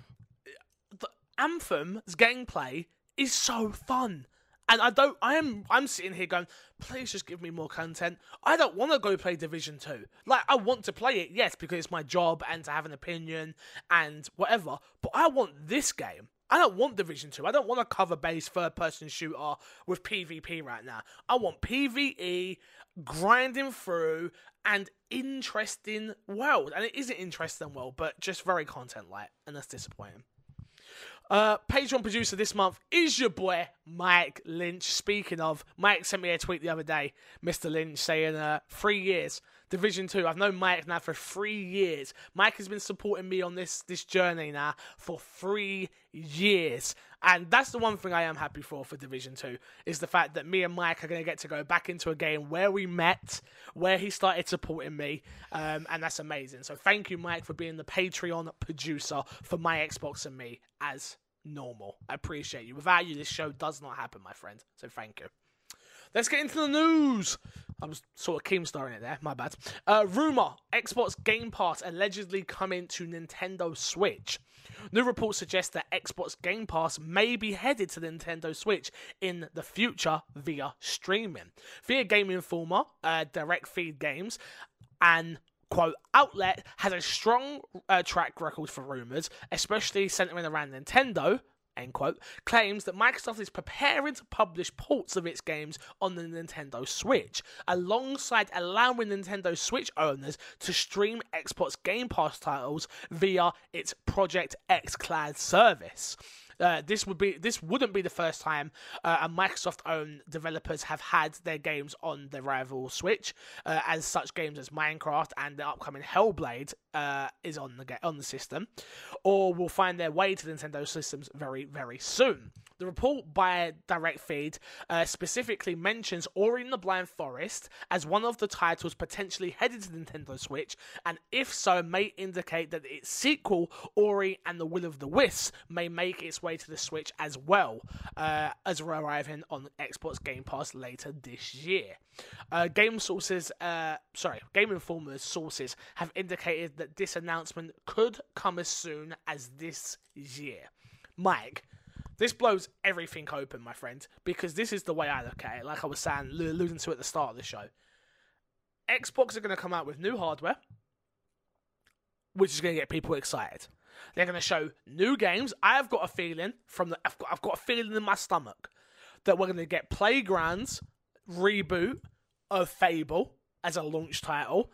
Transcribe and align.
the 1.00 1.10
Anthem's 1.38 2.16
gameplay 2.16 2.88
is 3.18 3.34
so 3.34 3.70
fun. 3.70 4.26
And 4.72 4.82
I 4.82 4.90
don't. 4.90 5.18
I 5.22 5.36
am. 5.36 5.66
I'm 5.70 5.86
sitting 5.86 6.14
here 6.14 6.28
going, 6.28 6.48
please 6.80 7.12
just 7.12 7.28
give 7.28 7.42
me 7.42 7.50
more 7.50 7.68
content. 7.68 8.18
I 8.42 8.56
don't 8.56 8.74
want 8.76 8.94
to 8.94 9.00
go 9.00 9.18
play 9.18 9.36
Division 9.36 9.78
Two. 9.78 10.06
Like 10.26 10.44
I 10.48 10.56
want 10.56 10.86
to 10.86 10.94
play 10.94 11.20
it, 11.20 11.30
yes, 11.32 11.56
because 11.56 11.80
it's 11.80 11.92
my 11.92 12.04
job 12.04 12.42
and 12.50 12.64
to 12.64 12.72
have 12.72 12.86
an 12.86 12.94
opinion 12.94 13.54
and 13.90 14.26
whatever. 14.38 14.78
But 15.02 15.12
I 15.14 15.28
want 15.28 15.68
this 15.68 15.92
game. 15.92 16.30
I 16.50 16.58
don't 16.58 16.76
want 16.76 16.98
Division 16.98 17.32
2. 17.32 17.46
I 17.46 17.52
don't 17.52 17.68
want 17.68 17.80
a 17.80 17.86
cover 17.86 18.18
based 18.18 18.50
third 18.50 18.76
person 18.76 19.08
shooter 19.08 19.56
with 19.88 20.04
PvP 20.04 20.62
right 20.62 20.84
now. 20.84 21.00
I 21.30 21.36
want 21.36 21.62
PvE, 21.62 22.58
grinding 23.06 23.72
through, 23.72 24.32
and 24.66 24.90
interesting 25.10 26.14
world. 26.28 26.74
And 26.76 26.84
it 26.84 26.94
is 26.94 27.10
an 27.10 27.16
interesting 27.16 27.72
world, 27.72 27.94
but 27.96 28.20
just 28.20 28.44
very 28.44 28.66
content 28.66 29.10
light, 29.10 29.30
and 29.48 29.56
that's 29.56 29.68
disappointing. 29.68 30.24
Uh, 31.32 31.58
Patreon 31.72 32.02
producer 32.02 32.36
this 32.36 32.54
month 32.54 32.78
is 32.92 33.18
your 33.18 33.30
boy 33.30 33.66
Mike 33.86 34.42
Lynch. 34.46 34.84
Speaking 34.84 35.40
of, 35.40 35.64
Mike 35.78 36.04
sent 36.04 36.22
me 36.22 36.30
a 36.30 36.38
tweet 36.38 36.62
the 36.62 36.68
other 36.68 36.84
day, 36.84 37.14
Mr. 37.42 37.72
Lynch, 37.72 38.00
saying 38.00 38.36
uh, 38.36 38.60
three 38.68 39.00
years, 39.00 39.42
Division 39.70 40.08
Two. 40.08 40.28
I've 40.28 40.36
known 40.36 40.56
Mike 40.56 40.86
now 40.90 41.00
for 41.00 41.14
three 41.14 41.64
years. 41.64 42.14
Mike 42.34 42.58
has 42.58 42.68
been 42.68 42.82
supporting 42.82 43.30
me 43.30 43.42
on 43.42 43.56
this 43.56 43.82
this 43.84 44.04
journey 44.04 44.52
now 44.52 44.76
for 44.98 45.20
three 45.20 45.88
years, 46.12 46.96
and 47.24 47.50
that's 47.50 47.72
the 47.72 47.78
one 47.78 47.96
thing 47.96 48.12
I 48.12 48.24
am 48.24 48.36
happy 48.36 48.62
for 48.62 48.84
for 48.84 48.98
Division 48.98 49.36
Two 49.36 49.58
is 49.86 50.00
the 50.00 50.08
fact 50.08 50.34
that 50.34 50.46
me 50.46 50.64
and 50.64 50.74
Mike 50.74 51.02
are 51.02 51.08
going 51.08 51.22
to 51.22 51.26
get 51.26 51.40
to 51.40 51.48
go 51.48 51.64
back 51.64 51.88
into 51.88 52.10
a 52.10 52.16
game 52.16 52.50
where 52.50 52.70
we 52.70 52.86
met, 52.86 53.40
where 53.74 53.98
he 53.98 54.10
started 54.10 54.50
supporting 54.50 54.98
me, 54.98 55.24
um, 55.54 55.88
and 55.90 56.04
that's 56.04 56.20
amazing. 56.20 56.64
So 56.64 56.76
thank 56.76 57.10
you, 57.10 57.18
Mike, 57.18 57.46
for 57.46 57.54
being 57.54 57.78
the 57.78 57.86
Patreon 57.86 58.52
producer 58.60 59.24
for 59.44 59.58
my 59.58 59.78
Xbox 59.78 60.26
and 60.26 60.38
me 60.38 60.60
as 60.82 61.16
normal. 61.46 61.98
I 62.10 62.14
appreciate 62.14 62.66
you. 62.66 62.76
Without 62.76 63.06
you, 63.06 63.16
this 63.16 63.28
show 63.28 63.52
does 63.52 63.82
not 63.82 63.96
happen, 63.96 64.22
my 64.24 64.34
friend. 64.34 64.64
So 64.76 64.88
thank 64.88 65.20
you. 65.20 65.28
Let's 66.14 66.28
get 66.28 66.42
into 66.42 66.56
the 66.56 66.68
news. 66.68 67.38
I'm 67.82 67.94
sort 68.16 68.42
of 68.42 68.52
keemstarring 68.52 68.96
it 68.96 69.02
there. 69.02 69.18
My 69.22 69.34
bad. 69.34 69.56
Uh, 69.88 70.06
rumor: 70.08 70.56
Xbox 70.74 71.16
Game 71.24 71.52
Pass 71.52 71.82
allegedly 71.86 72.44
coming 72.44 72.88
to 72.90 73.08
Nintendo 73.08 73.76
Switch. 73.78 74.38
New 74.92 75.04
reports 75.04 75.40
suggest 75.40 75.74
that 75.74 75.90
Xbox 75.92 76.36
Game 76.40 76.68
Pass 76.68 77.00
may 77.00 77.36
be 77.38 77.54
headed 77.54 77.90
to 77.92 78.00
the 78.00 78.08
Nintendo 78.08 78.56
Switch 78.56 78.92
in 79.22 79.48
the 79.54 79.64
future 79.64 80.22
via 80.36 80.74
streaming. 80.80 81.52
Via 81.86 82.04
Game 82.04 82.30
Informer, 82.30 82.84
uh, 83.04 83.26
Direct 83.32 83.68
Feed 83.68 83.98
Games, 83.98 84.38
and 85.02 85.40
quote 85.72 85.96
outlet 86.14 86.66
has 86.78 86.94
a 86.94 87.02
strong 87.02 87.62
uh, 87.90 88.04
track 88.04 88.40
record 88.40 88.70
for 88.70 88.84
rumors, 88.84 89.30
especially 89.52 90.08
centering 90.08 90.46
around 90.46 90.74
Nintendo 90.74 91.40
end 91.78 91.94
quote, 91.94 92.20
claims 92.46 92.84
that 92.84 92.96
Microsoft 92.96 93.40
is 93.40 93.50
preparing 93.50 94.14
to 94.16 94.26
publish 94.26 94.76
ports 94.78 95.16
of 95.16 95.26
its 95.26 95.42
games 95.42 95.78
on 96.02 96.16
the 96.16 96.24
Nintendo 96.24 96.88
Switch, 96.88 97.42
alongside 97.68 98.50
allowing 98.54 99.10
Nintendo 99.10 99.58
Switch 99.58 99.90
owners 99.98 100.38
to 100.60 100.74
stream 100.74 101.22
Xbox 101.34 101.76
Game 101.82 102.10
Pass 102.10 102.40
titles 102.40 102.88
via 103.10 103.52
its 103.74 103.94
Project 104.06 104.56
xCloud 104.70 105.38
service. 105.38 106.18
Uh, 106.60 106.82
this 106.86 107.08
would 107.08 107.18
be 107.18 107.38
this 107.38 107.62
wouldn't 107.62 107.94
be 107.94 108.02
the 108.02 108.10
first 108.10 108.42
time 108.42 108.72
uh, 109.04 109.18
a 109.22 109.30
Microsoft-owned 109.30 110.22
developers 110.30 110.84
have 110.84 111.02
had 111.02 111.34
their 111.44 111.58
games 111.58 111.96
on 112.02 112.28
the 112.32 112.42
rival 112.42 112.90
Switch, 112.90 113.34
uh, 113.66 113.80
as 113.88 114.06
such 114.06 114.34
games 114.34 114.58
as 114.60 114.70
Minecraft 114.70 115.32
and 115.38 115.58
the 115.58 115.68
upcoming 115.68 116.02
Hellblade 116.02 116.74
uh, 116.94 117.28
is 117.44 117.58
on 117.58 117.78
the 117.78 118.06
on 118.06 118.18
the 118.18 118.24
system, 118.24 118.68
or 119.24 119.54
will 119.54 119.70
find 119.70 120.00
their 120.00 120.12
way 120.12 120.36
to 120.36 120.48
Nintendo 120.48 120.88
systems 120.88 121.30
very 121.34 121.66
very 121.66 121.98
soon. 121.98 122.52
The 122.80 122.88
report 122.88 123.32
by 123.32 123.74
Direct 123.86 124.20
Feed 124.20 124.58
uh, 124.90 125.06
specifically 125.06 125.76
mentions 125.76 126.28
Ori 126.34 126.64
and 126.64 126.74
the 126.74 126.80
Blind 126.80 127.10
Forest 127.10 127.70
as 127.92 128.08
one 128.08 128.26
of 128.26 128.40
the 128.40 128.48
titles 128.48 128.96
potentially 128.96 129.52
headed 129.52 129.84
to 129.84 129.90
Nintendo 129.90 130.40
Switch, 130.40 130.76
and 131.06 131.20
if 131.32 131.54
so, 131.54 131.84
may 131.84 132.06
indicate 132.18 132.72
that 132.72 132.84
its 132.86 133.08
sequel, 133.08 133.72
Ori 133.96 134.40
and 134.48 134.60
the 134.60 134.66
Will 134.66 134.86
of 134.86 134.98
the 134.98 135.08
Wisps, 135.08 135.52
may 135.70 135.90
make 135.90 136.24
its 136.24 136.42
way 136.42 136.51
to 136.58 136.70
the 136.70 136.78
Switch 136.78 137.12
as 137.20 137.38
well, 137.38 137.82
uh, 138.18 138.50
as 138.66 138.82
arriving 138.82 139.44
on 139.50 139.70
Xbox 139.80 140.22
Game 140.24 140.44
Pass 140.44 140.74
later 140.74 141.12
this 141.12 141.54
year. 141.56 141.98
Uh, 142.52 142.68
game 142.68 143.00
sources, 143.00 143.52
uh, 143.62 143.96
sorry, 144.14 144.42
Game 144.54 144.70
Informer's 144.70 145.24
sources 145.24 145.76
have 145.96 146.12
indicated 146.16 146.78
that 146.78 146.96
this 146.96 147.16
announcement 147.16 147.72
could 147.86 148.20
come 148.36 148.60
as 148.60 148.68
soon 148.68 149.16
as 149.28 149.50
this 149.58 149.98
year. 150.14 150.70
Mike, 151.18 151.64
this 152.18 152.34
blows 152.34 152.70
everything 152.84 153.28
open, 153.32 153.62
my 153.62 153.74
friend, 153.74 154.06
because 154.24 154.54
this 154.54 154.72
is 154.72 154.84
the 154.84 154.94
way 154.94 155.08
I 155.08 155.24
look 155.24 155.44
at 155.44 155.60
it. 155.60 155.66
Like 155.66 155.84
I 155.84 155.88
was 155.88 156.00
saying, 156.00 156.30
alluding 156.32 156.78
to 156.78 156.92
at 156.92 156.98
the 156.98 157.04
start 157.04 157.32
of 157.32 157.36
the 157.36 157.44
show, 157.44 157.64
Xbox 158.90 159.36
are 159.36 159.42
going 159.42 159.56
to 159.56 159.62
come 159.62 159.74
out 159.74 159.86
with 159.86 160.00
new 160.00 160.18
hardware, 160.18 160.58
which 162.34 162.52
is 162.52 162.62
going 162.62 162.76
to 162.76 162.82
get 162.82 162.90
people 162.90 163.16
excited. 163.16 163.68
They're 164.16 164.26
going 164.26 164.36
to 164.36 164.42
show 164.42 164.72
new 164.86 165.18
games. 165.18 165.54
I've 165.62 165.90
got 165.90 166.04
a 166.04 166.08
feeling 166.08 166.54
from 166.66 166.90
the 166.90 167.00
I've 167.06 167.18
got, 167.18 167.30
I've 167.32 167.42
got 167.42 167.54
a 167.54 167.62
feeling 167.62 167.96
in 167.96 168.04
my 168.04 168.16
stomach 168.16 168.70
that 169.26 169.38
we're 169.38 169.48
going 169.48 169.58
to 169.58 169.66
get 169.66 169.90
Playgrounds 169.90 170.82
reboot 171.30 172.00
of 172.50 172.70
Fable 172.70 173.34
as 173.64 173.78
a 173.78 173.84
launch 173.84 174.22
title, 174.22 174.72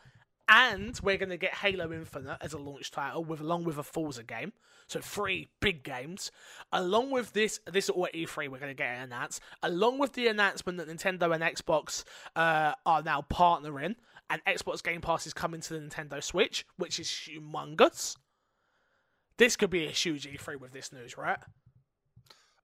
and 0.47 0.99
we're 1.03 1.17
going 1.17 1.29
to 1.29 1.37
get 1.37 1.55
Halo 1.55 1.91
Infinite 1.91 2.37
as 2.41 2.53
a 2.53 2.57
launch 2.57 2.91
title 2.91 3.23
with 3.23 3.41
along 3.41 3.65
with 3.65 3.77
a 3.77 3.83
Forza 3.83 4.23
game. 4.23 4.53
So 4.87 5.01
three 5.01 5.49
big 5.59 5.83
games. 5.83 6.31
Along 6.71 7.11
with 7.11 7.33
this, 7.33 7.59
this 7.69 7.89
or 7.89 8.09
E3 8.15 8.49
we're 8.49 8.57
going 8.57 8.71
to 8.71 8.73
get 8.73 8.99
announced. 8.99 9.41
Along 9.61 9.97
with 9.99 10.13
the 10.13 10.27
announcement 10.27 10.77
that 10.77 10.87
Nintendo 10.87 11.33
and 11.33 11.43
Xbox 11.43 12.05
uh, 12.35 12.73
are 12.85 13.03
now 13.03 13.25
partnering, 13.29 13.95
and 14.29 14.41
Xbox 14.45 14.81
Game 14.81 15.01
Pass 15.01 15.27
is 15.27 15.33
coming 15.33 15.61
to 15.61 15.73
the 15.73 15.79
Nintendo 15.79 16.23
Switch, 16.23 16.65
which 16.77 16.99
is 16.99 17.07
humongous. 17.07 18.15
This 19.37 19.55
could 19.55 19.69
be 19.69 19.85
a 19.85 19.91
huge 19.91 20.27
E3 20.27 20.59
with 20.59 20.71
this 20.71 20.91
news, 20.91 21.17
right? 21.17 21.37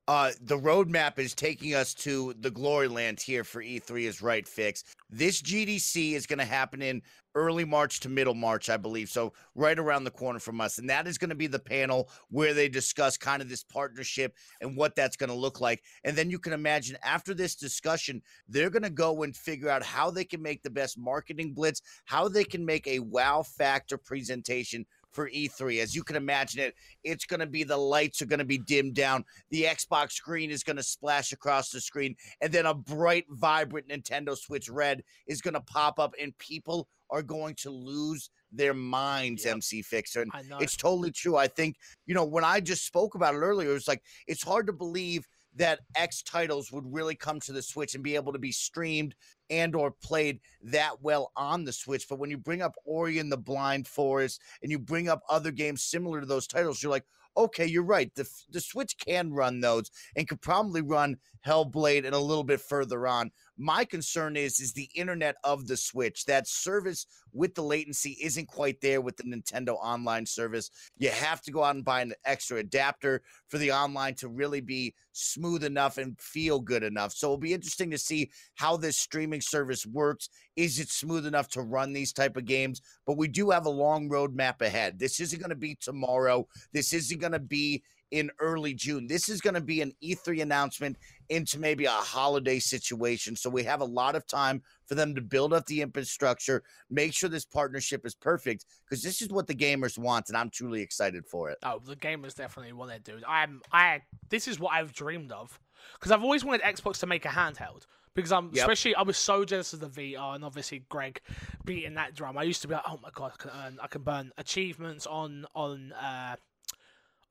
uh, 0.07 0.31
the 0.41 0.57
roadmap 0.57 1.17
is 1.17 1.33
taking 1.33 1.73
us 1.73 1.93
to 1.93 2.33
the 2.39 2.51
glory 2.51 2.89
land 2.89 3.21
here 3.21 3.43
for 3.43 3.63
E3 3.63 4.03
is 4.03 4.21
right 4.21 4.45
fix. 4.47 4.83
This 5.09 5.41
GDC 5.41 6.13
is 6.13 6.25
going 6.25 6.39
to 6.39 6.45
happen 6.45 6.81
in 6.81 7.01
early 7.35 7.63
March 7.63 8.01
to 8.01 8.09
middle 8.09 8.33
March, 8.33 8.69
I 8.69 8.75
believe. 8.75 9.09
So 9.09 9.31
right 9.55 9.79
around 9.79 10.03
the 10.03 10.11
corner 10.11 10.39
from 10.39 10.59
us. 10.59 10.77
And 10.77 10.89
that 10.89 11.07
is 11.07 11.17
going 11.17 11.29
to 11.29 11.35
be 11.35 11.47
the 11.47 11.57
panel 11.57 12.09
where 12.29 12.53
they 12.53 12.67
discuss 12.67 13.17
kind 13.17 13.41
of 13.41 13.47
this 13.47 13.63
partnership 13.63 14.35
and 14.59 14.75
what 14.75 14.93
that's 14.93 15.15
going 15.15 15.29
to 15.29 15.35
look 15.35 15.61
like. 15.61 15.81
And 16.03 16.17
then 16.17 16.29
you 16.29 16.37
can 16.37 16.53
imagine 16.53 16.97
after 17.01 17.33
this 17.33 17.55
discussion, 17.55 18.21
they're 18.49 18.69
going 18.69 18.83
to 18.83 18.89
go 18.89 19.23
and 19.23 19.35
figure 19.35 19.69
out 19.69 19.83
how 19.83 20.11
they 20.11 20.25
can 20.25 20.41
make 20.41 20.63
the 20.63 20.69
best 20.69 20.97
marketing 20.97 21.53
blitz, 21.53 21.81
how 22.05 22.27
they 22.27 22.43
can 22.43 22.65
make 22.65 22.87
a 22.87 22.99
wow 22.99 23.41
factor 23.41 23.97
presentation 23.97 24.85
for 25.13 25.29
E3. 25.29 25.81
As 25.81 25.95
you 25.95 26.03
can 26.03 26.15
imagine 26.15 26.59
it, 26.59 26.75
it's 27.03 27.25
going 27.25 27.39
to 27.39 27.45
be 27.45 27.63
the 27.63 27.77
lights 27.77 28.21
are 28.21 28.25
going 28.25 28.39
to 28.39 28.45
be 28.45 28.57
dimmed 28.57 28.95
down. 28.95 29.23
The 29.51 29.63
Xbox 29.63 30.11
screen 30.11 30.51
is 30.51 30.63
going 30.63 30.77
to 30.77 30.83
splash 30.83 31.31
across 31.31 31.69
the 31.69 31.79
screen. 31.79 32.15
And 32.41 32.51
then 32.51 32.65
a 32.65 32.73
bright, 32.73 33.25
vibrant 33.29 33.87
Nintendo 33.87 34.37
Switch 34.37 34.69
Red 34.69 35.03
is 35.27 35.41
going 35.41 35.53
to 35.53 35.61
pop 35.61 35.99
up, 35.99 36.13
and 36.21 36.37
people 36.37 36.87
are 37.09 37.21
going 37.21 37.53
to 37.53 37.69
lose 37.69 38.29
their 38.51 38.73
minds, 38.73 39.45
yep. 39.45 39.55
MC 39.55 39.81
Fixer. 39.81 40.21
And 40.21 40.31
it's 40.59 40.75
totally 40.75 41.11
true. 41.11 41.37
I 41.37 41.47
think, 41.47 41.75
you 42.05 42.15
know, 42.15 42.25
when 42.25 42.43
I 42.43 42.59
just 42.59 42.85
spoke 42.85 43.15
about 43.15 43.35
it 43.35 43.39
earlier, 43.39 43.69
it 43.69 43.73
was 43.73 43.87
like, 43.87 44.01
it's 44.27 44.43
hard 44.43 44.67
to 44.67 44.73
believe 44.73 45.27
that 45.55 45.79
X 45.95 46.23
titles 46.23 46.71
would 46.71 46.91
really 46.91 47.15
come 47.15 47.39
to 47.41 47.53
the 47.53 47.61
Switch 47.61 47.95
and 47.95 48.03
be 48.03 48.15
able 48.15 48.33
to 48.33 48.39
be 48.39 48.51
streamed 48.51 49.15
and 49.49 49.75
or 49.75 49.91
played 49.91 50.39
that 50.63 51.01
well 51.01 51.31
on 51.35 51.63
the 51.63 51.73
Switch. 51.73 52.07
But 52.09 52.19
when 52.19 52.29
you 52.29 52.37
bring 52.37 52.61
up 52.61 52.75
Ori 52.85 53.19
and 53.19 53.31
the 53.31 53.37
Blind 53.37 53.87
Forest 53.87 54.41
and 54.61 54.71
you 54.71 54.79
bring 54.79 55.09
up 55.09 55.21
other 55.29 55.51
games 55.51 55.83
similar 55.83 56.19
to 56.19 56.25
those 56.25 56.47
titles, 56.47 56.81
you're 56.81 56.91
like, 56.91 57.05
okay, 57.35 57.65
you're 57.65 57.83
right. 57.83 58.13
The 58.15 58.27
the 58.49 58.61
Switch 58.61 58.95
can 58.97 59.33
run 59.33 59.59
those 59.59 59.91
and 60.15 60.27
could 60.27 60.41
probably 60.41 60.81
run 60.81 61.17
Hellblade 61.45 62.05
and 62.05 62.15
a 62.15 62.19
little 62.19 62.43
bit 62.43 62.61
further 62.61 63.07
on. 63.07 63.31
My 63.63 63.85
concern 63.85 64.35
is 64.35 64.59
is 64.59 64.73
the 64.73 64.89
internet 64.93 65.37
of 65.45 65.67
the 65.67 65.77
Switch. 65.77 66.25
That 66.25 66.49
service 66.49 67.07
with 67.31 67.55
the 67.55 67.61
latency 67.61 68.17
isn't 68.21 68.49
quite 68.49 68.81
there 68.81 68.99
with 68.99 69.15
the 69.15 69.23
Nintendo 69.23 69.77
online 69.81 70.25
service. 70.25 70.69
You 70.97 71.11
have 71.11 71.41
to 71.43 71.51
go 71.51 71.63
out 71.63 71.75
and 71.75 71.85
buy 71.85 72.01
an 72.01 72.13
extra 72.25 72.57
adapter 72.57 73.21
for 73.47 73.57
the 73.57 73.71
online 73.71 74.15
to 74.15 74.27
really 74.27 74.59
be 74.59 74.93
smooth 75.13 75.63
enough 75.63 75.97
and 75.97 76.19
feel 76.19 76.59
good 76.59 76.83
enough. 76.83 77.13
So 77.13 77.27
it'll 77.27 77.37
be 77.37 77.53
interesting 77.53 77.89
to 77.91 77.97
see 77.97 78.31
how 78.55 78.75
this 78.75 78.97
streaming 78.97 79.39
service 79.39 79.85
works. 79.85 80.27
Is 80.57 80.77
it 80.77 80.89
smooth 80.89 81.25
enough 81.25 81.47
to 81.51 81.61
run 81.61 81.93
these 81.93 82.11
type 82.11 82.35
of 82.35 82.43
games? 82.43 82.81
But 83.07 83.15
we 83.15 83.29
do 83.29 83.49
have 83.51 83.65
a 83.65 83.69
long 83.69 84.09
roadmap 84.09 84.61
ahead. 84.61 84.99
This 84.99 85.21
isn't 85.21 85.39
going 85.39 85.51
to 85.51 85.55
be 85.55 85.75
tomorrow. 85.75 86.49
This 86.73 86.91
isn't 86.91 87.21
going 87.21 87.31
to 87.31 87.39
be 87.39 87.81
in 88.13 88.29
early 88.39 88.75
June. 88.75 89.07
This 89.07 89.27
is 89.27 89.41
going 89.41 89.55
to 89.55 89.61
be 89.61 89.81
an 89.81 89.91
E3 90.03 90.43
announcement 90.43 90.97
into 91.29 91.59
maybe 91.59 91.85
a 91.85 91.89
holiday 91.89 92.59
situation. 92.59 93.35
So 93.35 93.49
we 93.49 93.63
have 93.63 93.81
a 93.81 93.85
lot 93.85 94.15
of 94.15 94.27
time 94.27 94.61
for 94.85 94.93
them 94.93 95.15
to 95.15 95.21
build 95.21 95.51
up 95.51 95.65
the 95.65 95.81
infrastructure, 95.81 96.61
make 96.91 97.11
sure 97.11 97.27
this 97.27 97.43
partnership 97.43 98.05
is 98.05 98.13
perfect 98.13 98.65
because 98.87 99.01
this 99.01 99.19
is 99.19 99.29
what 99.29 99.47
the 99.47 99.55
gamers 99.55 99.97
want 99.97 100.29
and 100.29 100.37
I'm 100.37 100.51
truly 100.51 100.81
excited 100.83 101.25
for 101.25 101.49
it. 101.49 101.57
Oh, 101.63 101.79
the 101.83 101.95
gamers 101.95 102.35
definitely 102.35 102.73
want 102.73 102.91
it, 102.91 103.03
dude. 103.03 103.23
I'm 103.27 103.61
I 103.71 104.01
this 104.29 104.47
is 104.47 104.59
what 104.59 104.73
I've 104.73 104.93
dreamed 104.93 105.31
of 105.31 105.59
because 105.93 106.11
I've 106.11 106.23
always 106.23 106.45
wanted 106.45 106.61
Xbox 106.61 106.99
to 106.99 107.07
make 107.07 107.25
a 107.25 107.29
handheld 107.29 107.87
because 108.13 108.31
I'm 108.31 108.51
yep. 108.53 108.61
especially 108.63 108.93
I 108.93 109.01
was 109.01 109.17
so 109.17 109.43
jealous 109.43 109.73
of 109.73 109.79
the 109.79 109.89
VR 109.89 110.35
and 110.35 110.45
obviously 110.45 110.85
Greg 110.87 111.19
beating 111.65 111.95
that 111.95 112.13
drum. 112.13 112.37
I 112.37 112.43
used 112.43 112.61
to 112.61 112.67
be 112.67 112.75
like, 112.75 112.83
oh 112.87 112.99
my 113.01 113.09
god, 113.11 113.31
I 113.33 113.41
can 113.41 113.51
earn, 113.65 113.79
I 113.81 113.87
can 113.87 114.03
burn 114.03 114.31
achievements 114.37 115.07
on 115.07 115.47
on 115.55 115.93
uh, 115.93 116.35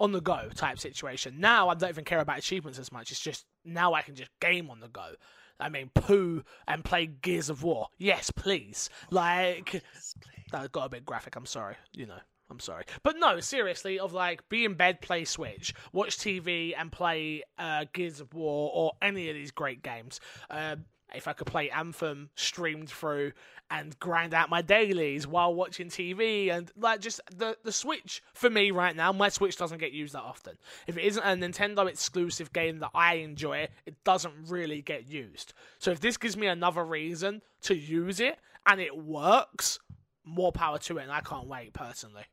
on 0.01 0.13
the 0.13 0.21
go 0.21 0.49
type 0.55 0.79
situation. 0.79 1.37
Now 1.39 1.69
I 1.69 1.75
don't 1.75 1.91
even 1.91 2.05
care 2.05 2.21
about 2.21 2.39
achievements 2.39 2.79
as 2.79 2.93
much. 2.93 3.11
It's 3.11 3.21
just 3.21 3.47
now 3.65 3.95
I 3.95 4.03
can 4.03 4.15
just 4.15 4.31
game 4.41 4.71
on 4.71 4.81
the 4.81 4.89
go. 4.89 5.13
I 5.61 5.69
mean, 5.69 5.91
poo 5.95 6.43
and 6.67 6.85
play 6.85 7.07
Gears 7.07 7.49
of 7.49 7.63
War. 7.63 7.89
Yes, 7.99 8.31
please. 8.31 8.91
Like 9.11 9.83
that 10.51 10.73
got 10.73 10.87
a 10.87 10.89
bit 10.89 11.05
graphic. 11.05 11.37
I'm 11.37 11.47
sorry. 11.47 11.77
You 11.93 12.07
know. 12.07 12.19
I'm 12.51 12.61
sorry. 12.61 12.85
But 13.03 13.17
no, 13.19 13.41
seriously, 13.41 13.99
of 13.99 14.13
like 14.13 14.47
be 14.51 14.67
in 14.67 14.75
bed, 14.75 15.01
play 15.01 15.25
Switch, 15.25 15.73
watch 15.95 16.19
TV, 16.19 16.75
and 16.77 16.93
play 16.93 17.45
uh, 17.59 17.87
Gears 17.95 18.21
of 18.21 18.35
War 18.35 18.71
or 18.75 18.93
any 19.01 19.31
of 19.31 19.35
these 19.35 19.51
great 19.51 19.83
games. 19.83 20.21
Uh, 20.51 20.77
if 21.15 21.29
I 21.29 21.33
could 21.33 21.47
play 21.47 21.71
Anthem 21.71 22.31
streamed 22.35 22.89
through 22.89 23.33
and 23.71 23.99
grind 23.99 24.35
out 24.35 24.51
my 24.51 24.63
dailies 24.63 25.27
while 25.27 25.55
watching 25.55 25.89
TV 25.89 26.51
and 26.51 26.71
like 26.77 27.01
just 27.01 27.21
the 27.35 27.57
the 27.65 27.73
Switch 27.73 28.23
for 28.35 28.51
me 28.51 28.71
right 28.71 28.95
now, 28.95 29.13
my 29.13 29.29
Switch 29.29 29.57
doesn't 29.57 29.79
get 29.79 29.93
used 29.93 30.15
that 30.15 30.23
often. 30.23 30.57
If 30.87 30.97
it 30.97 31.05
isn't 31.05 31.23
a 31.23 31.37
Nintendo 31.37 31.89
exclusive 31.89 32.53
game 32.53 32.79
that 32.81 32.91
I 32.95 33.17
enjoy, 33.17 33.69
it 33.87 34.03
doesn't 34.05 34.35
really 34.49 34.83
get 34.83 35.09
used. 35.09 35.53
So 35.79 35.91
if 35.91 36.01
this 36.01 36.17
gives 36.17 36.37
me 36.37 36.47
another 36.47 36.85
reason 36.85 37.43
to 37.63 37.75
use 37.75 38.21
it 38.21 38.39
and 38.67 38.81
it 38.81 38.97
works, 38.97 39.79
more 40.25 40.53
power 40.53 40.79
to 40.79 40.99
it 40.99 41.03
and 41.03 41.13
I 41.13 41.21
can't 41.21 41.47
wait 41.47 41.73
personally. 41.73 42.25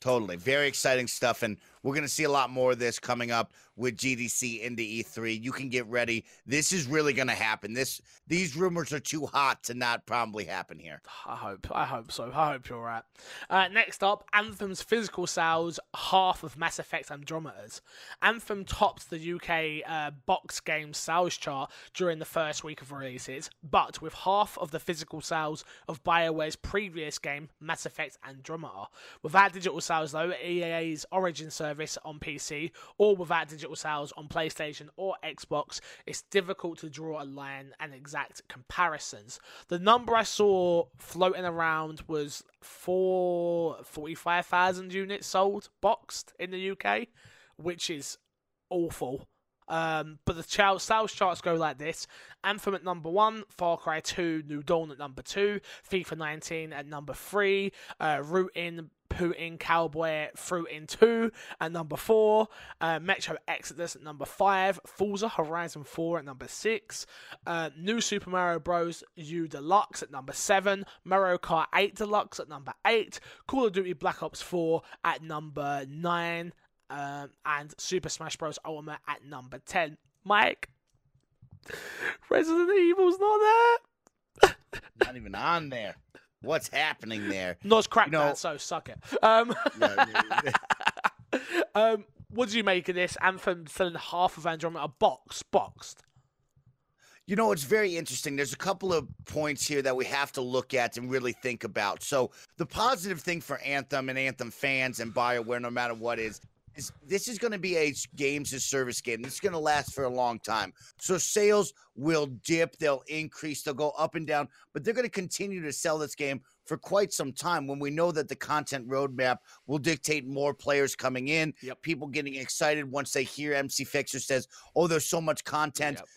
Totally. 0.00 0.36
Very 0.36 0.68
exciting 0.68 1.06
stuff. 1.06 1.42
And 1.42 1.56
we're 1.84 1.94
going 1.94 2.02
to 2.02 2.08
see 2.08 2.24
a 2.24 2.30
lot 2.30 2.50
more 2.50 2.72
of 2.72 2.78
this 2.80 2.98
coming 2.98 3.30
up 3.30 3.52
with 3.76 3.96
GDC 3.96 4.62
into 4.62 4.82
E3. 4.82 5.40
You 5.40 5.52
can 5.52 5.68
get 5.68 5.86
ready. 5.86 6.24
This 6.46 6.72
is 6.72 6.86
really 6.86 7.12
going 7.12 7.28
to 7.28 7.34
happen. 7.34 7.74
This 7.74 8.00
these 8.26 8.56
rumors 8.56 8.92
are 8.92 9.00
too 9.00 9.26
hot 9.26 9.62
to 9.64 9.74
not 9.74 10.06
probably 10.06 10.44
happen 10.44 10.78
here. 10.78 11.02
I 11.26 11.36
hope. 11.36 11.66
I 11.70 11.84
hope 11.84 12.10
so. 12.10 12.30
I 12.34 12.52
hope 12.52 12.68
you're 12.68 12.80
right. 12.80 13.02
Uh, 13.50 13.68
next 13.68 14.02
up, 14.02 14.24
Anthem's 14.32 14.82
physical 14.82 15.26
sales 15.26 15.78
half 15.94 16.42
of 16.42 16.56
Mass 16.56 16.78
Effect 16.78 17.10
Andromeda's. 17.10 17.82
Anthem 18.22 18.64
topped 18.64 19.10
the 19.10 19.34
UK 19.34 19.86
uh, 19.86 20.10
box 20.24 20.60
game 20.60 20.94
sales 20.94 21.36
chart 21.36 21.70
during 21.92 22.18
the 22.18 22.24
first 22.24 22.64
week 22.64 22.80
of 22.80 22.92
releases, 22.92 23.50
but 23.62 24.00
with 24.00 24.14
half 24.14 24.56
of 24.58 24.70
the 24.70 24.80
physical 24.80 25.20
sales 25.20 25.64
of 25.86 26.02
BioWare's 26.02 26.56
previous 26.56 27.18
game, 27.18 27.50
Mass 27.60 27.84
Effect 27.84 28.16
Andromeda. 28.26 28.86
Without 29.22 29.52
digital 29.52 29.80
sales, 29.82 30.12
though, 30.12 30.32
EA's 30.42 31.04
Origin 31.12 31.50
service 31.50 31.73
on 32.04 32.18
PC 32.18 32.70
or 32.98 33.16
without 33.16 33.48
digital 33.48 33.76
sales 33.76 34.12
on 34.16 34.28
PlayStation 34.28 34.88
or 34.96 35.16
Xbox, 35.24 35.80
it's 36.06 36.22
difficult 36.22 36.78
to 36.78 36.90
draw 36.90 37.22
a 37.22 37.24
line 37.24 37.72
and 37.80 37.92
exact 37.94 38.42
comparisons. 38.48 39.38
The 39.68 39.78
number 39.78 40.14
I 40.14 40.22
saw 40.22 40.84
floating 40.96 41.44
around 41.44 42.02
was 42.06 42.42
for 42.60 43.76
45,000 43.84 44.92
units 44.92 45.26
sold 45.26 45.68
boxed 45.80 46.32
in 46.38 46.50
the 46.50 46.70
UK, 46.70 47.08
which 47.56 47.90
is 47.90 48.18
awful. 48.70 49.28
Um, 49.68 50.18
but 50.26 50.36
the 50.36 50.42
ch- 50.42 50.82
sales 50.82 51.12
charts 51.12 51.40
go 51.40 51.54
like 51.54 51.78
this: 51.78 52.06
Anthem 52.42 52.74
at 52.74 52.84
number 52.84 53.08
one, 53.08 53.44
Far 53.48 53.78
Cry 53.78 54.00
2, 54.00 54.42
New 54.46 54.62
Dawn 54.62 54.90
at 54.90 54.98
number 54.98 55.22
two, 55.22 55.60
FIFA 55.90 56.18
19 56.18 56.72
at 56.72 56.86
number 56.86 57.14
three, 57.14 57.72
uh, 57.98 58.18
Rootin 58.18 58.90
Putin 59.08 59.58
Cowboy 59.58 60.28
Fruit 60.34 60.68
in 60.70 60.86
2 60.86 61.30
at 61.60 61.72
number 61.72 61.96
4, 61.96 62.48
uh, 62.80 62.98
Metro 63.00 63.36
Exodus 63.46 63.96
at 63.96 64.02
number 64.02 64.24
5, 64.24 64.80
Forza 64.86 65.28
Horizon 65.28 65.84
4 65.84 66.18
at 66.20 66.24
number 66.24 66.48
6, 66.48 67.06
uh, 67.46 67.70
New 67.78 68.00
Super 68.00 68.30
Mario 68.30 68.58
Bros. 68.58 69.04
U 69.16 69.46
Deluxe 69.46 70.02
at 70.02 70.10
number 70.10 70.32
7, 70.32 70.84
Mario 71.04 71.38
Kart 71.38 71.66
8 71.74 71.94
Deluxe 71.94 72.40
at 72.40 72.48
number 72.48 72.72
8, 72.86 73.20
Call 73.46 73.66
of 73.66 73.72
Duty 73.72 73.92
Black 73.92 74.22
Ops 74.22 74.42
4 74.42 74.82
at 75.04 75.22
number 75.22 75.84
9, 75.88 76.52
um, 76.90 77.30
and 77.46 77.74
Super 77.78 78.08
Smash 78.08 78.36
Bros. 78.36 78.58
Ultimate 78.64 78.98
at 79.08 79.24
number 79.24 79.58
10. 79.58 79.96
Mike, 80.24 80.70
Resident 82.28 82.70
Evil's 82.78 83.18
not 83.18 83.38
there. 84.40 84.56
not 85.04 85.16
even 85.16 85.34
on 85.34 85.68
there 85.68 85.96
what's 86.44 86.68
happening 86.68 87.28
there. 87.28 87.56
Not 87.64 87.88
crack 87.90 88.06
you 88.06 88.12
know, 88.12 88.26
that, 88.26 88.38
so 88.38 88.56
suck 88.56 88.88
it. 88.88 88.98
Um, 89.22 89.54
um, 91.74 92.04
what 92.30 92.50
do 92.50 92.56
you 92.56 92.64
make 92.64 92.88
of 92.88 92.94
this? 92.94 93.16
Anthem 93.20 93.66
selling 93.66 93.94
half 93.94 94.36
of 94.36 94.46
Andromeda 94.46 94.88
box 94.98 95.42
boxed. 95.42 96.02
You 97.26 97.36
know, 97.36 97.52
it's 97.52 97.64
very 97.64 97.96
interesting. 97.96 98.36
There's 98.36 98.52
a 98.52 98.56
couple 98.56 98.92
of 98.92 99.08
points 99.24 99.66
here 99.66 99.80
that 99.80 99.96
we 99.96 100.04
have 100.04 100.30
to 100.32 100.42
look 100.42 100.74
at 100.74 100.98
and 100.98 101.10
really 101.10 101.32
think 101.32 101.64
about. 101.64 102.02
So, 102.02 102.32
the 102.58 102.66
positive 102.66 103.20
thing 103.20 103.40
for 103.40 103.56
Anthem 103.60 104.10
and 104.10 104.18
Anthem 104.18 104.50
fans 104.50 105.00
and 105.00 105.14
BioWare, 105.14 105.62
no 105.62 105.70
matter 105.70 105.94
what, 105.94 106.18
is 106.18 106.42
is 106.76 106.92
this 107.06 107.28
is 107.28 107.38
going 107.38 107.52
to 107.52 107.58
be 107.58 107.76
a 107.76 107.94
games 108.16 108.52
as 108.52 108.64
service 108.64 109.00
game. 109.00 109.22
This 109.22 109.34
is 109.34 109.40
going 109.40 109.52
to 109.52 109.58
last 109.58 109.92
for 109.94 110.04
a 110.04 110.08
long 110.08 110.38
time. 110.40 110.72
So 110.98 111.18
sales 111.18 111.72
will 111.94 112.26
dip, 112.44 112.76
they'll 112.76 113.02
increase, 113.08 113.62
they'll 113.62 113.74
go 113.74 113.90
up 113.90 114.14
and 114.14 114.26
down, 114.26 114.48
but 114.72 114.84
they're 114.84 114.94
going 114.94 115.06
to 115.06 115.10
continue 115.10 115.62
to 115.62 115.72
sell 115.72 115.98
this 115.98 116.14
game 116.14 116.40
for 116.66 116.76
quite 116.76 117.12
some 117.12 117.32
time 117.32 117.66
when 117.66 117.78
we 117.78 117.90
know 117.90 118.10
that 118.10 118.28
the 118.28 118.36
content 118.36 118.88
roadmap 118.88 119.38
will 119.66 119.78
dictate 119.78 120.26
more 120.26 120.54
players 120.54 120.96
coming 120.96 121.28
in, 121.28 121.52
yep. 121.62 121.80
people 121.82 122.08
getting 122.08 122.34
excited 122.36 122.90
once 122.90 123.12
they 123.12 123.24
hear 123.24 123.52
MC 123.54 123.84
Fixer 123.84 124.18
says, 124.18 124.48
"Oh, 124.74 124.86
there's 124.86 125.06
so 125.06 125.20
much 125.20 125.44
content." 125.44 125.98
Yep 125.98 126.08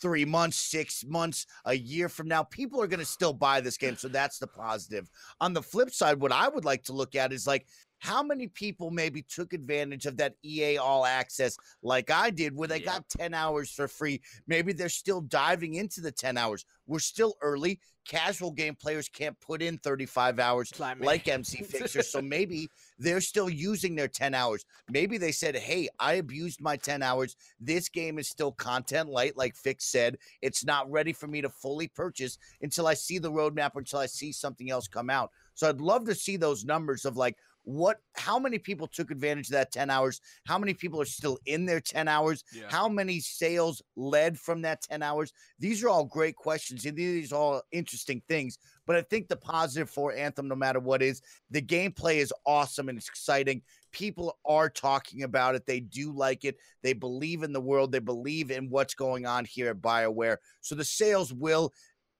three 0.00 0.24
months, 0.24 0.56
six 0.56 1.04
months, 1.04 1.46
a 1.64 1.74
year 1.74 2.08
from 2.08 2.28
now, 2.28 2.42
people 2.42 2.80
are 2.80 2.86
going 2.86 3.00
to 3.00 3.06
still 3.06 3.32
buy 3.32 3.60
this 3.60 3.76
game. 3.76 3.96
So 3.96 4.08
that's 4.08 4.38
the 4.38 4.46
positive. 4.46 5.10
On 5.40 5.52
the 5.52 5.62
flip 5.62 5.90
side, 5.90 6.20
what 6.20 6.32
I 6.32 6.48
would 6.48 6.64
like 6.64 6.84
to 6.84 6.92
look 6.92 7.14
at 7.14 7.32
is 7.32 7.46
like 7.46 7.66
how 7.98 8.22
many 8.22 8.46
people 8.48 8.90
maybe 8.90 9.22
took 9.22 9.52
advantage 9.52 10.06
of 10.06 10.16
that 10.18 10.34
EA 10.44 10.78
All 10.78 11.04
Access 11.06 11.56
like 11.82 12.10
I 12.10 12.30
did, 12.30 12.54
where 12.54 12.68
they 12.68 12.78
Yeah. 12.80 12.84
got 12.86 13.08
10 13.08 13.34
hours 13.34 13.70
for 13.70 13.88
free? 13.88 14.20
Maybe 14.46 14.72
they're 14.72 14.88
still 14.88 15.20
diving 15.22 15.74
into 15.74 16.00
the 16.00 16.12
10 16.12 16.36
hours. 16.36 16.64
We're 16.86 16.98
still 16.98 17.36
early. 17.40 17.80
Casual 18.06 18.52
game 18.52 18.76
players 18.76 19.08
can't 19.08 19.38
put 19.40 19.60
in 19.60 19.78
35 19.78 20.38
hours 20.38 20.72
like 20.78 21.00
like 21.00 21.26
MC 21.26 21.64
Fixer. 21.64 22.02
so 22.02 22.22
maybe 22.22 22.68
they're 23.00 23.20
still 23.20 23.50
using 23.50 23.96
their 23.96 24.06
10 24.06 24.32
hours. 24.32 24.64
Maybe 24.88 25.18
they 25.18 25.32
said, 25.32 25.56
Hey, 25.56 25.88
I 25.98 26.14
abused 26.14 26.60
my 26.60 26.76
10 26.76 27.02
hours. 27.02 27.34
This 27.58 27.88
game 27.88 28.20
is 28.20 28.28
still 28.28 28.52
content 28.52 29.08
light, 29.08 29.36
like 29.36 29.56
Fix 29.56 29.86
said. 29.86 30.18
It's 30.40 30.64
not 30.64 30.88
ready 30.88 31.12
for 31.12 31.26
me 31.26 31.40
to 31.42 31.48
fully 31.50 31.88
purchase 31.88 32.38
until 32.62 32.86
I 32.86 32.94
see 32.94 33.18
the 33.18 33.32
roadmap 33.32 33.74
or 33.74 33.80
until 33.80 33.98
I 33.98 34.06
see 34.06 34.30
something 34.30 34.70
else 34.70 34.86
come 34.86 35.10
out. 35.10 35.32
So 35.54 35.68
I'd 35.68 35.80
love 35.80 36.04
to 36.04 36.14
see 36.14 36.36
those 36.36 36.64
numbers 36.64 37.04
of 37.06 37.16
like 37.16 37.36
what 37.66 37.98
how 38.14 38.38
many 38.38 38.58
people 38.58 38.86
took 38.86 39.10
advantage 39.10 39.48
of 39.48 39.52
that 39.52 39.72
10 39.72 39.90
hours? 39.90 40.20
How 40.46 40.56
many 40.56 40.72
people 40.72 41.00
are 41.00 41.04
still 41.04 41.38
in 41.46 41.66
their 41.66 41.80
10 41.80 42.08
hours? 42.08 42.42
Yeah. 42.52 42.64
how 42.68 42.88
many 42.88 43.20
sales 43.20 43.82
led 43.96 44.38
from 44.38 44.62
that 44.62 44.82
10 44.82 45.02
hours? 45.02 45.32
These 45.58 45.82
are 45.82 45.88
all 45.88 46.04
great 46.04 46.36
questions 46.36 46.86
and 46.86 46.96
these 46.96 47.32
are 47.32 47.36
all 47.36 47.62
interesting 47.72 48.22
things 48.28 48.58
but 48.86 48.96
i 48.96 49.02
think 49.02 49.28
the 49.28 49.36
positive 49.36 49.90
for 49.90 50.14
anthem 50.14 50.46
no 50.46 50.54
matter 50.54 50.78
what 50.78 51.02
is 51.02 51.20
the 51.50 51.62
gameplay 51.62 52.16
is 52.16 52.32
awesome 52.44 52.88
and 52.88 52.98
it's 52.98 53.08
exciting. 53.08 53.62
People 53.92 54.38
are 54.44 54.68
talking 54.68 55.22
about 55.22 55.54
it. 55.54 55.64
They 55.66 55.80
do 55.80 56.12
like 56.12 56.44
it. 56.44 56.56
They 56.82 56.92
believe 56.92 57.42
in 57.42 57.52
the 57.52 57.60
world. 57.60 57.92
They 57.92 57.98
believe 57.98 58.50
in 58.50 58.68
what's 58.68 58.94
going 58.94 59.26
on 59.26 59.44
here 59.44 59.70
at 59.70 59.80
bioware. 59.80 60.36
So 60.60 60.74
the 60.74 60.84
sales 60.84 61.32
will 61.32 61.72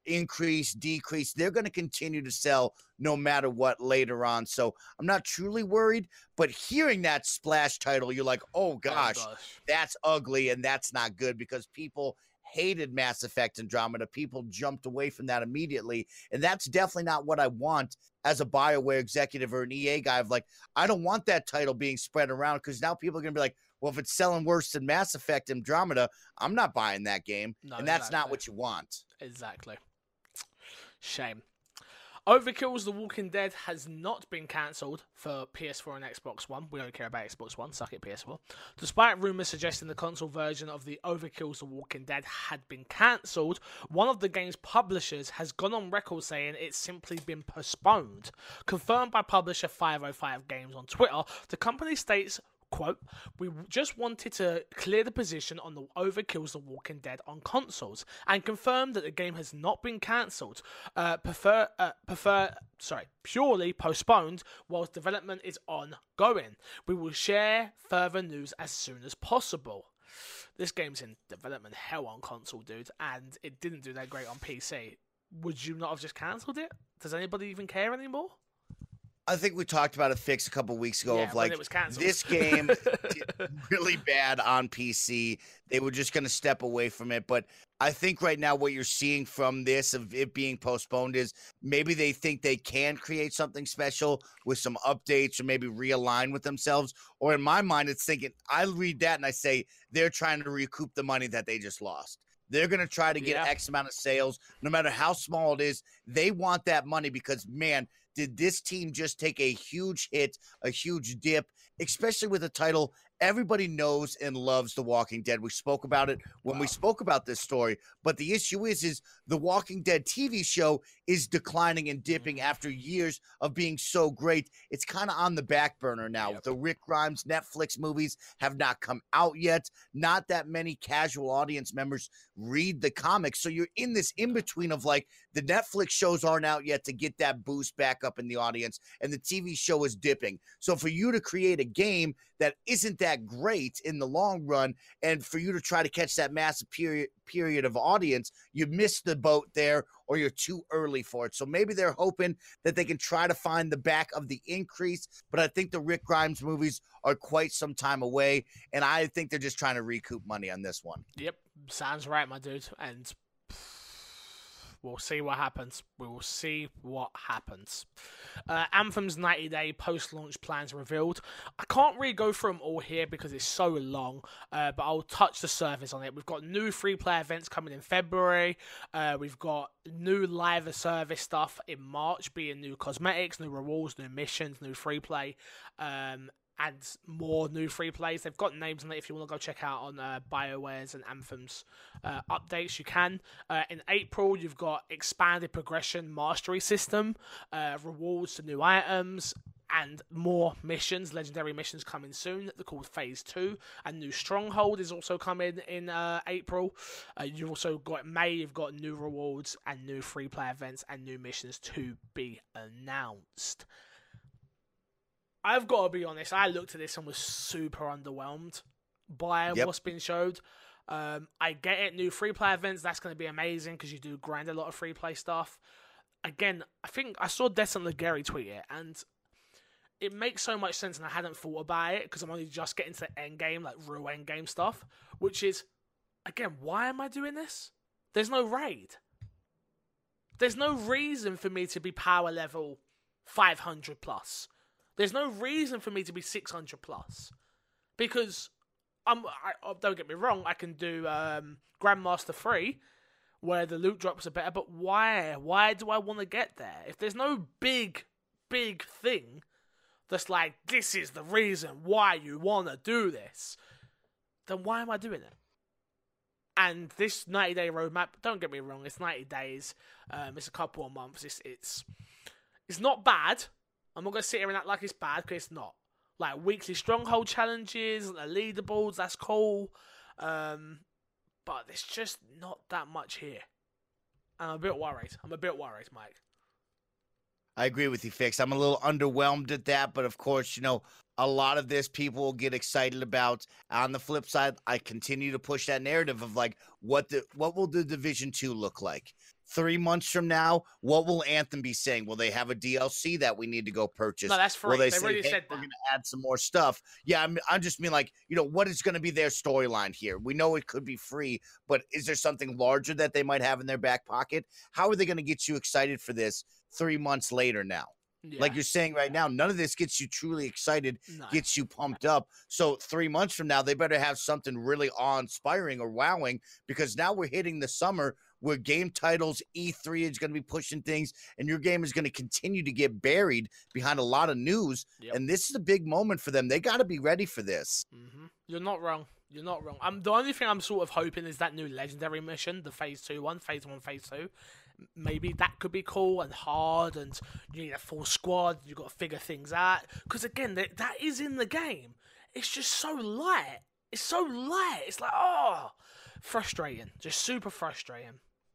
increase 0.06 0.72
decrease 0.72 1.32
they're 1.32 1.50
going 1.50 1.64
to 1.64 1.70
continue 1.70 2.22
to 2.22 2.30
sell 2.30 2.74
no 2.98 3.16
matter 3.16 3.50
what 3.50 3.80
later 3.80 4.24
on 4.24 4.44
so 4.46 4.74
i'm 4.98 5.06
not 5.06 5.24
truly 5.24 5.62
worried 5.62 6.08
but 6.36 6.50
hearing 6.50 7.02
that 7.02 7.26
splash 7.26 7.78
title 7.78 8.12
you're 8.12 8.24
like 8.24 8.42
oh 8.54 8.66
Oh, 8.66 8.78
gosh 8.78 9.24
that's 9.68 9.96
ugly 10.02 10.50
and 10.50 10.64
that's 10.64 10.92
not 10.92 11.16
good 11.16 11.38
because 11.38 11.66
people 11.68 12.16
hated 12.46 12.94
Mass 12.94 13.22
Effect 13.22 13.58
Andromeda. 13.58 14.06
People 14.06 14.44
jumped 14.48 14.86
away 14.86 15.10
from 15.10 15.26
that 15.26 15.42
immediately. 15.42 16.06
And 16.32 16.42
that's 16.42 16.66
definitely 16.66 17.04
not 17.04 17.26
what 17.26 17.40
I 17.40 17.48
want 17.48 17.96
as 18.24 18.40
a 18.40 18.46
BioWare 18.46 18.98
executive 18.98 19.52
or 19.52 19.62
an 19.62 19.72
EA 19.72 20.00
guy 20.00 20.20
of 20.20 20.30
like, 20.30 20.44
I 20.74 20.86
don't 20.86 21.02
want 21.02 21.26
that 21.26 21.46
title 21.46 21.74
being 21.74 21.96
spread 21.96 22.30
around 22.30 22.58
because 22.58 22.80
now 22.80 22.94
people 22.94 23.18
are 23.18 23.22
going 23.22 23.34
to 23.34 23.38
be 23.38 23.42
like, 23.42 23.56
well, 23.80 23.92
if 23.92 23.98
it's 23.98 24.16
selling 24.16 24.44
worse 24.44 24.70
than 24.70 24.86
Mass 24.86 25.14
Effect 25.14 25.50
Andromeda, 25.50 26.08
I'm 26.38 26.54
not 26.54 26.72
buying 26.72 27.04
that 27.04 27.24
game. 27.24 27.54
No, 27.62 27.76
and 27.76 27.86
that's 27.86 28.10
not 28.10 28.30
what 28.30 28.46
you 28.46 28.54
want. 28.54 29.04
Exactly. 29.20 29.76
Shame. 31.00 31.42
Overkill's 32.26 32.84
The 32.84 32.90
Walking 32.90 33.30
Dead 33.30 33.52
has 33.66 33.86
not 33.86 34.28
been 34.30 34.48
cancelled 34.48 35.04
for 35.14 35.46
PS4 35.54 35.94
and 35.94 36.04
Xbox 36.04 36.48
One. 36.48 36.66
We 36.72 36.80
don't 36.80 36.92
care 36.92 37.06
about 37.06 37.28
Xbox 37.28 37.56
One, 37.56 37.72
suck 37.72 37.92
it 37.92 38.00
PS4. 38.00 38.40
Despite 38.76 39.22
rumours 39.22 39.46
suggesting 39.46 39.86
the 39.86 39.94
console 39.94 40.26
version 40.26 40.68
of 40.68 40.84
the 40.84 40.98
Overkill's 41.04 41.60
The 41.60 41.66
Walking 41.66 42.04
Dead 42.04 42.24
had 42.24 42.66
been 42.68 42.84
cancelled, 42.88 43.60
one 43.88 44.08
of 44.08 44.18
the 44.18 44.28
game's 44.28 44.56
publishers 44.56 45.30
has 45.30 45.52
gone 45.52 45.72
on 45.72 45.92
record 45.92 46.24
saying 46.24 46.56
it's 46.58 46.76
simply 46.76 47.20
been 47.24 47.44
postponed. 47.44 48.32
Confirmed 48.66 49.12
by 49.12 49.22
publisher 49.22 49.68
505 49.68 50.48
Games 50.48 50.74
on 50.74 50.86
Twitter, 50.86 51.22
the 51.48 51.56
company 51.56 51.94
states 51.94 52.40
quote, 52.70 52.98
we 53.38 53.48
just 53.68 53.96
wanted 53.96 54.32
to 54.34 54.64
clear 54.74 55.04
the 55.04 55.10
position 55.10 55.58
on 55.58 55.74
the 55.74 55.86
Overkill's 55.96 56.52
The 56.52 56.58
Walking 56.58 56.98
Dead 56.98 57.20
on 57.26 57.40
consoles 57.40 58.04
and 58.26 58.44
confirm 58.44 58.92
that 58.92 59.04
the 59.04 59.10
game 59.10 59.34
has 59.34 59.54
not 59.54 59.82
been 59.82 60.00
cancelled, 60.00 60.62
uh, 60.96 61.16
prefer, 61.18 61.68
uh, 61.78 61.92
prefer, 62.06 62.54
sorry, 62.78 63.04
purely 63.22 63.72
postponed 63.72 64.42
whilst 64.68 64.92
development 64.92 65.40
is 65.44 65.58
ongoing. 65.66 66.56
We 66.86 66.94
will 66.94 67.10
share 67.10 67.72
further 67.88 68.22
news 68.22 68.52
as 68.58 68.70
soon 68.70 69.02
as 69.04 69.14
possible. 69.14 69.86
This 70.56 70.72
game's 70.72 71.02
in 71.02 71.16
development 71.28 71.74
hell 71.74 72.06
on 72.06 72.20
console, 72.20 72.62
dude, 72.62 72.90
and 72.98 73.36
it 73.42 73.60
didn't 73.60 73.82
do 73.82 73.92
that 73.92 74.10
great 74.10 74.28
on 74.28 74.36
PC. 74.36 74.96
Would 75.42 75.64
you 75.64 75.74
not 75.74 75.90
have 75.90 76.00
just 76.00 76.14
cancelled 76.14 76.58
it? 76.58 76.72
Does 77.00 77.12
anybody 77.12 77.48
even 77.48 77.66
care 77.66 77.92
anymore? 77.92 78.30
I 79.28 79.36
think 79.36 79.56
we 79.56 79.64
talked 79.64 79.96
about 79.96 80.12
a 80.12 80.16
fix 80.16 80.46
a 80.46 80.50
couple 80.50 80.78
weeks 80.78 81.02
ago 81.02 81.16
Yeah, 81.16 81.24
of 81.24 81.34
like 81.34 81.52
this 81.90 82.22
game 82.22 82.70
really 83.70 83.96
bad 83.96 84.38
on 84.38 84.68
PC. 84.68 85.38
They 85.68 85.80
were 85.80 85.90
just 85.90 86.12
going 86.12 86.22
to 86.24 86.30
step 86.30 86.62
away 86.62 86.88
from 86.88 87.10
it. 87.10 87.26
But 87.26 87.44
I 87.80 87.90
think 87.90 88.22
right 88.22 88.38
now 88.38 88.54
what 88.54 88.72
you're 88.72 88.84
seeing 88.84 89.26
from 89.26 89.64
this 89.64 89.94
of 89.94 90.14
it 90.14 90.32
being 90.32 90.56
postponed 90.56 91.16
is 91.16 91.34
maybe 91.60 91.92
they 91.92 92.12
think 92.12 92.40
they 92.40 92.56
can 92.56 92.96
create 92.96 93.32
something 93.32 93.66
special 93.66 94.22
with 94.44 94.58
some 94.58 94.76
updates 94.86 95.40
or 95.40 95.44
maybe 95.44 95.66
realign 95.66 96.32
with 96.32 96.44
themselves. 96.44 96.94
Or 97.18 97.34
in 97.34 97.42
my 97.42 97.62
mind, 97.62 97.88
it's 97.88 98.04
thinking 98.04 98.30
I 98.48 98.64
read 98.64 99.00
that 99.00 99.16
and 99.16 99.26
I 99.26 99.32
say 99.32 99.66
they're 99.90 100.10
trying 100.10 100.42
to 100.44 100.50
recoup 100.50 100.94
the 100.94 101.02
money 101.02 101.26
that 101.28 101.46
they 101.46 101.58
just 101.58 101.82
lost. 101.82 102.20
They're 102.48 102.68
going 102.68 102.80
to 102.80 102.86
try 102.86 103.12
to 103.12 103.20
get 103.20 103.34
Yeah. 103.34 103.44
X 103.44 103.68
amount 103.68 103.88
of 103.88 103.94
sales, 103.94 104.38
no 104.62 104.70
matter 104.70 104.90
how 104.90 105.12
small 105.12 105.54
it 105.54 105.60
is. 105.60 105.82
They 106.06 106.30
want 106.30 106.64
that 106.66 106.86
money 106.86 107.10
because, 107.10 107.44
man, 107.48 107.88
did 108.16 108.36
this 108.36 108.60
team 108.60 108.92
just 108.92 109.20
take 109.20 109.38
a 109.38 109.52
huge 109.52 110.08
hit, 110.10 110.36
a 110.64 110.70
huge 110.70 111.20
dip, 111.20 111.46
especially 111.80 112.28
with 112.28 112.42
a 112.42 112.48
title 112.48 112.92
everybody 113.20 113.68
knows 113.68 114.16
and 114.22 114.36
loves 114.36 114.74
The 114.74 114.82
Walking 114.82 115.22
Dead. 115.22 115.40
We 115.40 115.50
spoke 115.50 115.84
about 115.84 116.10
it 116.10 116.20
when 116.42 116.58
we 116.58 116.66
spoke 116.66 117.00
about 117.00 117.26
this 117.26 117.40
story, 117.40 117.78
but 118.04 118.16
the 118.16 118.32
issue 118.32 118.66
is 118.66 118.84
is 118.84 119.02
The 119.26 119.36
Walking 119.36 119.82
Dead 119.82 120.04
TV 120.04 120.44
show 120.44 120.82
is 121.06 121.26
declining 121.26 121.88
and 121.88 122.02
dipping 122.02 122.36
mm. 122.36 122.42
after 122.42 122.70
years 122.70 123.20
of 123.40 123.54
being 123.54 123.78
so 123.78 124.10
great. 124.10 124.50
It's 124.70 124.84
kind 124.84 125.10
of 125.10 125.16
on 125.16 125.34
the 125.34 125.42
back 125.42 125.78
burner 125.78 126.08
now. 126.08 126.32
Yep. 126.32 126.42
The 126.42 126.54
Rick 126.54 126.80
Grimes 126.80 127.24
Netflix 127.24 127.78
movies 127.78 128.16
have 128.40 128.56
not 128.56 128.80
come 128.80 129.00
out 129.12 129.34
yet. 129.38 129.68
Not 129.94 130.28
that 130.28 130.48
many 130.48 130.76
casual 130.76 131.30
audience 131.30 131.74
members 131.74 132.10
read 132.36 132.80
the 132.80 132.90
comics. 132.90 133.40
So 133.40 133.48
you're 133.48 133.68
in 133.76 133.92
this 133.92 134.12
in 134.16 134.32
between 134.32 134.72
of 134.72 134.84
like 134.84 135.06
the 135.34 135.42
Netflix 135.42 135.90
shows 135.90 136.24
aren't 136.24 136.46
out 136.46 136.66
yet 136.66 136.84
to 136.84 136.92
get 136.92 137.16
that 137.18 137.44
boost 137.44 137.76
back 137.76 138.04
up 138.04 138.18
in 138.18 138.28
the 138.28 138.36
audience, 138.36 138.80
and 139.00 139.12
the 139.12 139.18
TV 139.18 139.56
show 139.56 139.84
is 139.84 139.94
dipping. 139.94 140.38
So 140.60 140.76
for 140.76 140.88
you 140.88 141.12
to 141.12 141.20
create 141.20 141.60
a 141.60 141.64
game 141.64 142.14
that 142.38 142.54
isn't 142.66 142.98
that 142.98 143.05
great 143.14 143.80
in 143.84 143.98
the 143.98 144.06
long 144.06 144.44
run, 144.44 144.74
and 145.02 145.24
for 145.24 145.38
you 145.38 145.52
to 145.52 145.60
try 145.60 145.82
to 145.82 145.88
catch 145.88 146.16
that 146.16 146.32
massive 146.32 146.70
period 146.70 147.08
period 147.26 147.64
of 147.64 147.76
audience, 147.76 148.32
you 148.52 148.66
missed 148.66 149.04
the 149.04 149.16
boat 149.16 149.48
there, 149.54 149.84
or 150.06 150.16
you're 150.16 150.30
too 150.30 150.62
early 150.70 151.02
for 151.02 151.26
it. 151.26 151.34
So 151.34 151.44
maybe 151.44 151.74
they're 151.74 151.92
hoping 151.92 152.36
that 152.64 152.76
they 152.76 152.84
can 152.84 152.98
try 152.98 153.26
to 153.26 153.34
find 153.34 153.70
the 153.70 153.76
back 153.76 154.10
of 154.14 154.28
the 154.28 154.40
increase. 154.46 155.08
But 155.30 155.40
I 155.40 155.48
think 155.48 155.72
the 155.72 155.80
Rick 155.80 156.04
Grimes 156.04 156.42
movies 156.42 156.80
are 157.04 157.14
quite 157.14 157.52
some 157.52 157.74
time 157.74 158.02
away, 158.02 158.44
and 158.72 158.84
I 158.84 159.06
think 159.06 159.30
they're 159.30 159.38
just 159.38 159.58
trying 159.58 159.74
to 159.74 159.82
recoup 159.82 160.22
money 160.26 160.50
on 160.50 160.62
this 160.62 160.84
one. 160.84 161.04
Yep, 161.16 161.34
sounds 161.68 162.06
right, 162.06 162.28
my 162.28 162.38
dude. 162.38 162.68
And 162.78 163.12
we'll 164.86 164.98
see 164.98 165.20
what 165.20 165.36
happens. 165.36 165.82
We 165.98 166.06
will 166.06 166.22
see 166.22 166.68
what 166.82 167.10
happens. 167.28 167.86
Uh, 168.48 168.64
Anthem's 168.72 169.18
90 169.18 169.48
day 169.48 169.72
post 169.72 170.12
launch 170.12 170.40
plans 170.40 170.72
revealed. 170.72 171.20
I 171.58 171.64
can't 171.68 171.98
really 171.98 172.12
go 172.12 172.32
through 172.32 172.52
them 172.52 172.60
all 172.62 172.80
here 172.80 173.06
because 173.06 173.32
it's 173.32 173.44
so 173.44 173.68
long, 173.68 174.22
uh, 174.52 174.72
but 174.72 174.84
I'll 174.84 175.02
touch 175.02 175.40
the 175.40 175.48
surface 175.48 175.92
on 175.92 176.04
it. 176.04 176.14
We've 176.14 176.26
got 176.26 176.44
new 176.44 176.70
free 176.70 176.96
player 176.96 177.20
events 177.20 177.48
coming 177.48 177.74
in 177.74 177.80
February. 177.80 178.56
Uh, 178.94 179.16
we've 179.18 179.38
got 179.38 179.70
new 179.92 180.26
live 180.26 180.72
service 180.74 181.20
stuff 181.20 181.60
in 181.66 181.80
March, 181.80 182.32
being 182.34 182.60
new 182.60 182.76
cosmetics, 182.76 183.40
new 183.40 183.50
rewards, 183.50 183.98
new 183.98 184.08
missions, 184.08 184.60
new 184.60 184.74
free 184.74 185.00
play. 185.00 185.36
Um, 185.78 186.30
and 186.58 186.76
more 187.06 187.48
new 187.48 187.68
free 187.68 187.90
plays. 187.90 188.22
They've 188.22 188.36
got 188.36 188.56
names 188.56 188.84
on 188.84 188.92
it 188.92 188.98
if 188.98 189.08
you 189.08 189.14
want 189.14 189.28
to 189.28 189.32
go 189.32 189.38
check 189.38 189.62
out 189.62 189.82
on 189.82 189.98
uh, 189.98 190.20
BioWare's 190.32 190.94
and 190.94 191.04
Anthem's 191.10 191.64
uh, 192.04 192.20
updates. 192.30 192.78
You 192.78 192.84
can. 192.84 193.20
Uh, 193.50 193.62
in 193.70 193.82
April, 193.88 194.36
you've 194.36 194.56
got 194.56 194.84
expanded 194.90 195.52
progression 195.52 196.14
mastery 196.14 196.60
system, 196.60 197.16
uh, 197.52 197.78
rewards 197.82 198.34
to 198.34 198.42
new 198.42 198.62
items, 198.62 199.34
and 199.70 200.02
more 200.10 200.54
missions, 200.62 201.12
legendary 201.12 201.52
missions 201.52 201.84
coming 201.84 202.12
soon. 202.12 202.50
They're 202.56 202.64
called 202.64 202.86
Phase 202.86 203.22
2. 203.24 203.58
And 203.84 203.98
new 203.98 204.12
Stronghold 204.12 204.80
is 204.80 204.92
also 204.92 205.18
coming 205.18 205.60
in 205.68 205.88
uh, 205.88 206.20
April. 206.26 206.74
Uh, 207.18 207.24
you've 207.24 207.48
also 207.48 207.78
got 207.78 208.06
May, 208.06 208.32
you've 208.32 208.54
got 208.54 208.74
new 208.74 208.94
rewards 208.94 209.56
and 209.66 209.84
new 209.84 210.00
free 210.00 210.28
play 210.28 210.50
events 210.50 210.84
and 210.88 211.04
new 211.04 211.18
missions 211.18 211.58
to 211.58 211.96
be 212.14 212.40
announced. 212.54 213.64
I've 215.46 215.68
got 215.68 215.84
to 215.84 215.88
be 215.90 216.04
honest, 216.04 216.32
I 216.32 216.48
looked 216.48 216.74
at 216.74 216.80
this 216.80 216.96
and 216.96 217.06
was 217.06 217.16
super 217.16 217.84
underwhelmed 217.84 218.62
by 219.08 219.52
Yep. 219.52 219.64
what's 219.66 219.78
been 219.78 220.00
showed. 220.00 220.40
Um, 220.88 221.28
I 221.40 221.52
get 221.52 221.78
it, 221.78 221.94
new 221.94 222.10
free 222.10 222.32
play 222.32 222.52
events, 222.52 222.82
that's 222.82 222.98
going 222.98 223.14
to 223.14 223.18
be 223.18 223.26
amazing 223.26 223.74
because 223.74 223.92
you 223.92 224.00
do 224.00 224.16
grind 224.18 224.48
a 224.48 224.54
lot 224.54 224.66
of 224.66 224.74
free 224.74 224.92
play 224.92 225.14
stuff. 225.14 225.58
Again, 226.24 226.64
I 226.82 226.88
think 226.88 227.14
I 227.20 227.28
saw 227.28 227.48
Destin 227.48 227.84
Legarie 227.84 228.24
tweet 228.24 228.48
it, 228.48 228.64
and 228.70 229.00
it 230.00 230.12
makes 230.12 230.42
so 230.42 230.58
much 230.58 230.74
sense, 230.74 230.96
and 230.96 231.06
I 231.06 231.10
hadn't 231.10 231.36
thought 231.36 231.60
about 231.60 231.94
it 231.94 232.02
because 232.04 232.22
I'm 232.22 232.30
only 232.30 232.46
just 232.46 232.74
getting 232.76 232.94
to 232.94 233.00
the 233.00 233.18
end 233.20 233.38
game, 233.38 233.62
like 233.62 233.76
real 233.86 234.08
end 234.08 234.26
game 234.26 234.46
stuff, 234.48 234.84
which 235.20 235.44
is, 235.44 235.62
again, 236.24 236.56
why 236.60 236.88
am 236.88 237.00
I 237.00 237.06
doing 237.06 237.34
this? 237.34 237.70
There's 238.14 238.30
no 238.30 238.42
raid. 238.44 238.96
There's 240.38 240.56
no 240.56 240.74
reason 240.74 241.36
for 241.36 241.48
me 241.50 241.66
to 241.68 241.80
be 241.80 241.92
power 241.92 242.32
level 242.32 242.80
500 243.26 244.00
plus. 244.00 244.48
There's 244.96 245.12
no 245.12 245.30
reason 245.30 245.80
for 245.80 245.90
me 245.90 246.02
to 246.04 246.12
be 246.12 246.22
600 246.22 246.80
plus 246.80 247.32
because 247.96 248.50
I'm. 249.06 249.26
I, 249.26 249.52
oh, 249.62 249.76
don't 249.80 249.96
get 249.96 250.08
me 250.08 250.14
wrong. 250.14 250.42
I 250.46 250.54
can 250.54 250.72
do 250.72 251.06
um, 251.06 251.58
Grandmaster 251.82 252.34
Three, 252.34 252.78
where 253.40 253.66
the 253.66 253.78
loot 253.78 253.98
drops 253.98 254.26
are 254.26 254.30
better. 254.30 254.50
But 254.50 254.70
why? 254.70 255.36
Why 255.36 255.74
do 255.74 255.90
I 255.90 255.98
want 255.98 256.20
to 256.20 256.26
get 256.26 256.56
there? 256.56 256.82
If 256.86 256.98
there's 256.98 257.14
no 257.14 257.46
big, 257.60 258.04
big 258.48 258.84
thing 258.84 259.42
that's 260.08 260.30
like 260.30 260.54
this 260.66 260.94
is 260.94 261.10
the 261.10 261.24
reason 261.24 261.70
why 261.84 262.14
you 262.14 262.38
want 262.38 262.68
to 262.68 262.78
do 262.82 263.10
this, 263.10 263.56
then 264.46 264.62
why 264.62 264.82
am 264.82 264.90
I 264.90 264.96
doing 264.96 265.20
it? 265.20 265.34
And 266.56 266.90
this 266.96 267.28
90 267.28 267.54
day 267.54 267.70
roadmap, 267.70 268.08
don't 268.22 268.40
get 268.40 268.50
me 268.50 268.60
wrong, 268.60 268.86
it's 268.86 268.98
90 268.98 269.24
days. 269.24 269.74
Um, 270.10 270.36
it's 270.36 270.48
a 270.48 270.52
couple 270.52 270.86
of 270.86 270.92
months. 270.92 271.22
It's 271.24 271.40
it's 271.44 271.84
it's 272.68 272.80
not 272.80 273.04
bad. 273.04 273.44
I'm 273.96 274.04
not 274.04 274.12
gonna 274.12 274.22
sit 274.22 274.40
here 274.40 274.48
and 274.48 274.56
act 274.56 274.66
like 274.66 274.82
it's 274.82 274.92
bad 274.92 275.22
because 275.22 275.44
it's 275.44 275.50
not. 275.50 275.74
Like 276.18 276.44
weekly 276.44 276.74
stronghold 276.74 277.26
challenges, 277.26 278.12
the 278.12 278.20
leaderboards, 278.20 278.96
that's 278.96 279.16
cool. 279.16 279.70
Um, 280.18 280.80
but 281.44 281.64
there's 281.66 281.82
just 281.82 282.18
not 282.40 282.58
that 282.70 282.88
much 282.88 283.16
here. 283.16 283.40
And 284.38 284.50
I'm 284.50 284.56
a 284.56 284.60
bit 284.60 284.78
worried. 284.78 285.12
I'm 285.24 285.32
a 285.32 285.38
bit 285.38 285.56
worried, 285.56 285.88
Mike. 285.92 286.16
I 287.56 287.64
agree 287.64 287.88
with 287.88 288.04
you, 288.04 288.10
Fix. 288.10 288.38
I'm 288.38 288.52
a 288.52 288.58
little 288.58 288.78
underwhelmed 288.78 289.50
at 289.50 289.64
that, 289.64 289.94
but 289.94 290.04
of 290.04 290.18
course, 290.18 290.58
you 290.58 290.62
know, 290.62 290.82
a 291.16 291.26
lot 291.26 291.56
of 291.56 291.68
this 291.68 291.88
people 291.88 292.22
will 292.22 292.32
get 292.34 292.52
excited 292.52 293.02
about. 293.02 293.46
On 293.70 293.92
the 293.92 293.98
flip 293.98 294.26
side, 294.26 294.56
I 294.66 294.76
continue 294.76 295.32
to 295.32 295.38
push 295.38 295.66
that 295.66 295.80
narrative 295.80 296.20
of 296.20 296.36
like 296.36 296.58
what 296.80 297.08
the 297.08 297.22
what 297.34 297.56
will 297.56 297.66
the 297.66 297.84
Division 297.84 298.30
Two 298.30 298.52
look 298.52 298.82
like? 298.82 299.14
Three 299.48 299.78
months 299.78 300.08
from 300.08 300.26
now, 300.26 300.64
what 300.80 301.06
will 301.06 301.22
Anthem 301.24 301.62
be 301.62 301.72
saying? 301.72 302.04
Will 302.06 302.16
they 302.16 302.30
have 302.30 302.50
a 302.50 302.54
DLC 302.54 303.18
that 303.20 303.36
we 303.36 303.46
need 303.46 303.64
to 303.66 303.70
go 303.70 303.86
purchase? 303.86 304.28
No, 304.28 304.36
that's 304.36 304.56
free. 304.56 304.70
Will 304.70 304.78
they, 304.78 304.90
they 304.90 304.96
say, 304.96 305.04
already 305.04 305.22
hey, 305.22 305.30
said 305.30 305.44
we're 305.48 305.58
going 305.58 305.68
to 305.68 305.94
add 305.94 306.04
some 306.04 306.20
more 306.20 306.36
stuff? 306.36 306.82
Yeah, 307.04 307.22
I'm, 307.22 307.38
I'm 307.48 307.60
just 307.60 307.80
mean 307.80 307.92
like, 307.92 308.12
you 308.28 308.36
know, 308.36 308.42
what 308.42 308.66
is 308.66 308.82
going 308.82 308.94
to 308.94 309.00
be 309.00 309.10
their 309.10 309.28
storyline 309.28 309.94
here? 309.94 310.18
We 310.18 310.34
know 310.34 310.56
it 310.56 310.66
could 310.66 310.84
be 310.84 310.96
free, 310.96 311.40
but 311.68 311.82
is 311.92 312.06
there 312.06 312.16
something 312.16 312.56
larger 312.56 312.94
that 312.94 313.12
they 313.12 313.22
might 313.22 313.42
have 313.42 313.60
in 313.60 313.66
their 313.66 313.78
back 313.78 314.04
pocket? 314.04 314.44
How 314.72 314.88
are 314.88 314.96
they 314.96 315.06
going 315.06 315.16
to 315.16 315.22
get 315.22 315.46
you 315.46 315.54
excited 315.54 316.00
for 316.00 316.12
this 316.12 316.44
three 316.76 316.98
months 316.98 317.30
later 317.30 317.62
now? 317.62 317.84
Yeah. 318.30 318.40
Like 318.40 318.54
you're 318.54 318.64
saying 318.64 318.94
right 318.94 319.12
now, 319.12 319.28
none 319.28 319.50
of 319.50 319.56
this 319.56 319.74
gets 319.74 320.00
you 320.00 320.08
truly 320.08 320.46
excited, 320.46 320.98
no. 321.16 321.26
gets 321.30 321.56
you 321.56 321.64
pumped 321.64 322.04
up. 322.04 322.28
So 322.48 322.76
three 322.76 323.08
months 323.08 323.34
from 323.34 323.46
now, 323.46 323.62
they 323.62 323.74
better 323.74 323.98
have 323.98 324.18
something 324.18 324.58
really 324.58 324.90
awe-inspiring 324.90 325.80
or 325.80 325.90
wowing 325.90 326.40
because 326.66 326.96
now 326.96 327.12
we're 327.12 327.28
hitting 327.28 327.60
the 327.60 327.68
summer 327.68 328.16
where 328.46 328.56
game 328.56 328.90
titles 328.90 329.42
E3 329.56 330.02
is 330.08 330.18
going 330.18 330.30
to 330.30 330.34
be 330.34 330.40
pushing 330.40 330.80
things, 330.80 331.12
and 331.36 331.48
your 331.48 331.58
game 331.58 331.82
is 331.82 331.92
going 331.92 332.04
to 332.04 332.10
continue 332.10 332.62
to 332.62 332.72
get 332.72 333.02
buried 333.02 333.48
behind 333.74 333.98
a 333.98 334.04
lot 334.04 334.30
of 334.30 334.36
news. 334.36 334.86
Yep. 335.00 335.16
And 335.16 335.28
this 335.28 335.50
is 335.50 335.56
a 335.56 335.60
big 335.60 335.84
moment 335.84 336.20
for 336.20 336.30
them. 336.30 336.46
They 336.46 336.60
got 336.60 336.76
to 336.76 336.84
be 336.84 337.00
ready 337.00 337.26
for 337.26 337.42
this. 337.42 337.86
hmm 337.92 338.26
You're 338.46 338.60
not 338.60 338.80
wrong. 338.80 339.06
You're 339.30 339.44
not 339.44 339.64
wrong. 339.64 339.78
I'm 339.80 340.02
the 340.02 340.12
only 340.12 340.32
thing 340.32 340.48
I'm 340.48 340.60
sort 340.60 340.84
of 340.84 340.90
hoping 340.90 341.26
is 341.26 341.38
that 341.38 341.54
new 341.54 341.66
legendary 341.66 342.20
mission, 342.20 342.62
the 342.62 342.70
phase 342.70 343.02
two 343.02 343.20
one, 343.20 343.40
phase 343.40 343.66
one, 343.66 343.80
phase 343.80 344.08
two. 344.08 344.30
Maybe 344.94 345.32
that 345.38 345.58
could 345.58 345.72
be 345.72 345.82
cool 345.82 346.20
and 346.20 346.32
hard, 346.32 346.96
and 346.96 347.18
you 347.52 347.62
need 347.62 347.72
a 347.72 347.78
full 347.78 348.04
squad. 348.04 348.58
You've 348.64 348.76
got 348.76 348.90
to 348.90 348.94
figure 348.94 349.18
things 349.18 349.52
out. 349.52 349.80
Because 350.04 350.22
again, 350.22 350.54
that 350.54 350.76
that 350.76 350.94
is 351.02 351.18
in 351.20 351.36
the 351.36 351.46
game. 351.46 351.94
It's 352.34 352.48
just 352.48 352.70
so 352.70 352.92
light. 352.92 353.60
It's 353.90 354.02
so 354.02 354.20
light. 354.20 354.82
It's 354.86 355.00
like 355.00 355.12
oh, 355.12 355.70
frustrating. 356.22 356.92
Just 357.00 357.18
super 357.22 357.50
frustrating. 357.50 358.20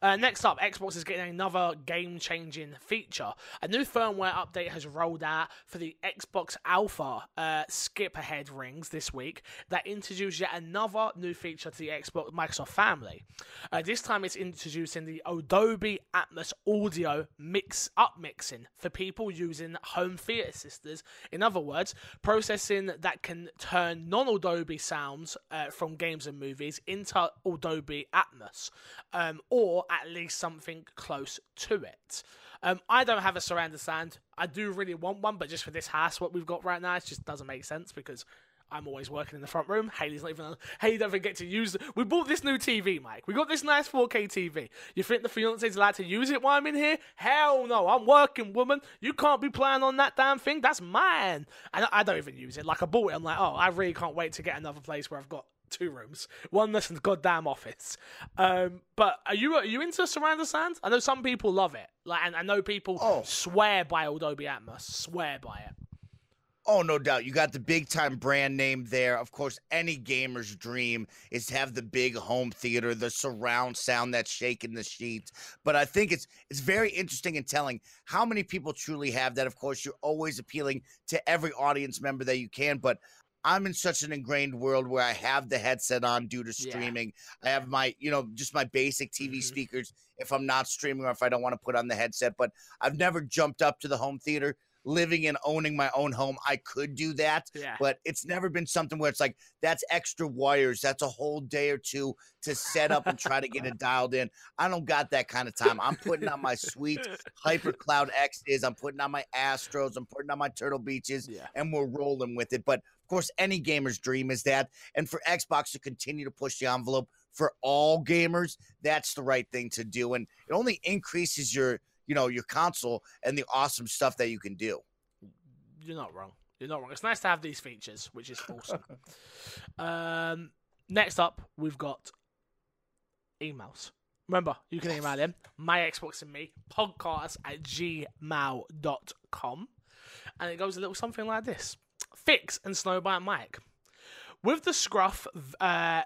Uh, 0.00 0.14
next 0.14 0.44
up, 0.44 0.60
Xbox 0.60 0.96
is 0.96 1.02
getting 1.02 1.28
another 1.28 1.74
game 1.84 2.20
changing 2.20 2.76
feature. 2.80 3.32
A 3.62 3.68
new 3.68 3.80
firmware 3.80 4.32
update 4.32 4.68
has 4.68 4.86
rolled 4.86 5.24
out 5.24 5.48
for 5.66 5.78
the 5.78 5.96
Xbox 6.04 6.56
Alpha 6.64 7.24
uh, 7.36 7.64
skip 7.68 8.16
ahead 8.16 8.48
rings 8.48 8.90
this 8.90 9.12
week 9.12 9.42
that 9.70 9.84
introduce 9.86 10.38
yet 10.38 10.50
another 10.54 11.10
new 11.16 11.34
feature 11.34 11.70
to 11.70 11.78
the 11.78 11.88
Xbox 11.88 12.32
Microsoft 12.32 12.68
family. 12.68 13.24
Uh, 13.72 13.82
this 13.82 14.00
time 14.00 14.24
it's 14.24 14.36
introducing 14.36 15.04
the 15.04 15.20
Dolby 15.48 15.98
Atmos 16.14 16.52
audio 16.68 17.26
mix 17.36 17.90
up 17.96 18.14
mixing 18.20 18.68
for 18.76 18.90
people 18.90 19.32
using 19.32 19.76
home 19.82 20.16
theater 20.16 20.52
systems. 20.52 21.02
In 21.32 21.42
other 21.42 21.60
words, 21.60 21.96
processing 22.22 22.92
that 23.00 23.22
can 23.22 23.48
turn 23.58 24.08
non 24.08 24.28
Dolby 24.38 24.78
sounds 24.78 25.36
uh, 25.50 25.70
from 25.70 25.96
games 25.96 26.28
and 26.28 26.38
movies 26.38 26.80
into 26.86 27.30
Dolby 27.58 28.06
Atmos. 28.14 28.70
Um, 29.12 29.40
or 29.50 29.86
at 29.90 30.10
least 30.10 30.38
something 30.38 30.84
close 30.96 31.40
to 31.56 31.74
it. 31.76 32.22
Um, 32.62 32.80
I 32.88 33.04
don't 33.04 33.22
have 33.22 33.36
a 33.36 33.40
surround 33.40 33.78
sound. 33.78 34.18
I 34.36 34.46
do 34.46 34.72
really 34.72 34.94
want 34.94 35.20
one, 35.20 35.36
but 35.36 35.48
just 35.48 35.64
for 35.64 35.70
this 35.70 35.86
house, 35.86 36.20
what 36.20 36.32
we've 36.32 36.46
got 36.46 36.64
right 36.64 36.82
now, 36.82 36.96
it 36.96 37.04
just 37.04 37.24
doesn't 37.24 37.46
make 37.46 37.64
sense 37.64 37.92
because 37.92 38.24
I'm 38.70 38.86
always 38.86 39.10
working 39.10 39.36
in 39.36 39.40
the 39.40 39.46
front 39.46 39.68
room. 39.68 39.90
Haley's 39.98 40.22
not 40.22 40.30
even. 40.30 40.56
Haley 40.80 40.98
doesn't 40.98 41.22
get 41.22 41.36
to 41.36 41.46
use. 41.46 41.76
We 41.94 42.04
bought 42.04 42.28
this 42.28 42.44
new 42.44 42.58
TV, 42.58 43.00
Mike. 43.00 43.26
We 43.26 43.34
got 43.34 43.48
this 43.48 43.64
nice 43.64 43.88
4K 43.88 44.28
TV. 44.28 44.68
You 44.94 45.02
think 45.02 45.22
the 45.22 45.28
fiance's 45.28 45.76
allowed 45.76 45.94
to 45.94 46.04
use 46.04 46.30
it 46.30 46.42
while 46.42 46.56
I'm 46.56 46.66
in 46.66 46.74
here? 46.74 46.98
Hell 47.16 47.66
no. 47.66 47.88
I'm 47.88 48.04
working, 48.04 48.52
woman. 48.52 48.80
You 49.00 49.14
can't 49.14 49.40
be 49.40 49.48
playing 49.48 49.82
on 49.82 49.96
that 49.96 50.16
damn 50.16 50.38
thing. 50.38 50.60
That's 50.60 50.80
mine. 50.80 51.46
And 51.72 51.86
I 51.92 52.02
don't 52.02 52.18
even 52.18 52.36
use 52.36 52.58
it. 52.58 52.66
Like 52.66 52.82
I 52.82 52.86
bought 52.86 53.12
it. 53.12 53.14
I'm 53.14 53.24
like, 53.24 53.38
oh, 53.38 53.54
I 53.54 53.68
really 53.68 53.94
can't 53.94 54.14
wait 54.14 54.34
to 54.34 54.42
get 54.42 54.58
another 54.58 54.80
place 54.80 55.10
where 55.10 55.18
I've 55.18 55.28
got 55.28 55.46
two 55.70 55.90
rooms, 55.90 56.28
one 56.50 56.72
that's 56.72 56.90
in 56.90 56.94
the 56.94 57.00
goddamn 57.00 57.46
office. 57.46 57.96
Um, 58.36 58.80
but 58.96 59.20
are 59.26 59.34
you 59.34 59.54
are 59.54 59.64
you 59.64 59.80
into 59.80 60.06
surround 60.06 60.46
sound? 60.46 60.76
I 60.82 60.88
know 60.88 60.98
some 60.98 61.22
people 61.22 61.52
love 61.52 61.74
it, 61.74 61.88
like, 62.04 62.20
and 62.24 62.34
I 62.36 62.42
know 62.42 62.62
people 62.62 62.98
Oh. 63.00 63.22
swear 63.24 63.84
by 63.84 64.04
Dolby 64.04 64.44
Atmos, 64.44 64.82
swear 64.82 65.38
by 65.42 65.58
it. 65.58 65.74
Oh, 66.70 66.82
no 66.82 66.98
doubt. 66.98 67.24
You 67.24 67.32
got 67.32 67.52
the 67.52 67.58
big 67.58 67.88
time 67.88 68.16
brand 68.16 68.54
name 68.54 68.84
there. 68.90 69.16
Of 69.18 69.32
course, 69.32 69.58
any 69.70 69.96
gamer's 69.96 70.54
dream 70.54 71.06
is 71.30 71.46
to 71.46 71.56
have 71.56 71.72
the 71.72 71.80
big 71.80 72.14
home 72.14 72.50
theater, 72.50 72.94
the 72.94 73.08
surround 73.08 73.74
sound 73.74 74.12
that's 74.12 74.30
shaking 74.30 74.74
the 74.74 74.84
sheets. 74.84 75.32
But 75.64 75.76
I 75.76 75.86
think 75.86 76.12
it's 76.12 76.26
it's 76.50 76.60
very 76.60 76.90
interesting 76.90 77.38
and 77.38 77.46
telling 77.46 77.80
how 78.04 78.26
many 78.26 78.42
people 78.42 78.74
truly 78.74 79.10
have 79.12 79.34
that. 79.36 79.46
Of 79.46 79.56
course, 79.56 79.82
you're 79.82 79.94
always 80.02 80.38
appealing 80.38 80.82
to 81.06 81.26
every 81.26 81.52
audience 81.52 82.02
member 82.02 82.22
that 82.24 82.36
you 82.38 82.50
can, 82.50 82.76
but 82.76 82.98
I'm 83.44 83.66
in 83.66 83.74
such 83.74 84.02
an 84.02 84.12
ingrained 84.12 84.54
world 84.58 84.86
where 84.88 85.02
I 85.04 85.12
have 85.12 85.48
the 85.48 85.58
headset 85.58 86.04
on 86.04 86.26
due 86.26 86.42
to 86.44 86.52
Yeah. 86.58 86.68
streaming. 86.68 87.12
I 87.42 87.50
have 87.50 87.68
my, 87.68 87.94
you 87.98 88.10
know, 88.10 88.28
just 88.34 88.54
my 88.54 88.64
basic 88.64 89.12
TV 89.12 89.38
Mhm. 89.38 89.42
speakers 89.42 89.92
if 90.18 90.32
I'm 90.32 90.46
not 90.46 90.66
streaming 90.66 91.04
or 91.06 91.10
if 91.10 91.22
I 91.22 91.28
don't 91.28 91.42
want 91.42 91.52
to 91.54 91.64
put 91.64 91.76
on 91.76 91.88
the 91.88 91.94
headset. 91.94 92.34
But 92.36 92.52
I've 92.80 92.96
never 92.96 93.20
jumped 93.20 93.62
up 93.62 93.80
to 93.80 93.88
the 93.88 93.96
home 93.98 94.18
theater. 94.18 94.56
Living 94.84 95.26
and 95.26 95.36
owning 95.44 95.76
my 95.76 95.90
own 95.94 96.12
home, 96.12 96.38
I 96.46 96.56
could 96.56 96.94
do 96.94 97.12
that 97.14 97.50
Yeah, 97.52 97.76
but 97.78 97.98
it's 98.04 98.24
never 98.24 98.48
been 98.48 98.66
something 98.66 98.98
where 98.98 99.10
it's 99.10 99.20
like 99.20 99.36
that's 99.60 99.84
extra 99.90 100.26
wires 100.26 100.80
that's 100.80 101.02
a 101.02 101.08
whole 101.08 101.40
day 101.40 101.70
or 101.70 101.76
two 101.78 102.14
to 102.42 102.54
set 102.54 102.90
up 102.92 103.06
and 103.06 103.18
try 103.18 103.40
to 103.40 103.48
get 103.48 103.66
it 103.66 103.76
dialed 103.78 104.14
in 104.14 104.30
i 104.56 104.68
don't 104.68 104.84
got 104.86 105.10
that 105.10 105.28
kind 105.28 105.48
of 105.48 105.54
time 105.54 105.78
i'm 105.80 105.96
putting 105.96 106.28
on 106.28 106.40
my 106.40 106.54
sweet 106.54 107.08
hyper 107.34 107.72
cloud 107.72 108.10
x's 108.16 108.62
i'm 108.62 108.74
putting 108.74 109.00
on 109.00 109.10
my 109.10 109.24
astros 109.34 109.96
i'm 109.96 110.06
putting 110.06 110.30
on 110.30 110.38
my 110.38 110.48
turtle 110.48 110.78
beaches 110.78 111.28
yeah, 111.28 111.46
and 111.54 111.72
we're 111.72 111.86
rolling 111.86 112.34
with 112.34 112.52
it 112.52 112.64
but 112.64 112.80
of 113.08 113.14
course 113.14 113.30
any 113.38 113.58
gamer's 113.58 113.98
dream 113.98 114.30
is 114.30 114.42
that 114.42 114.68
and 114.94 115.08
for 115.08 115.20
xbox 115.28 115.72
to 115.72 115.78
continue 115.78 116.24
to 116.24 116.30
push 116.30 116.58
the 116.58 116.66
envelope 116.66 117.08
for 117.32 117.52
all 117.62 118.04
gamers 118.04 118.56
that's 118.82 119.14
the 119.14 119.22
right 119.22 119.46
thing 119.50 119.70
to 119.70 119.84
do 119.84 120.14
and 120.14 120.26
it 120.48 120.52
only 120.52 120.80
increases 120.84 121.54
your 121.54 121.80
you 122.06 122.14
know 122.14 122.26
your 122.26 122.42
console 122.44 123.02
and 123.24 123.36
the 123.36 123.44
awesome 123.52 123.86
stuff 123.86 124.16
that 124.16 124.28
you 124.28 124.38
can 124.38 124.54
do 124.54 124.80
you're 125.88 125.96
not 125.96 126.14
wrong. 126.14 126.32
You're 126.60 126.68
not 126.68 126.82
wrong. 126.82 126.92
It's 126.92 127.02
nice 127.02 127.20
to 127.20 127.28
have 127.28 127.40
these 127.40 127.60
features, 127.60 128.10
which 128.12 128.28
is 128.30 128.42
awesome. 128.50 128.82
um, 129.78 130.50
next 130.88 131.18
up, 131.18 131.40
we've 131.56 131.78
got 131.78 132.10
emails. 133.42 133.92
Remember, 134.28 134.56
you 134.70 134.80
can 134.80 134.90
email 134.90 135.18
in 135.18 135.34
my 135.56 135.78
Xbox 135.80 136.20
and 136.20 136.30
me 136.30 136.52
podcast 136.70 137.38
at 137.44 137.62
gmail.com. 137.62 138.08
And 140.40 140.50
it 140.50 140.58
goes 140.58 140.76
a 140.76 140.80
little 140.80 140.94
something 140.94 141.26
like 141.26 141.44
this 141.44 141.78
Fix 142.24 142.60
and 142.64 142.74
Snowbike 142.74 143.22
Mike. 143.22 143.58
With 144.44 144.62
the 144.62 144.72
Scuff, 144.72 145.26
uh, 145.60 146.02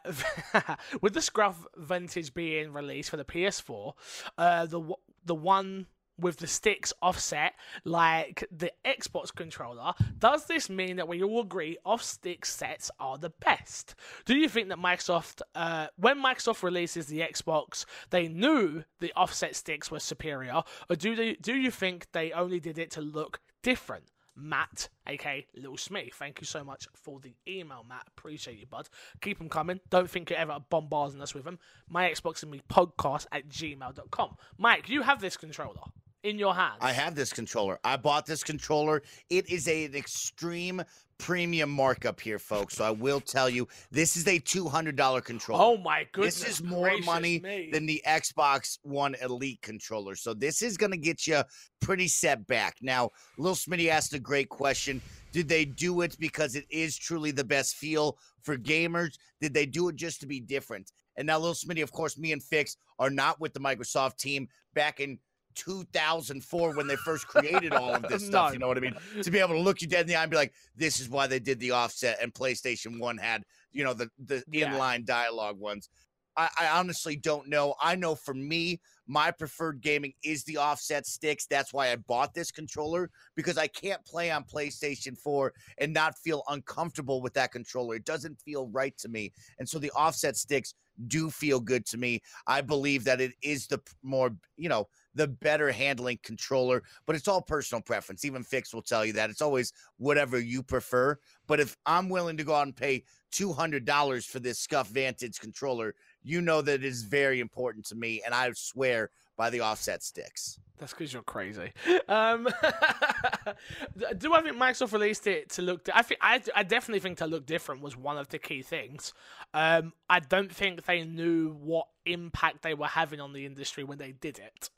with 1.03 1.13
the 1.13 1.21
Scuff 1.21 1.67
Vantage 1.77 2.33
being 2.33 2.73
released 2.73 3.11
for 3.11 3.19
the 3.19 3.25
PS4, 3.25 3.93
uh, 4.39 4.67
the 4.67 4.95
the 5.25 5.35
one 5.35 5.87
with 6.19 6.39
the 6.39 6.47
sticks 6.47 6.93
offset 7.03 7.53
like 7.85 8.45
the 8.51 8.73
Xbox 8.85 9.35
controller, 9.35 9.93
does 10.19 10.47
this 10.47 10.71
mean 10.71 10.97
that 10.97 11.09
we 11.09 11.23
all 11.23 11.41
agree 11.41 11.77
off 11.85 12.03
stick 12.03 12.47
sets 12.47 12.91
are 13.01 13.19
the 13.19 13.31
best? 13.31 13.95
Do 14.25 14.37
you 14.37 14.49
think 14.49 14.69
that 14.69 14.79
Microsoft, 14.79 15.43
uh, 15.55 15.89
when 15.97 16.23
Microsoft 16.23 16.63
releases 16.63 17.07
the 17.07 17.21
Xbox, 17.21 17.85
they 18.11 18.29
knew 18.29 18.85
the 19.01 19.13
offset 19.17 19.57
sticks 19.57 19.91
were 19.91 20.01
superior, 20.01 20.63
or 20.89 20.97
do 20.97 21.15
they, 21.17 21.35
do 21.35 21.55
you 21.55 21.71
think 21.71 22.07
they 22.13 22.33
only 22.33 22.61
did 22.61 22.79
it 22.79 22.91
to 22.93 23.01
look 23.01 23.41
different? 23.63 24.05
Matt, 24.37 24.89
aka 25.07 25.47
Little 25.55 25.77
Smith, 25.77 26.15
thank 26.15 26.41
you 26.41 26.47
so 26.47 26.65
much 26.65 26.87
for 26.95 27.21
the 27.21 27.35
email, 27.47 27.85
Matt. 27.89 28.07
Appreciate 28.09 28.59
you, 28.59 28.67
bud. 28.67 28.89
Keep 29.21 29.39
them 29.39 29.49
coming. 29.49 29.81
Don't 29.91 30.11
think 30.11 30.31
you're 30.31 30.39
ever 30.39 30.59
bombarding 30.71 31.21
us 31.21 31.35
with 31.35 31.45
them. 31.45 31.59
My 31.89 32.11
Xbox 32.11 32.43
and 32.43 32.51
me 32.51 32.63
podcast 32.69 33.27
at 33.33 33.49
gmail.com. 33.49 34.37
Mike, 34.59 34.89
you 34.89 35.03
have 35.03 35.21
this 35.21 35.37
controller. 35.37 35.83
In 36.23 36.39
your 36.39 36.55
hands. 36.55 36.79
I 36.81 36.93
have 36.93 37.15
this 37.15 37.33
controller. 37.33 37.79
I 37.85 37.97
bought 37.97 38.27
this 38.27 38.43
controller. 38.43 39.03
It 39.31 39.49
is 39.51 39.69
a, 39.69 39.85
an 39.87 39.95
extreme 39.95 40.83
premium 41.19 41.71
markup 41.71 42.21
here, 42.21 42.39
folks. 42.39 42.77
So 42.77 42.85
I 42.85 42.91
will 42.91 43.21
tell 43.21 43.49
you, 43.49 43.69
this 43.91 44.17
is 44.17 44.27
a 44.27 44.39
two 44.39 44.69
hundred 44.69 44.97
dollar 44.97 45.21
controller. 45.21 45.63
Oh 45.63 45.77
my 45.77 46.07
goodness! 46.13 46.41
This 46.41 46.61
is 46.61 46.63
more 46.63 46.93
money 47.05 47.39
me. 47.41 47.71
than 47.73 47.87
the 47.87 48.03
Xbox 48.07 48.79
One 48.83 49.15
Elite 49.23 49.63
controller. 49.63 50.15
So 50.17 50.35
this 50.35 50.63
is 50.63 50.77
going 50.77 50.93
to 50.93 50.99
get 50.99 51.27
you 51.27 51.43
pretty 51.81 52.09
set 52.09 52.47
back. 52.47 52.77
Now, 52.83 53.11
Lil 53.39 53.55
Smitty 53.55 53.89
asked 53.89 54.15
a 54.15 54.21
great 54.21 54.49
question. 54.49 55.01
Did 55.33 55.49
they 55.49 55.65
do 55.65 56.03
it 56.03 56.17
because 56.19 56.57
it 56.57 56.67
is 56.71 56.97
truly 56.97 57.31
the 57.31 57.45
best 57.45 57.77
feel 57.77 58.19
for 58.43 58.57
gamers? 58.57 59.17
Did 59.41 59.55
they 59.55 59.67
do 59.67 59.89
it 59.89 59.97
just 59.97 60.21
to 60.21 60.27
be 60.27 60.41
different? 60.41 60.93
And 61.17 61.27
now, 61.27 61.39
Lil 61.39 61.55
Smitty, 61.55 61.83
of 61.83 61.93
course, 61.93 62.19
me 62.19 62.33
and 62.33 62.43
Fix 62.43 62.77
are 62.99 63.11
not 63.11 63.41
with 63.41 63.55
the 63.55 63.61
Microsoft 63.61 64.17
team 64.17 64.49
back 64.75 65.01
in 65.01 65.19
2004 65.55 66.75
when 66.75 66.87
they 66.87 66.97
first 66.97 67.27
created 67.27 67.73
all 67.73 67.95
of 67.95 68.03
this 68.09 68.25
stuff. 68.27 68.49
No. 68.49 68.53
You 68.53 68.59
know 68.59 68.69
what 68.69 68.79
I 68.79 68.81
mean? 68.81 68.97
To 69.23 69.31
be 69.31 69.39
able 69.39 69.55
to 69.55 69.61
look 69.61 69.83
you 69.83 69.89
dead 69.89 70.03
in 70.03 70.07
the 70.09 70.17
eye 70.17 70.23
and 70.23 70.31
be 70.31 70.37
like, 70.37 70.53
this 70.77 71.01
is 71.01 71.09
why 71.09 71.27
they 71.27 71.39
did 71.39 71.59
the 71.61 71.73
offset 71.73 72.19
and 72.23 72.33
PlayStation 72.33 72.99
1 72.99 73.19
had, 73.19 73.45
you 73.73 73.85
know, 73.85 73.95
the, 73.95 74.11
the 74.19 74.43
Yeah. 74.51 74.73
inline 74.73 75.05
dialogue 75.05 75.59
ones. 75.59 75.89
I, 76.35 76.49
I 76.59 76.79
honestly 76.79 77.17
don't 77.17 77.49
know. 77.49 77.75
I 77.81 77.95
know 77.95 78.15
for 78.15 78.33
me, 78.33 78.81
my 79.07 79.31
preferred 79.31 79.83
gaming 79.83 80.15
is 80.25 80.45
the 80.45 80.57
offset 80.57 81.07
sticks. 81.07 81.47
That's 81.47 81.75
why 81.75 81.93
I 81.93 81.97
bought 81.97 82.33
this 82.33 82.51
controller 82.51 83.11
because 83.35 83.59
I 83.59 83.67
can't 83.67 84.03
play 84.07 84.31
on 84.31 84.45
PlayStation 84.45 85.19
4 85.19 85.53
and 85.79 85.93
not 85.93 86.17
feel 86.17 86.43
uncomfortable 86.49 87.21
with 87.21 87.35
that 87.35 87.53
controller. 87.53 87.97
It 87.97 88.07
doesn't 88.07 88.41
feel 88.41 88.69
right 88.69 88.97
to 88.99 89.09
me. 89.09 89.33
And 89.59 89.69
so 89.69 89.79
the 89.79 89.91
offset 89.95 90.37
sticks 90.37 90.73
do 91.09 91.29
feel 91.29 91.61
good 91.61 91.85
to 91.87 91.99
me. 91.99 92.23
I 92.47 92.61
believe 92.63 93.05
that 93.05 93.21
it 93.21 93.33
is 93.43 93.67
the 93.67 93.81
more, 94.03 94.31
you 94.57 94.69
know, 94.71 94.89
the 95.15 95.29
better 95.29 95.71
handling 95.71 96.19
controller, 96.23 96.83
but 97.07 97.17
it's 97.17 97.29
all 97.29 97.43
personal 97.43 97.83
preference. 97.83 98.25
Even 98.25 98.43
Fix 98.43 98.73
will 98.73 98.83
tell 98.83 99.05
you 99.05 99.13
that 99.15 99.31
it's 99.31 99.43
always 99.43 99.73
whatever 99.99 100.39
you 100.39 100.63
prefer. 100.63 101.19
But 101.47 101.61
if 101.61 101.77
I'm 101.87 102.09
willing 102.09 102.37
to 102.37 102.45
go 102.45 102.55
out 102.55 102.67
and 102.67 102.77
pay 102.77 103.05
$200 103.33 104.27
for 104.27 104.41
this 104.41 104.59
Scuff 104.59 104.89
Vantage 104.89 105.41
controller, 105.41 105.95
you 106.23 106.41
know 106.41 106.63
that 106.63 106.75
it 106.75 106.85
is 106.85 107.03
very 107.03 107.41
important 107.41 107.87
to 107.87 107.95
me. 107.95 108.23
And 108.25 108.35
I 108.35 108.51
swear 108.55 109.11
by 109.37 109.51
the 109.51 109.61
offset 109.61 110.03
sticks. 110.03 110.61
That's 110.79 110.93
because 110.93 111.13
you're 111.13 111.23
crazy. 111.23 111.73
Um, 112.09 112.49
do 114.19 114.35
I 114.35 114.43
think 114.43 114.57
Microsoft 114.57 114.93
released 114.93 115.27
it 115.27 115.49
to 115.51 115.63
look? 115.63 115.89
I 115.95 116.03
think 116.03 116.21
I, 116.21 116.43
I 116.57 116.63
definitely 116.65 117.01
think 117.01 117.19
to 117.19 117.27
look 117.27 117.47
different 117.47 117.83
was 117.83 117.97
one 117.97 118.19
of 118.19 118.29
the 118.29 118.39
key 118.39 118.63
things. 118.63 119.15
Um, 119.55 119.93
I 120.11 120.21
don't 120.21 120.53
think 120.53 120.85
they 120.85 121.05
knew 121.05 121.53
what 121.53 121.87
impact 122.05 122.63
they 122.63 122.75
were 122.75 122.89
having 122.89 123.21
on 123.21 123.33
the 123.33 123.47
industry 123.47 123.85
when 123.85 123.99
they 123.99 124.13
did 124.13 124.39
it. 124.39 124.71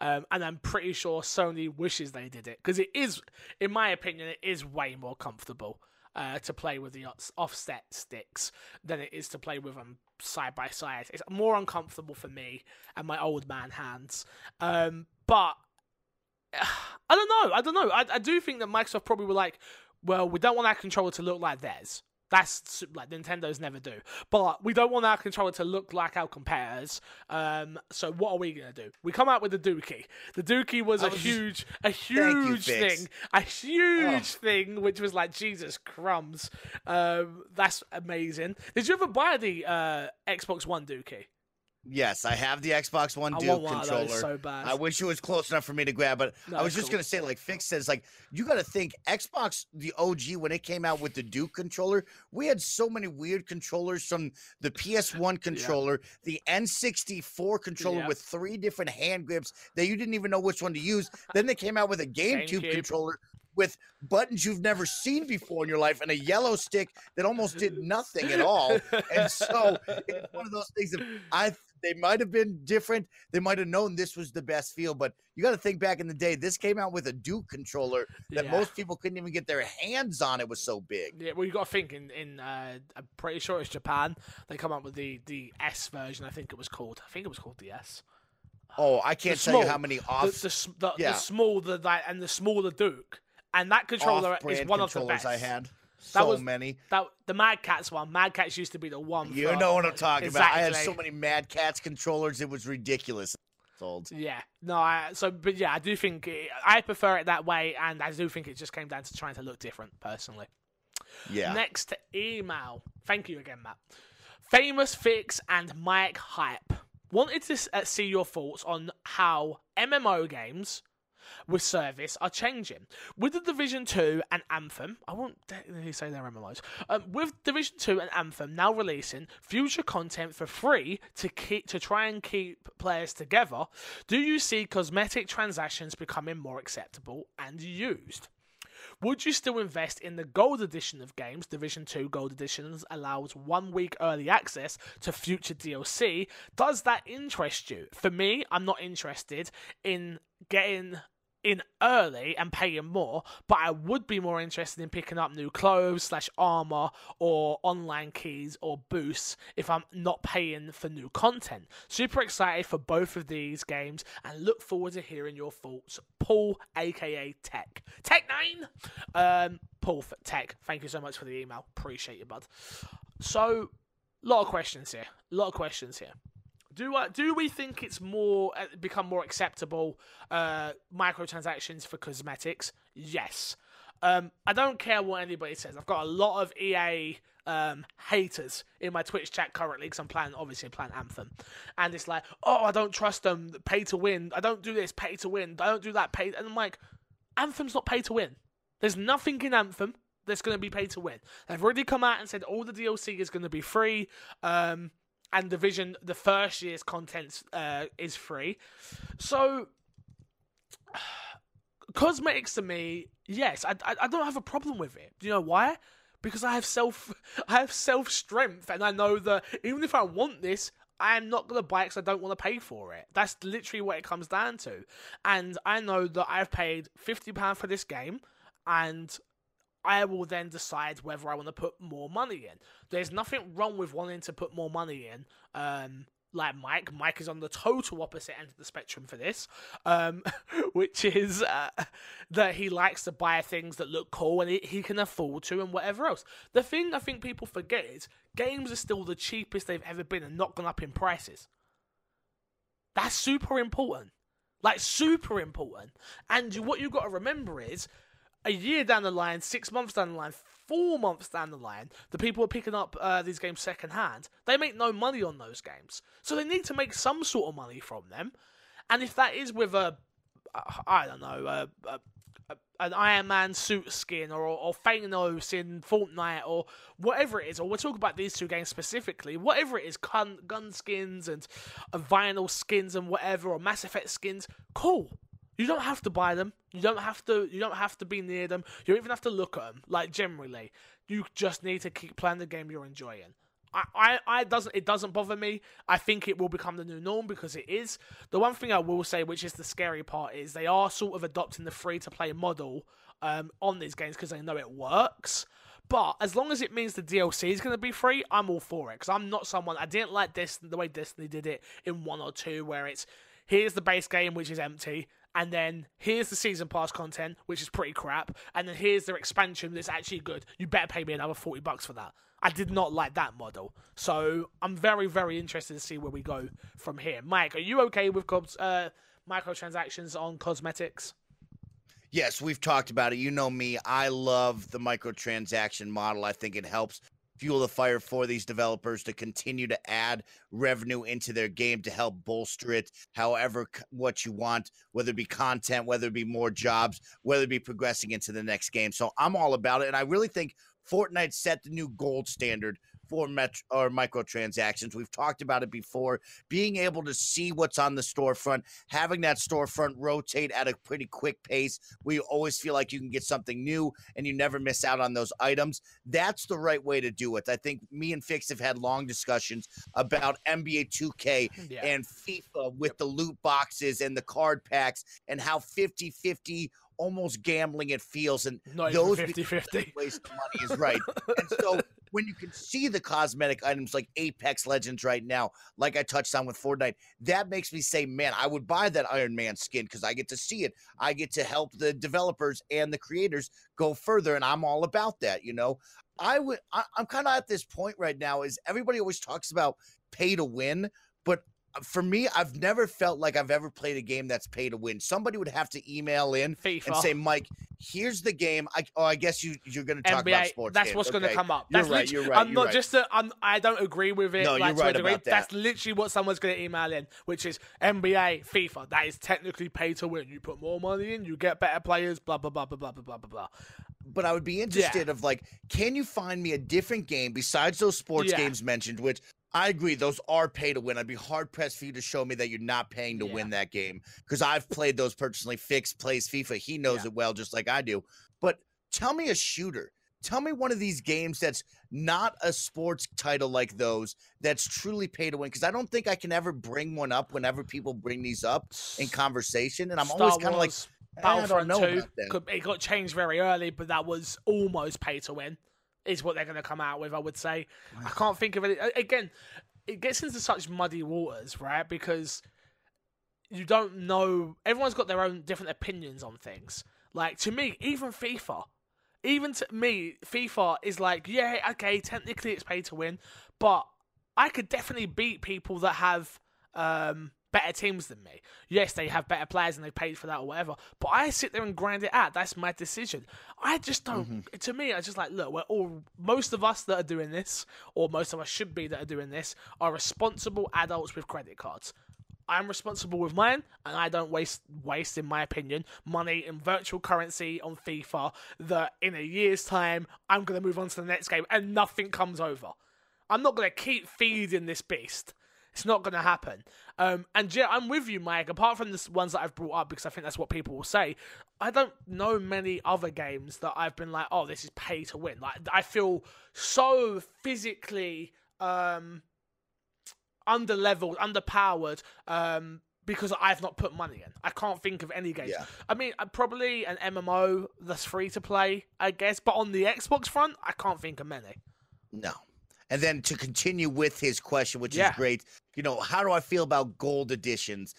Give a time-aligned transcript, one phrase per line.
[0.00, 3.20] Um, and I'm pretty sure Sony wishes they did it because it is,
[3.60, 5.80] in my opinion, it is way more comfortable
[6.14, 8.52] uh, to play with the offset sticks
[8.84, 11.06] than it is to play with them side by side.
[11.12, 12.62] It's more uncomfortable for me
[12.96, 14.24] and my old man hands.
[14.60, 15.54] Um, but
[17.10, 17.54] I don't know.
[17.54, 17.90] I don't know.
[17.90, 19.58] I, I do think that Microsoft probably were like,
[20.04, 22.02] well, we don't want our controller to look like theirs.
[22.30, 23.92] That's like Nintendo's never do.
[24.30, 27.00] But we don't want our controller to look like our competitors.
[27.30, 28.90] Um, so what are we gonna do?
[29.02, 30.04] We come out with the Dookie.
[30.34, 32.94] The Dookie was a was just- huge, a huge Fix.
[33.00, 36.50] thing, a huge thing, which was like Jesus crumbs.
[36.86, 38.56] Um, that's amazing.
[38.74, 41.26] Did you ever buy the uh, Xbox One Dookie?
[41.90, 44.04] Yes, I have the Xbox One I Duke want one of controller.
[44.06, 44.66] those so bad.
[44.66, 46.88] I wish it was close enough for me to grab, but No, I was just
[46.88, 46.92] cool.
[46.92, 50.62] gonna say, like Fix says, like you got to think Xbox, the OG, when it
[50.62, 54.30] came out with the Duke controller, we had so many weird controllers from
[54.60, 58.08] the PS1 controller, the N64 controller Yep.
[58.08, 61.10] with three different hand grips that you didn't even know which one to use.
[61.34, 62.72] then they came out with a GameCube, GameCube.
[62.72, 63.18] controller
[63.56, 63.76] with
[64.08, 67.76] buttons you've never seen before in your life and a yellow stick that almost did
[67.78, 68.78] nothing at all.
[69.12, 69.76] And so
[70.06, 73.06] it's one of those things that I they might have been different.
[73.32, 76.00] They might have known this was the best feel, but you got to think back
[76.00, 76.34] in the day.
[76.34, 78.50] This came out with a Duke controller that Yeah.
[78.50, 80.40] most people couldn't even get their hands on.
[80.40, 81.14] It was so big.
[81.20, 84.16] Yeah, well, you got to think in in uh, I'm pretty sure it's Japan.
[84.48, 86.24] They come up with the the S version.
[86.24, 87.00] I think it was called.
[87.06, 88.02] I think it was called the S.
[88.76, 91.12] Oh, I can't tell you how many The off the, s- the, yeah.
[91.12, 93.20] the small the like, and the smaller Duke,
[93.54, 95.24] and that controller is one of the best.
[95.26, 95.68] I had.
[95.98, 96.78] That So was- many.
[96.90, 98.12] That the Mad Catz one.
[98.12, 99.32] Mad Catz used to be the one.
[99.32, 100.42] You for- know what I'm talking about.
[100.42, 102.40] I had so many Mad Catz controllers.
[102.40, 103.34] It was ridiculous.
[103.78, 104.10] Sold.
[104.10, 107.76] Yeah, no, I so but yeah, I do think it, I prefer it that way,
[107.80, 110.46] and I do think it just came down to trying to look different personally.
[111.30, 111.52] Yeah.
[111.52, 112.82] Next email.
[113.06, 113.76] Thank you again, Matt.
[114.50, 116.72] Famous Fix and Mike Hype.
[117.12, 120.82] Wanted to uh, see your thoughts on how MMO games
[121.48, 122.86] with service are changing.
[123.16, 126.60] With the Division 2 and Anthem, I won't say they're MMOs.
[126.88, 131.80] Um, with Division 2 and Anthem now releasing future content for free to keep to
[131.80, 133.64] try and keep players together,
[134.06, 138.28] do you see cosmetic transactions becoming more acceptable and used?
[139.02, 141.46] Would you still invest in the gold edition of games?
[141.46, 146.28] Division 2 Gold Editions allows one week early access to future DLC.
[146.56, 147.86] Does that interest you?
[147.92, 149.50] For me, I'm not interested
[149.84, 150.18] in
[150.48, 150.98] getting
[151.44, 155.50] in early and paying more, but I would be more interested in picking up new
[155.50, 161.66] clothes slash armor or online keys or boosts if I'm not paying for new content.
[161.88, 166.00] Super excited for both of these games and look forward to hearing your thoughts.
[166.18, 167.82] Paul, aka Tech.
[168.02, 168.68] Tech Nine.
[169.14, 170.56] Um, Paul for Tech.
[170.64, 171.64] Thank you so much for the email.
[171.76, 172.46] Appreciate you, bud.
[173.20, 173.70] So,
[174.22, 175.06] lot of questions here.
[175.32, 176.12] A lot of questions here.
[176.78, 179.98] Do I, do we think it's more uh, become more acceptable
[180.30, 182.72] uh, microtransactions for cosmetics?
[182.94, 183.56] Yes.
[184.00, 185.76] Um, I don't care what anybody says.
[185.76, 187.18] I've got a lot of EA
[187.48, 191.32] um, haters in my Twitch chat currently because I'm playing, obviously, playing Anthem,
[191.76, 193.50] and it's like, oh, I don't trust them.
[193.64, 194.30] Pay to win.
[194.32, 194.92] I don't do this.
[194.92, 195.56] Pay to win.
[195.58, 196.12] I don't do that.
[196.12, 196.28] Pay.
[196.28, 196.78] And I'm like,
[197.36, 198.36] Anthem's not pay to win.
[198.78, 199.96] There's nothing in Anthem
[200.28, 201.18] that's going to be pay to win.
[201.48, 204.06] They've already come out and said all the DLC is going to be free.
[204.44, 204.92] Um,
[205.32, 208.58] and Division, the first year's content uh, is free.
[209.18, 209.68] So
[211.94, 215.12] cosmetics to me, yes, I, I, I don't have a problem with it.
[215.18, 215.76] Do you know why?
[216.22, 217.12] Because I have self
[217.48, 221.28] I have self strength, and I know that even if I want this, I am
[221.28, 223.06] not gonna buy it because I don't want to pay for it.
[223.14, 224.84] That's literally what it comes down to.
[225.24, 228.20] And I know that I've paid fifty pound for this game,
[228.66, 229.16] and
[229.88, 232.58] I will then decide whether I want to put more money in.
[232.90, 235.24] There's nothing wrong with wanting to put more money in.
[235.58, 236.92] Um, like Mike.
[236.92, 239.48] Mike is on the total opposite end of the spectrum for this,
[239.86, 240.22] um,
[240.74, 241.70] which is uh,
[242.30, 245.62] that he likes to buy things that look cool and he, he can afford to
[245.62, 246.22] and whatever else.
[246.52, 250.22] The thing I think people forget is games are still the cheapest they've ever been
[250.22, 251.48] and not gone up in prices.
[252.94, 254.10] That's super important.
[254.62, 255.92] Like, super important.
[256.28, 257.88] And what you've got to remember is
[258.44, 260.32] a year down the line, six months down the line,
[260.66, 264.28] four months down the line, the people are picking up uh, these games secondhand.
[264.46, 267.54] They make no money on those games, so they need to make some sort of
[267.56, 268.32] money from them.
[268.90, 269.98] And if that is with a,
[270.86, 272.00] I don't know, a, a,
[272.50, 276.66] a, an Iron Man suit skin or or Thanos in Fortnite or
[276.96, 280.38] whatever it is, or we're talking about these two games specifically, whatever it is, gun,
[280.46, 281.46] gun skins and
[281.92, 285.10] uh, vinyl skins and whatever, or Mass Effect skins, cool.
[285.58, 286.52] You don't have to buy them.
[286.72, 287.48] You don't have to.
[287.50, 288.64] You don't have to be near them.
[288.86, 289.82] You don't even have to look at them.
[289.88, 290.70] Like generally,
[291.08, 293.34] you just need to keep playing the game you're enjoying.
[293.74, 295.60] I, I, I doesn't it doesn't bother me.
[295.88, 297.98] I think it will become the new norm because it is.
[298.30, 301.14] The one thing I will say, which is the scary part, is they are sort
[301.14, 302.86] of adopting the free to play model
[303.20, 305.46] um, on these games because they know it works.
[305.88, 308.60] But as long as it means the DLC is going to be free, I'm all
[308.60, 308.96] for it.
[308.96, 312.20] Because I'm not someone I didn't like Destiny the way Destiny did it in one
[312.20, 313.06] or two, where it's
[313.46, 317.62] here's the base game which is empty, and then here's the season pass content, which
[317.62, 320.44] is pretty crap, and then here's their expansion that's actually good.
[320.58, 322.12] You better pay me another 40 bucks for that.
[322.42, 323.74] I did not like that model.
[323.96, 327.20] So I'm very, very interested to see where we go from here.
[327.24, 328.26] Mike, are you okay with
[328.60, 328.90] uh,
[329.28, 331.14] microtransactions on cosmetics?
[332.10, 333.16] Yes, we've talked about it.
[333.16, 333.76] You know me.
[333.84, 336.24] I love the microtransaction model.
[336.24, 337.00] I think it helps
[337.38, 341.90] fuel the fire for these developers to continue to add revenue into their game to
[341.90, 346.50] help bolster it however what you want whether it be content whether it be more
[346.50, 348.92] jobs whether it be progressing into the next game.
[348.92, 350.54] So i'm all about it and i really think
[350.90, 352.78] fortnite set the new gold standard
[353.08, 354.94] for met- or microtransactions.
[354.94, 356.20] We've talked about it before.
[356.48, 361.06] Being able to see what's on the storefront, having that storefront rotate at a pretty
[361.06, 364.58] quick pace, where you always feel like you can get something new and you never
[364.58, 365.80] miss out on those items.
[366.06, 367.48] That's the right way to do it.
[367.48, 371.84] I think me and Fix have had long discussions about NBA 2K mm, yeah.
[371.84, 372.98] and FIFA with yep.
[372.98, 378.46] the loot boxes and the card packs and how 50 50 almost gambling it feels
[378.46, 381.80] and Not those 50 50 waste of money is right and so
[382.18, 386.34] when you can see the cosmetic items like Apex Legends right now, like I touched
[386.34, 389.84] on with Fortnite, that makes me say, man, I would buy that Iron Man skin
[389.84, 390.74] because I get to see it.
[390.98, 395.20] I get to help the developers and the creators go further, and I'm all about
[395.20, 395.44] that.
[395.44, 395.78] You know,
[396.18, 396.58] I would.
[396.72, 398.42] I, I'm kind of at this point right now.
[398.42, 399.76] Is everybody always talks about
[400.10, 400.90] pay to win,
[401.24, 401.44] but
[401.82, 405.00] for me, I've never felt like I've ever played a game that's pay to win.
[405.00, 406.86] Somebody would have to email in FIFA.
[406.86, 407.48] and say, "Mike,
[407.78, 410.74] here's the game." I, oh, I guess you you're going to talk NBA, about sports.
[410.74, 410.96] That's games.
[410.96, 411.18] what's okay.
[411.20, 411.66] going to come up.
[411.70, 412.12] That's you're right.
[412.12, 412.38] You're right.
[412.38, 412.74] I'm you're not right.
[412.74, 412.94] just.
[412.94, 414.44] A, I'm, I don't agree with it.
[414.44, 415.30] No, like, you're right about that.
[415.30, 418.90] That's literally what someone's going to email in, which is NBA, FIFA.
[418.90, 420.28] That is technically pay to win.
[420.28, 422.18] You put more money in, you get better players.
[422.18, 423.48] Blah blah blah blah blah blah blah blah.
[424.10, 425.12] But I would be interested yeah.
[425.12, 428.38] of like, can you find me a different game besides those sports yeah.
[428.38, 429.20] games mentioned, which
[429.54, 429.94] I agree.
[429.94, 430.98] Those are pay to win.
[430.98, 433.34] I'd be hard pressed for you to show me that you're not paying to yeah.
[433.34, 435.56] win that game because I've played those personally.
[435.56, 436.56] Fix plays FIFA.
[436.56, 437.06] He knows yeah.
[437.06, 438.04] it well, just like I do.
[438.40, 438.58] But
[438.92, 439.92] tell me a shooter.
[440.22, 445.06] Tell me one of these games that's not a sports title like those that's truly
[445.06, 445.46] pay to win.
[445.46, 448.72] Because I don't think I can ever bring one up whenever people bring these up
[448.98, 449.92] in conversation.
[449.92, 450.72] And I'm Star always kind of like,
[451.18, 455.56] eh, Battlefront 2 it got changed very early, but that was almost pay to win
[456.08, 457.14] is what they're going to come out with.
[457.14, 457.66] I would say.
[458.04, 459.30] I can't think of it again.
[459.86, 461.88] It gets into such muddy waters, right?
[461.88, 462.42] Because
[463.50, 464.56] you don't know.
[464.66, 466.84] Everyone's got their own different opinions on things.
[467.14, 468.64] Like to me, even FIFA,
[469.24, 473.18] even to me, FIFA is like, yeah, okay, technically it's pay to win,
[473.58, 473.86] but
[474.36, 476.38] I could definitely beat people that have
[476.74, 478.40] um, better teams than me.
[478.68, 480.74] Yes, they have better players and they paid for that or whatever.
[481.00, 482.34] But I sit there and grind it out.
[482.34, 483.26] That's my decision.
[483.62, 484.28] I just don't.
[484.28, 484.58] Mm-hmm.
[484.58, 485.52] To me, I just like look.
[485.52, 488.86] We're all most of us that are doing this, or most of us should be
[488.88, 491.92] that are doing this, are responsible adults with credit cards.
[492.50, 497.00] I'm responsible with mine, and I don't waste waste, in my opinion, money in virtual
[497.00, 498.32] currency on FIFA.
[498.60, 502.10] That in a year's time, I'm gonna move on to the next game, and nothing
[502.10, 502.72] comes over.
[503.30, 505.34] I'm not gonna keep feeding this beast.
[505.78, 506.64] It's not going to happen.
[506.98, 508.48] Um, and yeah, I'm with you, Mike.
[508.48, 510.84] Apart from the ones that I've brought up, because I think that's what people will
[510.84, 511.16] say,
[511.60, 515.18] I don't know many other games that I've been like, oh, this is pay to
[515.18, 515.38] win.
[515.40, 519.22] Like I feel so physically um
[520.48, 524.32] under leveled, underpowered, um, because I've not put money in.
[524.42, 525.50] I can't think of any games.
[525.50, 525.64] Yeah.
[525.88, 529.38] I mean, uh, probably an MMO that's free to play, I guess.
[529.40, 531.62] But on the Xbox front, I can't think of many.
[532.12, 532.32] No.
[532.90, 535.10] And then to continue with his question, which Yeah.
[535.10, 535.44] is great,
[535.76, 537.94] you know, how do I feel about gold editions?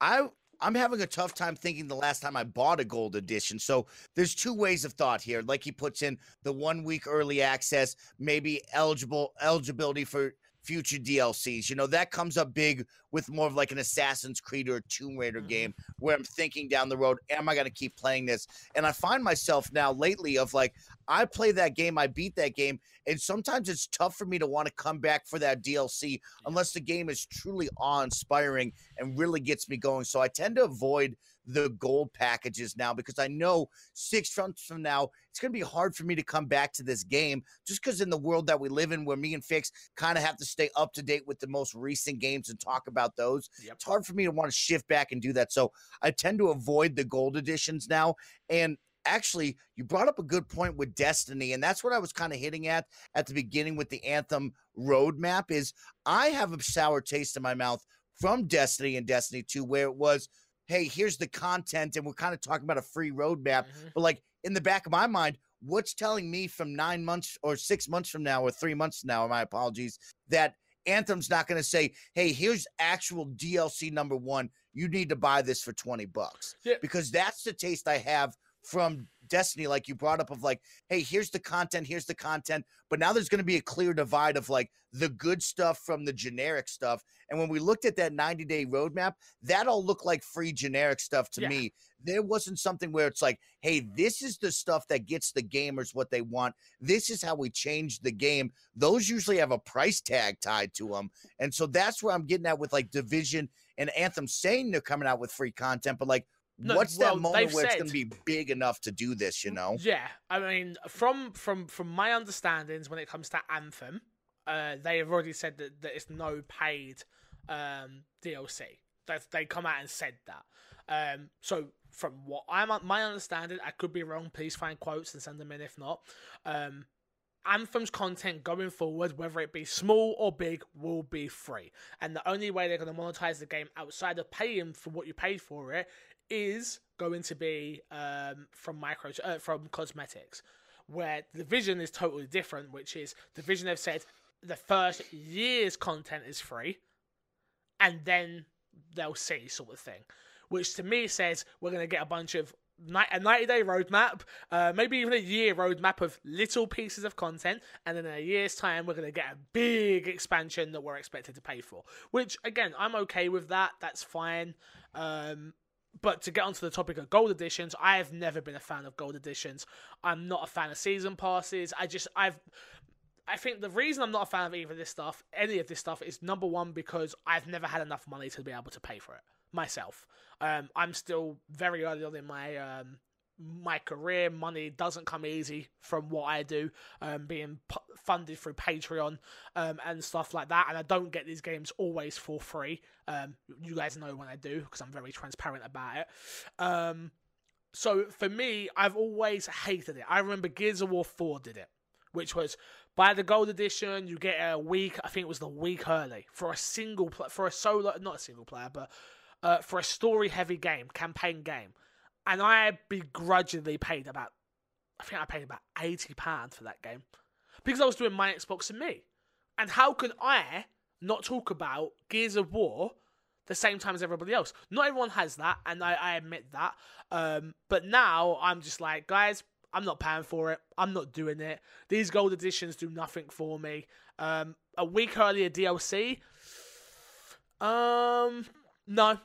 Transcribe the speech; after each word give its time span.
I 0.00 0.28
I'm 0.60 0.76
having 0.76 1.00
a 1.00 1.06
tough 1.08 1.34
time 1.34 1.56
thinking 1.56 1.88
the 1.88 1.96
last 1.96 2.20
time 2.22 2.36
I 2.36 2.44
bought 2.44 2.78
a 2.78 2.84
gold 2.84 3.16
edition. 3.16 3.58
So 3.58 3.88
there's 4.14 4.32
two 4.32 4.54
ways 4.54 4.84
of 4.84 4.92
thought 4.92 5.20
here. 5.20 5.42
Like 5.42 5.64
he 5.64 5.72
puts 5.72 6.02
in 6.02 6.18
the 6.44 6.52
one 6.52 6.84
week 6.84 7.08
early 7.08 7.42
access, 7.42 7.96
maybe 8.20 8.60
eligible 8.72 9.32
eligibility 9.40 10.04
for 10.04 10.34
future 10.62 10.98
DLCs. 10.98 11.68
You 11.68 11.76
know, 11.76 11.86
that 11.88 12.10
comes 12.10 12.36
up 12.36 12.54
big 12.54 12.86
with 13.10 13.28
more 13.28 13.46
of 13.46 13.54
like 13.54 13.72
an 13.72 13.78
Assassin's 13.78 14.40
Creed 14.40 14.68
or 14.68 14.76
a 14.76 14.82
Tomb 14.88 15.16
Raider 15.16 15.42
Mhm. 15.42 15.48
game 15.48 15.74
where 15.98 16.16
I'm 16.16 16.24
thinking 16.24 16.68
down 16.68 16.88
the 16.88 16.96
road, 16.96 17.18
am 17.30 17.48
I 17.48 17.54
going 17.54 17.66
to 17.66 17.70
keep 17.70 17.96
playing 17.96 18.26
this? 18.26 18.46
And 18.74 18.86
I 18.86 18.92
find 18.92 19.22
myself 19.22 19.70
now 19.72 19.92
lately 19.92 20.38
of 20.38 20.54
like, 20.54 20.74
I 21.08 21.24
play 21.24 21.52
that 21.52 21.74
game, 21.74 21.98
I 21.98 22.06
beat 22.06 22.36
that 22.36 22.54
game, 22.54 22.80
and 23.06 23.20
sometimes 23.20 23.68
it's 23.68 23.86
tough 23.88 24.16
for 24.16 24.24
me 24.24 24.38
to 24.38 24.46
want 24.46 24.68
to 24.68 24.74
come 24.74 24.98
back 24.98 25.26
for 25.26 25.38
that 25.40 25.62
DLC 25.62 26.20
unless 26.46 26.72
the 26.72 26.80
game 26.80 27.08
is 27.08 27.26
truly 27.26 27.68
awe-inspiring 27.76 28.72
and 28.98 29.18
really 29.18 29.40
gets 29.40 29.68
me 29.68 29.76
going. 29.76 30.04
So 30.04 30.20
I 30.20 30.28
tend 30.28 30.56
to 30.56 30.64
avoid 30.64 31.16
the 31.46 31.70
gold 31.70 32.12
packages 32.12 32.76
now 32.76 32.94
because 32.94 33.18
I 33.18 33.28
know 33.28 33.68
six 33.94 34.36
months 34.36 34.64
from 34.64 34.82
now 34.82 35.10
it's 35.30 35.40
going 35.40 35.52
to 35.52 35.58
be 35.58 35.64
hard 35.64 35.96
for 35.96 36.04
me 36.04 36.14
to 36.14 36.22
come 36.22 36.46
back 36.46 36.72
to 36.74 36.82
this 36.82 37.04
game 37.04 37.42
just 37.66 37.82
because 37.82 38.00
in 38.00 38.10
the 38.10 38.18
world 38.18 38.46
that 38.46 38.60
we 38.60 38.68
live 38.68 38.92
in, 38.92 39.04
where 39.04 39.16
me 39.16 39.34
and 39.34 39.44
Fix 39.44 39.72
kind 39.96 40.18
of 40.18 40.24
have 40.24 40.36
to 40.36 40.44
stay 40.44 40.68
up 40.76 40.92
to 40.92 41.02
date 41.02 41.26
with 41.26 41.40
the 41.40 41.46
most 41.46 41.74
recent 41.74 42.18
games 42.18 42.48
and 42.48 42.60
talk 42.60 42.86
about 42.86 43.16
those, 43.16 43.48
Yep. 43.64 43.74
it's 43.74 43.84
hard 43.84 44.06
for 44.06 44.12
me 44.14 44.24
to 44.24 44.30
want 44.30 44.50
to 44.50 44.56
shift 44.56 44.86
back 44.88 45.10
and 45.12 45.22
do 45.22 45.32
that. 45.32 45.52
So 45.52 45.72
I 46.02 46.10
tend 46.10 46.38
to 46.38 46.48
avoid 46.48 46.96
the 46.96 47.04
gold 47.04 47.36
editions 47.36 47.88
now. 47.88 48.14
And 48.50 48.76
actually, 49.06 49.56
you 49.74 49.84
brought 49.84 50.08
up 50.08 50.18
a 50.18 50.22
good 50.22 50.48
point 50.48 50.76
with 50.76 50.94
Destiny, 50.94 51.54
and 51.54 51.62
that's 51.62 51.82
what 51.82 51.92
I 51.92 51.98
was 51.98 52.12
kind 52.12 52.32
of 52.32 52.38
hitting 52.38 52.68
at 52.68 52.86
at 53.14 53.26
the 53.26 53.34
beginning 53.34 53.74
with 53.76 53.88
the 53.88 54.04
Anthem 54.04 54.52
roadmap. 54.78 55.50
Is 55.50 55.72
I 56.06 56.28
have 56.28 56.52
a 56.52 56.62
sour 56.62 57.00
taste 57.00 57.36
in 57.36 57.42
my 57.42 57.54
mouth 57.54 57.84
from 58.20 58.46
Destiny 58.46 58.96
and 58.96 59.06
Destiny 59.06 59.42
2, 59.42 59.64
where 59.64 59.86
it 59.86 59.96
was, 59.96 60.28
hey, 60.66 60.84
here's 60.84 61.16
the 61.16 61.28
content, 61.28 61.96
and 61.96 62.06
we're 62.06 62.12
kind 62.12 62.34
of 62.34 62.40
talking 62.40 62.64
about 62.64 62.78
a 62.78 62.82
free 62.82 63.10
roadmap. 63.10 63.66
Mhm. 63.66 63.92
But 63.94 64.00
like 64.00 64.22
in 64.44 64.54
the 64.54 64.60
back 64.60 64.86
of 64.86 64.92
my 64.92 65.06
mind, 65.06 65.38
what's 65.60 65.94
telling 65.94 66.30
me 66.30 66.46
from 66.46 66.74
nine 66.74 67.04
months 67.04 67.38
or 67.42 67.56
six 67.56 67.88
months 67.88 68.08
from 68.08 68.22
now 68.22 68.42
or 68.42 68.50
three 68.50 68.74
months 68.74 69.00
from 69.00 69.08
now, 69.08 69.26
my 69.26 69.42
apologies, 69.42 69.98
that 70.28 70.54
Anthem's 70.86 71.30
not 71.30 71.46
going 71.46 71.60
to 71.60 71.64
say, 71.64 71.94
hey, 72.14 72.32
here's 72.32 72.66
actual 72.80 73.26
DLC 73.26 73.92
number 73.92 74.16
one. 74.16 74.50
You 74.72 74.88
need 74.88 75.08
to 75.10 75.16
buy 75.16 75.42
this 75.42 75.62
for 75.62 75.72
20 75.72 76.06
bucks. 76.06 76.56
Yeah. 76.64 76.74
Because 76.82 77.10
that's 77.12 77.44
the 77.44 77.52
taste 77.52 77.86
I 77.86 77.98
have 77.98 78.36
from 78.64 79.06
Destiny, 79.32 79.66
like 79.66 79.88
you 79.88 79.94
brought 79.94 80.20
up, 80.20 80.30
of 80.30 80.42
like, 80.42 80.60
hey, 80.90 81.00
here's 81.00 81.30
the 81.30 81.38
content, 81.38 81.86
here's 81.86 82.04
the 82.04 82.14
content. 82.14 82.66
But 82.90 82.98
now 82.98 83.14
there's 83.14 83.30
going 83.30 83.38
to 83.38 83.44
be 83.44 83.56
a 83.56 83.62
clear 83.62 83.94
divide 83.94 84.36
of 84.36 84.50
like 84.50 84.70
the 84.92 85.08
good 85.08 85.42
stuff 85.42 85.78
from 85.78 86.04
the 86.04 86.12
generic 86.12 86.68
stuff. 86.68 87.02
And 87.30 87.40
when 87.40 87.48
we 87.48 87.58
looked 87.58 87.86
at 87.86 87.96
that 87.96 88.12
90 88.12 88.44
day 88.44 88.66
roadmap, 88.66 89.14
that 89.42 89.66
all 89.66 89.82
looked 89.82 90.04
like 90.04 90.22
free 90.22 90.52
generic 90.52 91.00
stuff 91.00 91.30
to 91.30 91.40
Yeah. 91.40 91.48
me. 91.48 91.72
There 92.04 92.20
wasn't 92.20 92.58
something 92.58 92.92
where 92.92 93.06
it's 93.06 93.22
like, 93.22 93.40
hey, 93.62 93.88
this 93.96 94.20
is 94.20 94.36
the 94.36 94.52
stuff 94.52 94.86
that 94.88 95.06
gets 95.06 95.32
the 95.32 95.42
gamers 95.42 95.94
what 95.94 96.10
they 96.10 96.20
want. 96.20 96.54
This 96.78 97.08
is 97.08 97.22
how 97.22 97.34
we 97.34 97.48
change 97.48 98.00
the 98.00 98.12
game. 98.12 98.52
Those 98.76 99.08
usually 99.08 99.38
have 99.38 99.52
a 99.52 99.58
price 99.58 100.02
tag 100.02 100.40
tied 100.40 100.74
to 100.74 100.88
them. 100.88 101.10
And 101.38 101.54
so 101.54 101.66
that's 101.66 102.02
where 102.02 102.14
I'm 102.14 102.26
getting 102.26 102.46
at 102.46 102.58
with 102.58 102.74
like 102.74 102.90
Division 102.90 103.48
and 103.78 103.88
Anthem 103.96 104.26
saying 104.26 104.70
they're 104.70 104.82
coming 104.82 105.08
out 105.08 105.20
with 105.20 105.32
free 105.32 105.52
content, 105.52 105.98
but 105.98 106.08
like, 106.08 106.26
No, 106.62 106.76
what's 106.76 106.98
well, 106.98 107.14
that 107.14 107.20
moment 107.20 107.52
where 107.52 107.66
it's 107.66 107.76
going 107.76 107.86
to 107.86 107.92
be 107.92 108.10
big 108.24 108.50
enough 108.50 108.80
to 108.82 108.92
do 108.92 109.14
this, 109.14 109.44
you 109.44 109.50
know? 109.50 109.76
Yeah, 109.80 110.06
I 110.30 110.38
mean, 110.38 110.76
from 110.88 111.32
from 111.32 111.66
from 111.66 111.88
my 111.88 112.14
understandings, 112.14 112.88
when 112.88 112.98
it 112.98 113.08
comes 113.08 113.28
to 113.30 113.40
Anthem, 113.50 114.00
uh, 114.46 114.76
they 114.82 114.98
have 114.98 115.10
already 115.10 115.32
said 115.32 115.58
that, 115.58 115.82
that 115.82 115.94
it's 115.94 116.10
no 116.10 116.42
paid 116.48 117.02
um, 117.48 118.04
DLC. 118.24 118.62
They 119.06 119.18
they 119.30 119.44
come 119.44 119.66
out 119.66 119.80
and 119.80 119.90
said 119.90 120.14
that. 120.26 120.44
Um, 120.88 121.30
so 121.40 121.66
from 121.90 122.12
what 122.26 122.44
I'm 122.48 122.70
my 122.84 123.04
understanding, 123.04 123.58
I 123.64 123.70
could 123.70 123.92
be 123.92 124.02
wrong. 124.02 124.30
Please 124.32 124.56
find 124.56 124.78
quotes 124.78 125.14
and 125.14 125.22
send 125.22 125.40
them 125.40 125.52
in 125.52 125.60
if 125.60 125.78
not. 125.78 126.00
Um, 126.44 126.86
Anthem's 127.44 127.90
content 127.90 128.44
going 128.44 128.70
forward, 128.70 129.18
whether 129.18 129.40
it 129.40 129.52
be 129.52 129.64
small 129.64 130.14
or 130.18 130.30
big, 130.30 130.62
will 130.74 131.02
be 131.02 131.26
free. 131.26 131.72
And 132.00 132.14
the 132.14 132.28
only 132.28 132.50
way 132.50 132.68
they're 132.68 132.78
going 132.78 132.94
to 132.94 133.00
monetize 133.00 133.40
the 133.40 133.46
game 133.46 133.68
outside 133.76 134.18
of 134.18 134.30
paying 134.30 134.72
for 134.72 134.90
what 134.90 135.06
you 135.06 135.14
paid 135.14 135.42
for 135.42 135.72
it 135.72 135.88
is 136.32 136.80
going 136.98 137.22
to 137.22 137.34
be 137.34 137.80
um, 137.90 138.46
from 138.50 138.80
micro 138.80 139.10
uh, 139.22 139.38
from 139.38 139.68
cosmetics, 139.70 140.42
where 140.86 141.22
the 141.34 141.44
vision 141.44 141.80
is 141.80 141.90
totally 141.90 142.26
different. 142.26 142.72
Which 142.72 142.96
is 142.96 143.14
the 143.34 143.42
vision 143.42 143.66
they've 143.66 143.78
said 143.78 144.04
the 144.42 144.56
first 144.56 145.02
year's 145.12 145.76
content 145.76 146.24
is 146.26 146.40
free, 146.40 146.78
and 147.78 148.00
then 148.04 148.46
they'll 148.94 149.14
see 149.14 149.46
sort 149.48 149.72
of 149.72 149.78
thing. 149.78 150.00
Which 150.48 150.74
to 150.74 150.82
me 150.82 151.06
says 151.06 151.44
we're 151.60 151.70
going 151.70 151.82
to 151.82 151.86
get 151.86 152.02
a 152.02 152.06
bunch 152.06 152.34
of 152.34 152.54
a 152.88 153.20
90 153.20 153.46
day 153.46 153.62
roadmap, 153.62 154.22
uh, 154.50 154.72
maybe 154.74 154.98
even 154.98 155.12
a 155.12 155.16
year 155.16 155.54
roadmap 155.54 156.00
of 156.00 156.18
little 156.24 156.66
pieces 156.66 157.04
of 157.04 157.16
content, 157.16 157.62
and 157.86 157.96
then 157.96 158.06
in 158.06 158.14
a 158.14 158.20
year's 158.20 158.54
time, 158.54 158.86
we're 158.86 158.94
going 158.94 159.06
to 159.06 159.12
get 159.12 159.32
a 159.32 159.36
big 159.52 160.08
expansion 160.08 160.72
that 160.72 160.82
we're 160.82 160.96
expected 160.96 161.34
to 161.34 161.40
pay 161.40 161.60
for. 161.60 161.84
Which, 162.10 162.36
again, 162.44 162.74
I'm 162.78 162.94
okay 162.96 163.28
with 163.28 163.48
that. 163.48 163.72
That's 163.80 164.02
fine. 164.02 164.54
Um, 164.94 165.54
but 166.00 166.22
to 166.22 166.30
get 166.30 166.44
onto 166.44 166.60
the 166.60 166.70
topic 166.70 166.96
of 166.98 167.10
gold 167.10 167.30
editions, 167.30 167.74
I 167.80 167.98
have 167.98 168.12
never 168.12 168.40
been 168.40 168.56
a 168.56 168.60
fan 168.60 168.86
of 168.86 168.96
gold 168.96 169.14
editions. 169.14 169.66
I'm 170.02 170.26
not 170.26 170.44
a 170.44 170.46
fan 170.46 170.70
of 170.70 170.78
season 170.78 171.16
passes. 171.16 171.72
I 171.78 171.86
just, 171.86 172.08
I've. 172.16 172.38
I 173.28 173.36
think 173.36 173.60
the 173.60 173.70
reason 173.70 174.02
I'm 174.02 174.10
not 174.10 174.24
a 174.24 174.26
fan 174.26 174.46
of 174.46 174.54
either 174.54 174.74
this 174.74 174.90
stuff, 174.90 175.22
any 175.32 175.60
of 175.60 175.68
this 175.68 175.78
stuff, 175.78 176.02
is 176.02 176.22
number 176.22 176.46
one 176.46 176.72
because 176.72 177.14
I've 177.24 177.46
never 177.46 177.68
had 177.68 177.80
enough 177.80 178.04
money 178.08 178.28
to 178.30 178.42
be 178.42 178.50
able 178.50 178.72
to 178.72 178.80
pay 178.80 178.98
for 178.98 179.14
it 179.14 179.20
myself. 179.52 180.06
Um, 180.40 180.68
I'm 180.74 180.92
still 180.92 181.36
very 181.48 181.84
early 181.84 182.02
on 182.02 182.16
in 182.16 182.26
my 182.26 182.56
um, 182.56 182.96
my 183.62 183.78
career. 183.78 184.30
Money 184.30 184.70
doesn't 184.70 185.06
come 185.06 185.26
easy 185.26 185.68
from 185.80 186.08
what 186.08 186.24
I 186.24 186.42
do, 186.42 186.70
um, 187.00 187.26
being 187.26 187.58
p- 187.68 187.76
funded 188.04 188.38
through 188.38 188.54
Patreon 188.54 189.18
um, 189.56 189.80
and 189.84 190.02
stuff 190.02 190.34
like 190.34 190.48
that. 190.48 190.66
And 190.68 190.78
I 190.78 190.82
don't 190.82 191.10
get 191.10 191.26
these 191.26 191.40
games 191.40 191.72
always 191.78 192.16
for 192.18 192.40
free. 192.40 192.80
Um, 193.08 193.34
you 193.62 193.74
guys 193.74 193.96
know 193.96 194.14
when 194.14 194.28
I 194.28 194.36
do 194.36 194.60
because 194.60 194.80
I'm 194.80 194.92
very 194.92 195.12
transparent 195.12 195.64
about 195.64 195.96
it. 195.96 196.06
Um, 196.58 197.10
so 197.72 198.06
for 198.10 198.28
me, 198.28 198.68
I've 198.76 198.96
always 198.96 199.46
hated 199.46 199.96
it. 199.96 200.04
I 200.08 200.18
remember 200.18 200.48
Gears 200.48 200.82
of 200.82 200.90
War 200.90 201.04
4 201.04 201.40
did 201.40 201.56
it, 201.56 201.68
which 202.12 202.34
was 202.34 202.56
buy 202.96 203.14
the 203.14 203.22
gold 203.22 203.48
edition, 203.48 204.06
you 204.06 204.18
get 204.18 204.36
a 204.38 204.58
week. 204.58 204.98
I 205.02 205.08
think 205.08 205.24
it 205.24 205.28
was 205.28 205.38
the 205.38 205.48
week 205.48 205.88
early 205.88 206.26
for 206.32 206.52
a 206.52 206.56
single 206.56 207.08
pl- 207.08 207.28
for 207.28 207.46
a 207.46 207.52
solo, 207.52 207.94
not 208.00 208.16
a 208.16 208.18
single 208.18 208.44
player, 208.44 208.70
but 208.72 208.90
uh, 209.42 209.58
for 209.58 209.78
a 209.78 209.84
story 209.84 210.28
heavy 210.28 210.56
game, 210.56 210.88
campaign 210.92 211.42
game, 211.42 211.72
and 212.26 212.42
I 212.42 212.78
begrudgingly 212.88 213.78
paid 213.78 214.06
about, 214.06 214.32
I 215.00 215.04
think 215.04 215.20
I 215.20 215.24
paid 215.24 215.42
about 215.42 215.60
eighty 215.80 216.14
pounds 216.14 216.56
for 216.56 216.64
that 216.64 216.82
game 216.82 217.02
because 217.64 217.80
I 217.80 217.86
was 217.86 217.96
doing 217.96 218.12
my 218.12 218.32
Xbox 218.32 218.70
and 218.70 218.78
me. 218.78 219.02
And 219.58 219.70
how 219.70 219.92
can 219.92 220.12
I 220.20 220.64
not 221.00 221.24
talk 221.24 221.50
about 221.50 221.90
Gears 222.08 222.36
of 222.36 222.52
War 222.52 222.92
the 223.46 223.54
same 223.54 223.78
time 223.78 223.94
as 223.94 224.02
everybody 224.02 224.32
else? 224.32 224.52
Not 224.70 224.86
everyone 224.86 225.10
has 225.10 225.36
that, 225.36 225.58
and 225.66 225.82
I, 225.82 225.94
I 225.94 226.14
admit 226.16 226.46
that. 226.52 226.74
Um, 227.10 227.54
but 227.68 227.84
now 227.84 228.38
I'm 228.40 228.60
just 228.62 228.80
like, 228.80 229.06
guys, 229.06 229.42
I'm 229.72 229.84
not 229.84 230.00
paying 230.00 230.22
for 230.22 230.52
it. 230.52 230.60
I'm 230.76 230.92
not 230.92 231.12
doing 231.12 231.40
it. 231.40 231.60
These 231.88 232.10
gold 232.10 232.32
editions 232.32 232.76
do 232.76 232.90
nothing 232.90 233.26
for 233.30 233.58
me. 233.58 233.86
Um, 234.18 234.54
a 234.76 234.84
week 234.84 235.18
earlier 235.18 235.50
DLC. 235.50 236.18
Um, 237.60 238.46
no. 238.86 239.18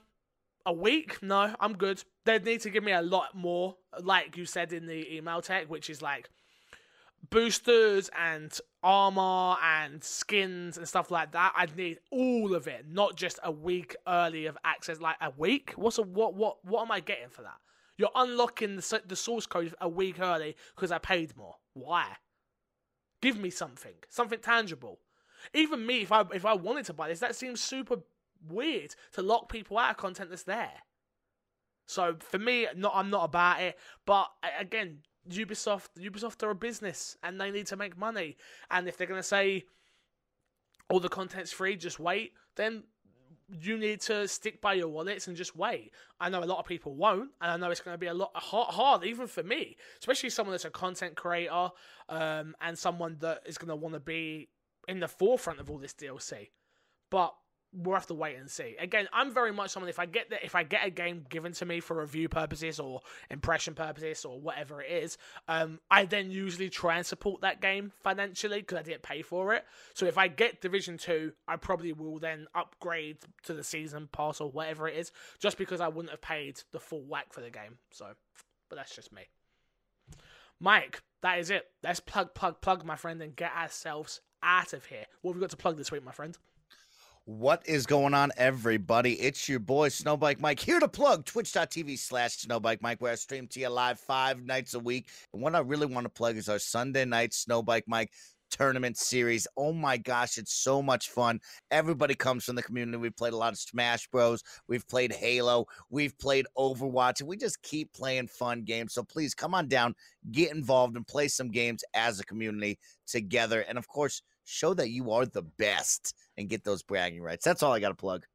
A 0.67 0.73
week? 0.73 1.23
No, 1.23 1.55
I'm 1.61 1.77
good. 1.77 2.03
They'd 2.25 2.43
need 2.43 2.59
to 2.61 2.69
give 2.69 2.83
me 2.83 2.91
a 2.91 3.01
lot 3.01 3.33
more, 3.33 3.77
like 4.01 4.35
you 4.35 4.45
said 4.45 4.73
in 4.73 4.85
the 4.85 5.15
email 5.15 5.41
tech, 5.41 5.69
which 5.69 5.89
is 5.89 6.01
like 6.01 6.29
boosters 7.29 8.09
and 8.19 8.51
armor 8.83 9.55
and 9.63 10.03
skins 10.03 10.77
and 10.77 10.85
stuff 10.85 11.09
like 11.09 11.31
that. 11.31 11.53
I'd 11.55 11.77
need 11.77 11.99
all 12.11 12.53
of 12.53 12.67
it, 12.67 12.85
not 12.85 13.15
just 13.15 13.39
a 13.43 13.51
week 13.51 13.95
early 14.05 14.45
of 14.45 14.57
access. 14.65 14.99
Like 14.99 15.15
a 15.21 15.31
week? 15.37 15.71
What's 15.77 15.99
a 15.99 16.01
what? 16.01 16.35
What? 16.35 16.57
What 16.65 16.81
am 16.81 16.91
I 16.91 16.99
getting 16.99 17.29
for 17.29 17.43
that? 17.43 17.59
You're 17.97 18.11
unlocking 18.13 18.75
the, 18.75 19.01
the 19.07 19.15
source 19.15 19.45
code 19.45 19.73
a 19.79 19.87
week 19.87 20.19
early 20.19 20.57
because 20.75 20.91
I 20.91 20.97
paid 20.97 21.37
more. 21.37 21.55
Why? 21.75 22.07
Give 23.21 23.39
me 23.39 23.51
something, 23.51 23.95
something 24.09 24.39
tangible. 24.39 24.99
Even 25.53 25.85
me, 25.85 26.01
if 26.01 26.11
I 26.11 26.25
if 26.33 26.45
I 26.45 26.55
wanted 26.55 26.83
to 26.87 26.93
buy 26.93 27.07
this, 27.07 27.21
that 27.21 27.37
seems 27.37 27.61
super 27.61 27.99
weird 28.47 28.95
to 29.13 29.21
lock 29.21 29.49
people 29.49 29.77
out 29.77 29.91
of 29.91 29.97
content 29.97 30.29
that's 30.29 30.43
there. 30.43 30.83
So 31.85 32.15
for 32.19 32.37
me, 32.37 32.67
not 32.75 32.93
I'm 32.95 33.09
not 33.09 33.25
about 33.25 33.61
it. 33.61 33.77
But 34.05 34.27
again, 34.59 34.99
Ubisoft, 35.29 35.89
Ubisoft 35.99 36.43
are 36.43 36.49
a 36.49 36.55
business 36.55 37.17
and 37.23 37.39
they 37.39 37.51
need 37.51 37.67
to 37.67 37.75
make 37.75 37.97
money. 37.97 38.37
And 38.69 38.87
if 38.87 38.97
they're 38.97 39.07
gonna 39.07 39.23
say 39.23 39.65
all 40.89 40.99
the 40.99 41.09
content's 41.09 41.51
free, 41.51 41.75
just 41.75 41.99
wait, 41.99 42.33
then 42.55 42.83
you 43.49 43.77
need 43.77 44.01
to 44.01 44.27
stick 44.27 44.61
by 44.61 44.73
your 44.73 44.89
wallets 44.89 45.27
and 45.27 45.37
just 45.37 45.55
wait. 45.55 45.91
I 46.19 46.29
know 46.29 46.43
a 46.43 46.45
lot 46.45 46.59
of 46.59 46.65
people 46.65 46.95
won't, 46.95 47.31
and 47.41 47.51
I 47.51 47.57
know 47.57 47.71
it's 47.71 47.79
going 47.79 47.93
to 47.93 47.99
be 47.99 48.07
a 48.07 48.13
lot 48.13 48.31
hard, 48.35 48.73
hard 48.73 49.05
even 49.05 49.27
for 49.27 49.43
me, 49.43 49.77
especially 49.99 50.29
someone 50.29 50.53
that's 50.53 50.65
a 50.65 50.69
content 50.69 51.15
creator 51.15 51.69
um, 52.09 52.55
and 52.61 52.77
someone 52.77 53.17
that 53.19 53.43
is 53.45 53.57
going 53.57 53.69
to 53.69 53.75
want 53.75 53.93
to 53.93 53.99
be 53.99 54.49
in 54.87 54.99
the 54.99 55.07
forefront 55.07 55.59
of 55.59 55.69
all 55.69 55.77
this 55.77 55.93
DLC. 55.93 56.49
But 57.09 57.33
we'll 57.77 57.95
have 57.95 58.07
to 58.07 58.13
wait 58.13 58.37
and 58.37 58.49
see. 58.49 58.75
Again, 58.79 59.07
I'm 59.13 59.31
very 59.31 59.53
much 59.53 59.69
someone 59.69 59.89
if 59.89 59.99
I 59.99 60.05
get 60.05 60.29
the, 60.29 60.43
if 60.43 60.55
I 60.55 60.63
get 60.63 60.85
a 60.85 60.89
game 60.89 61.25
given 61.29 61.53
to 61.53 61.65
me 61.65 61.79
for 61.79 61.99
review 61.99 62.27
purposes 62.27 62.79
or 62.79 63.01
impression 63.29 63.75
purposes 63.75 64.25
or 64.25 64.39
whatever 64.39 64.81
it 64.81 64.91
is, 64.91 65.17
um, 65.47 65.79
I 65.91 66.05
then 66.05 66.31
usually 66.31 66.69
try 66.69 66.97
and 66.97 67.05
support 67.05 67.41
that 67.41 67.61
game 67.61 67.91
financially 68.01 68.61
because 68.61 68.79
I 68.79 68.83
didn't 68.83 69.03
pay 69.03 69.21
for 69.21 69.53
it. 69.53 69.65
So 69.93 70.05
if 70.05 70.17
I 70.17 70.27
get 70.27 70.61
Division 70.61 70.97
Two, 70.97 71.33
I 71.47 71.55
probably 71.55 71.93
will 71.93 72.17
then 72.17 72.47
upgrade 72.55 73.17
to 73.43 73.53
the 73.53 73.63
season 73.63 74.09
pass 74.11 74.41
or 74.41 74.49
whatever 74.49 74.87
it 74.87 74.97
is, 74.97 75.11
just 75.39 75.57
because 75.57 75.79
I 75.79 75.87
wouldn't 75.87 76.11
have 76.11 76.21
paid 76.21 76.61
the 76.71 76.79
full 76.79 77.03
whack 77.03 77.31
for 77.31 77.41
the 77.41 77.51
game. 77.51 77.77
So, 77.91 78.07
but 78.69 78.77
that's 78.77 78.95
just 78.95 79.13
me. 79.13 79.23
Mike, 80.59 81.03
that 81.21 81.37
is 81.39 81.51
it. 81.51 81.67
Let's 81.83 81.99
plug, 81.99 82.33
plug, 82.33 82.61
plug, 82.61 82.83
my 82.83 82.95
friend, 82.95 83.21
and 83.21 83.35
get 83.35 83.51
ourselves 83.55 84.21
out 84.41 84.73
of 84.73 84.85
here. 84.85 85.05
What 85.21 85.31
have 85.31 85.37
we 85.37 85.41
got 85.41 85.51
to 85.51 85.57
plug 85.57 85.77
this 85.77 85.91
week, 85.91 86.03
my 86.03 86.11
friend? 86.11 86.35
What 87.27 87.67
is 87.67 87.85
going 87.85 88.13
on, 88.13 88.31
everybody? 88.37 89.19
It's 89.19 89.49
your 89.49 89.59
boy 89.59 89.89
Snowbike 89.89 90.39
Mike 90.39 90.61
here 90.61 90.79
to 90.79 90.87
plug 90.87 91.25
twitch.tv 91.25 91.99
slash 91.99 92.37
Snowbike 92.37 92.81
Mike, 92.81 93.01
where 93.01 93.11
I 93.11 93.15
stream 93.15 93.47
to 93.47 93.59
you 93.59 93.67
live 93.67 93.99
five 93.99 94.41
nights 94.45 94.75
a 94.75 94.79
week. 94.79 95.09
And 95.33 95.41
what 95.41 95.53
I 95.53 95.59
really 95.59 95.87
want 95.87 96.05
to 96.05 96.09
plug 96.09 96.37
is 96.37 96.47
our 96.47 96.57
Sunday 96.57 97.03
night 97.03 97.31
Snowbike 97.31 97.83
Mike 97.85 98.13
tournament 98.49 98.95
series. 98.95 99.45
Oh 99.57 99.73
my 99.73 99.97
gosh, 99.97 100.37
it's 100.37 100.53
so 100.53 100.81
much 100.81 101.09
fun. 101.09 101.41
Everybody 101.69 102.15
comes 102.15 102.45
from 102.45 102.55
the 102.55 102.63
community. 102.63 102.97
We've 102.97 103.13
played 103.13 103.33
a 103.33 103.37
lot 103.37 103.51
of 103.51 103.59
Smash 103.59 104.07
Bros. 104.07 104.41
We've 104.69 104.87
played 104.87 105.11
Halo. 105.11 105.65
We've 105.89 106.17
played 106.19 106.45
Overwatch. 106.57 107.19
And 107.19 107.27
we 107.27 107.35
just 107.35 107.61
keep 107.61 107.91
playing 107.91 108.29
fun 108.29 108.63
games. 108.63 108.93
So 108.93 109.03
please 109.03 109.35
come 109.35 109.53
on 109.53 109.67
down, 109.67 109.95
get 110.31 110.53
involved, 110.53 110.95
and 110.95 111.05
play 111.05 111.27
some 111.27 111.51
games 111.51 111.83
as 111.93 112.21
a 112.21 112.25
community 112.25 112.79
together. 113.05 113.65
And 113.67 113.77
of 113.77 113.85
course, 113.89 114.21
show 114.47 114.73
that 114.73 114.89
you 114.89 115.11
are 115.11 115.25
the 115.25 115.43
best 115.43 116.15
and 116.37 116.49
get 116.49 116.63
those 116.63 116.83
bragging 116.83 117.21
rights. 117.21 117.43
That's 117.43 117.63
all 117.63 117.73
I 117.73 117.79
got 117.79 117.89
to 117.89 117.95
plug. 117.95 118.25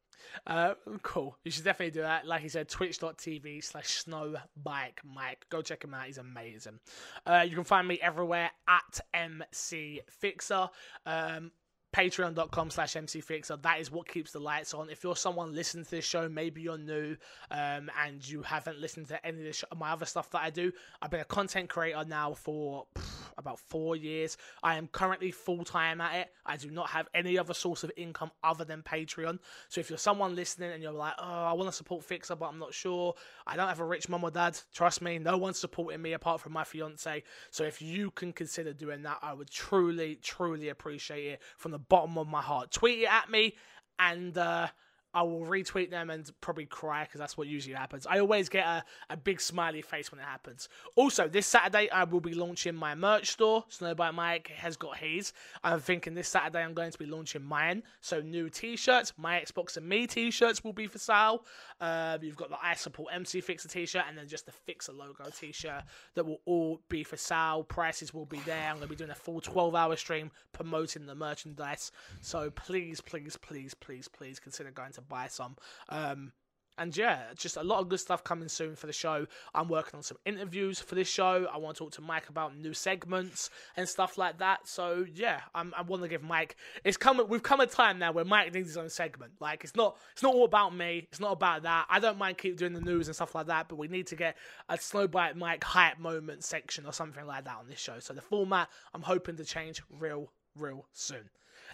Uh, 0.47 0.74
cool. 1.02 1.36
You 1.44 1.51
should 1.51 1.64
definitely 1.64 1.93
do 1.93 2.02
that. 2.02 2.26
Like 2.26 2.43
he 2.43 2.48
said, 2.48 2.68
twitch.tv 2.68 3.64
slash 3.64 4.05
snowbike 4.05 4.98
mike. 5.05 5.47
Go 5.51 5.62
check 5.62 5.84
him 5.84 5.94
out. 5.94 6.06
He's 6.06 6.18
amazing. 6.18 6.78
Uh, 7.26 7.44
you 7.48 7.55
can 7.55 7.64
find 7.64 7.86
me 7.86 7.98
everywhere 8.01 8.51
at 8.68 9.01
MC 9.14 10.01
Fixer. 10.09 10.68
Um, 11.06 11.51
patreon.com 11.93 12.70
slash 12.70 12.94
mcfixer 12.94 13.60
that 13.62 13.81
is 13.81 13.90
what 13.90 14.09
keeps 14.09 14.32
the 14.32 14.39
lights 14.39 14.74
on. 14.74 14.90
If 14.90 15.05
you're 15.05 15.16
someone 15.16 15.55
listening 15.55 15.85
to 15.85 15.90
this 15.90 16.05
show 16.05 16.28
maybe 16.28 16.62
you're 16.62 16.78
new 16.78 17.16
um, 17.51 17.90
and 18.05 18.27
you 18.27 18.43
haven't 18.43 18.78
listened 18.81 19.09
to 19.09 19.27
any 19.27 19.48
of 19.48 19.55
sh- 19.55 19.64
my 19.77 19.90
other 19.90 20.06
stuff 20.06 20.31
that 20.31 20.43
i 20.43 20.51
do 20.51 20.73
i've 21.01 21.10
been 21.10 21.20
a 21.20 21.24
content 21.24 21.69
creator 21.69 22.05
now 22.06 22.32
for 22.32 22.86
pff, 22.94 23.23
about 23.39 23.59
four 23.59 23.97
years. 23.97 24.36
I 24.62 24.77
am 24.77 24.89
currently 24.89 25.31
full-time 25.31 26.01
at 26.01 26.14
it. 26.14 26.28
I 26.47 26.56
do 26.56 26.70
not 26.70 26.89
have 26.90 27.09
any 27.14 27.39
other 27.39 27.55
source 27.55 27.85
of 27.85 27.93
income 27.97 28.31
other 28.43 28.64
than 28.64 28.82
patreon. 28.82 29.39
So 29.69 29.81
if 29.81 29.90
you're 29.90 29.98
someone 29.98 30.35
listening 30.35 30.73
and 30.73 30.82
you're 30.82 30.93
like 30.93 31.14
oh 31.19 31.44
i 31.44 31.52
want 31.52 31.69
to 31.69 31.73
support 31.73 32.05
fixer 32.05 32.36
but 32.36 32.47
i'm 32.47 32.59
not 32.59 32.74
sure. 32.74 33.14
I 33.47 33.56
don't 33.56 33.69
have 33.69 33.81
a 33.81 33.85
rich 33.85 34.09
mum 34.09 34.24
or 34.24 34.31
dad. 34.31 34.59
Trust 34.73 35.02
me 35.02 35.19
no 35.19 35.36
one's 35.36 35.59
supporting 35.59 36.02
me 36.02 36.12
apart 36.12 36.40
from 36.40 36.52
my 36.52 36.64
fiance. 36.64 37.23
So 37.51 37.64
if 37.64 37.82
you 37.82 38.10
can 38.10 38.32
consider 38.32 38.73
doing 38.73 39.02
that 39.02 39.19
i 39.23 39.32
would 39.32 39.51
truly 39.51 40.16
truly 40.23 40.69
appreciate 40.69 41.27
it 41.27 41.43
from 41.56 41.73
the 41.73 41.78
bottom 41.88 42.18
of 42.18 42.28
my 42.28 42.42
heart. 42.42 42.70
Tweet 42.70 43.00
it 43.00 43.12
at 43.12 43.30
me, 43.30 43.54
and 43.98 44.36
uh, 44.36 44.68
I 45.14 45.22
will 45.22 45.44
retweet 45.44 45.90
them 45.90 46.10
and 46.10 46.30
probably 46.40 46.66
cry 46.66 47.05
because 47.05 47.18
that's 47.18 47.36
what 47.36 47.47
usually 47.47 47.74
happens. 47.74 48.06
I 48.06 48.20
always 48.20 48.48
get 48.48 48.66
a, 48.66 48.84
a 49.10 49.16
big 49.16 49.40
smiley 49.40 49.82
face 49.82 50.10
when 50.10 50.20
it 50.20 50.24
happens. 50.24 50.68
Also, 50.97 51.28
this 51.28 51.47
Saturday 51.47 51.90
I 51.90 52.05
will 52.05 52.20
be 52.20 52.34
launching 52.34 52.74
my 52.74 52.94
merch 52.94 53.30
store. 53.30 53.64
Snowbike 53.70 54.14
Mike 54.14 54.48
has 54.48 54.76
got 54.76 54.97
his. 54.97 55.32
I'm 55.62 55.80
thinking 55.80 56.14
this 56.14 56.28
Saturday 56.28 56.62
I'm 56.62 56.74
going 56.74 56.93
to 56.93 56.98
be 56.98 57.06
launching 57.06 57.43
mine. 57.43 57.82
So 58.01 58.20
new 58.20 58.48
t-shirts, 58.48 59.12
my 59.16 59.40
Xbox 59.40 59.76
and 59.76 59.86
me 59.86 60.06
t-shirts 60.06 60.64
will 60.64 60.72
be 60.72 60.86
for 60.86 60.98
sale. 60.98 61.44
Uh, 61.80 62.18
you've 62.22 62.36
got 62.36 62.48
the 62.48 62.56
I 62.62 62.74
support 62.74 63.12
MC 63.12 63.40
Fixer 63.40 63.68
t-shirt 63.68 64.05
and 64.09 64.16
then 64.16 64.28
just 64.28 64.47
the 64.47 64.52
Fixer 64.52 64.93
logo 64.93 65.24
t-shirt 65.39 65.82
that 66.14 66.24
will 66.24 66.40
all 66.47 66.80
be 66.89 67.05
for 67.05 67.16
sale. 67.16 67.64
Prices 67.64 68.14
will 68.14 68.26
be 68.26 68.39
there. 68.40 68.68
I'm 68.70 68.76
going 68.76 68.89
to 68.89 68.89
be 68.89 68.97
doing 68.97 69.10
a 69.10 69.14
full 69.14 69.40
12-hour 69.40 69.97
stream 69.97 70.30
promoting 70.52 71.06
the 71.06 71.14
merchandise. 71.14 71.93
So 72.20 72.51
please, 72.51 73.01
please, 73.01 73.36
please, 73.36 73.74
please, 73.74 74.09
please 74.09 74.40
consider 74.40 74.70
going 74.70 74.93
to 74.93 75.02
buy 75.03 75.29
some. 75.29 75.57
Um, 75.89 76.33
and 76.79 76.97
yeah, 76.97 77.24
just 77.37 77.57
a 77.57 77.62
lot 77.62 77.81
of 77.81 77.89
good 77.89 78.01
stuff 78.01 78.24
coming 78.24 78.49
soon 78.49 78.74
for 78.77 78.87
the 78.87 78.93
show. 78.93 79.27
I'm 79.55 79.69
working 79.69 79.99
on 79.99 80.03
some 80.03 80.16
interviews 80.24 80.81
for 80.81 80.95
this 80.95 81.09
show. 81.09 81.47
I 81.53 81.59
want 81.59 81.77
to 81.77 81.85
talk 81.85 81.93
to 81.93 82.01
Mike 82.01 82.29
about 82.31 82.57
new 82.57 82.73
segments 82.73 83.51
and 83.77 83.87
stuff 83.87 84.16
like 84.16 84.39
that. 84.39 84.66
So 84.66 85.05
yeah, 85.15 85.41
I'm, 85.55 85.74
I 85.77 85.83
want 85.83 86.03
to 86.03 86.09
give 86.09 86.23
Mike. 86.23 86.57
It's 86.83 86.97
coming. 86.97 87.29
We've 87.29 87.43
come 87.43 87.61
a 87.61 87.66
time 87.66 87.99
now 87.99 88.12
where 88.12 88.24
Mike 88.24 88.55
needs 88.55 88.69
his 88.69 88.79
own 88.79 88.89
segment. 88.89 89.33
Like 89.39 89.65
it's 89.65 89.77
not. 89.77 89.99
It's 90.12 90.23
not 90.23 90.35
all 90.35 90.45
about 90.45 90.74
me. 90.74 91.07
It's 91.11 91.20
not 91.20 91.33
about 91.33 91.62
that. 91.65 91.87
I 91.91 92.01
don't 92.01 92.19
mind 92.19 92.39
keep 92.39 92.57
doing 92.57 92.73
the 92.73 92.81
news 92.81 93.07
and 93.07 93.15
stuff 93.15 93.35
like 93.35 93.47
that. 93.47 93.69
But 93.69 93.77
we 93.77 93.89
need 93.89 94.07
to 94.09 94.16
get 94.16 94.37
a 94.70 94.77
Snowbike 94.77 95.37
Mike 95.37 95.62
hype 95.62 95.99
moment 95.99 96.43
section 96.43 96.87
or 96.87 96.93
something 96.93 97.27
like 97.27 97.45
that 97.45 97.57
on 97.59 97.69
this 97.69 97.79
show. 97.79 97.99
So 97.99 98.15
the 98.15 98.23
format 98.23 98.69
I'm 98.95 99.03
hoping 99.03 99.37
to 99.37 99.45
change 99.45 99.83
real, 99.91 100.33
real 100.57 100.87
soon. 100.93 101.29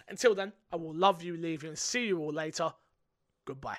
Until 0.09 0.35
then, 0.35 0.51
I 0.71 0.75
will 0.75 0.93
love 0.93 1.23
you, 1.23 1.37
leave 1.37 1.63
you, 1.63 1.69
and 1.69 1.77
see 1.77 2.07
you 2.07 2.19
all 2.19 2.33
later. 2.33 2.73
Goodbye. 3.45 3.77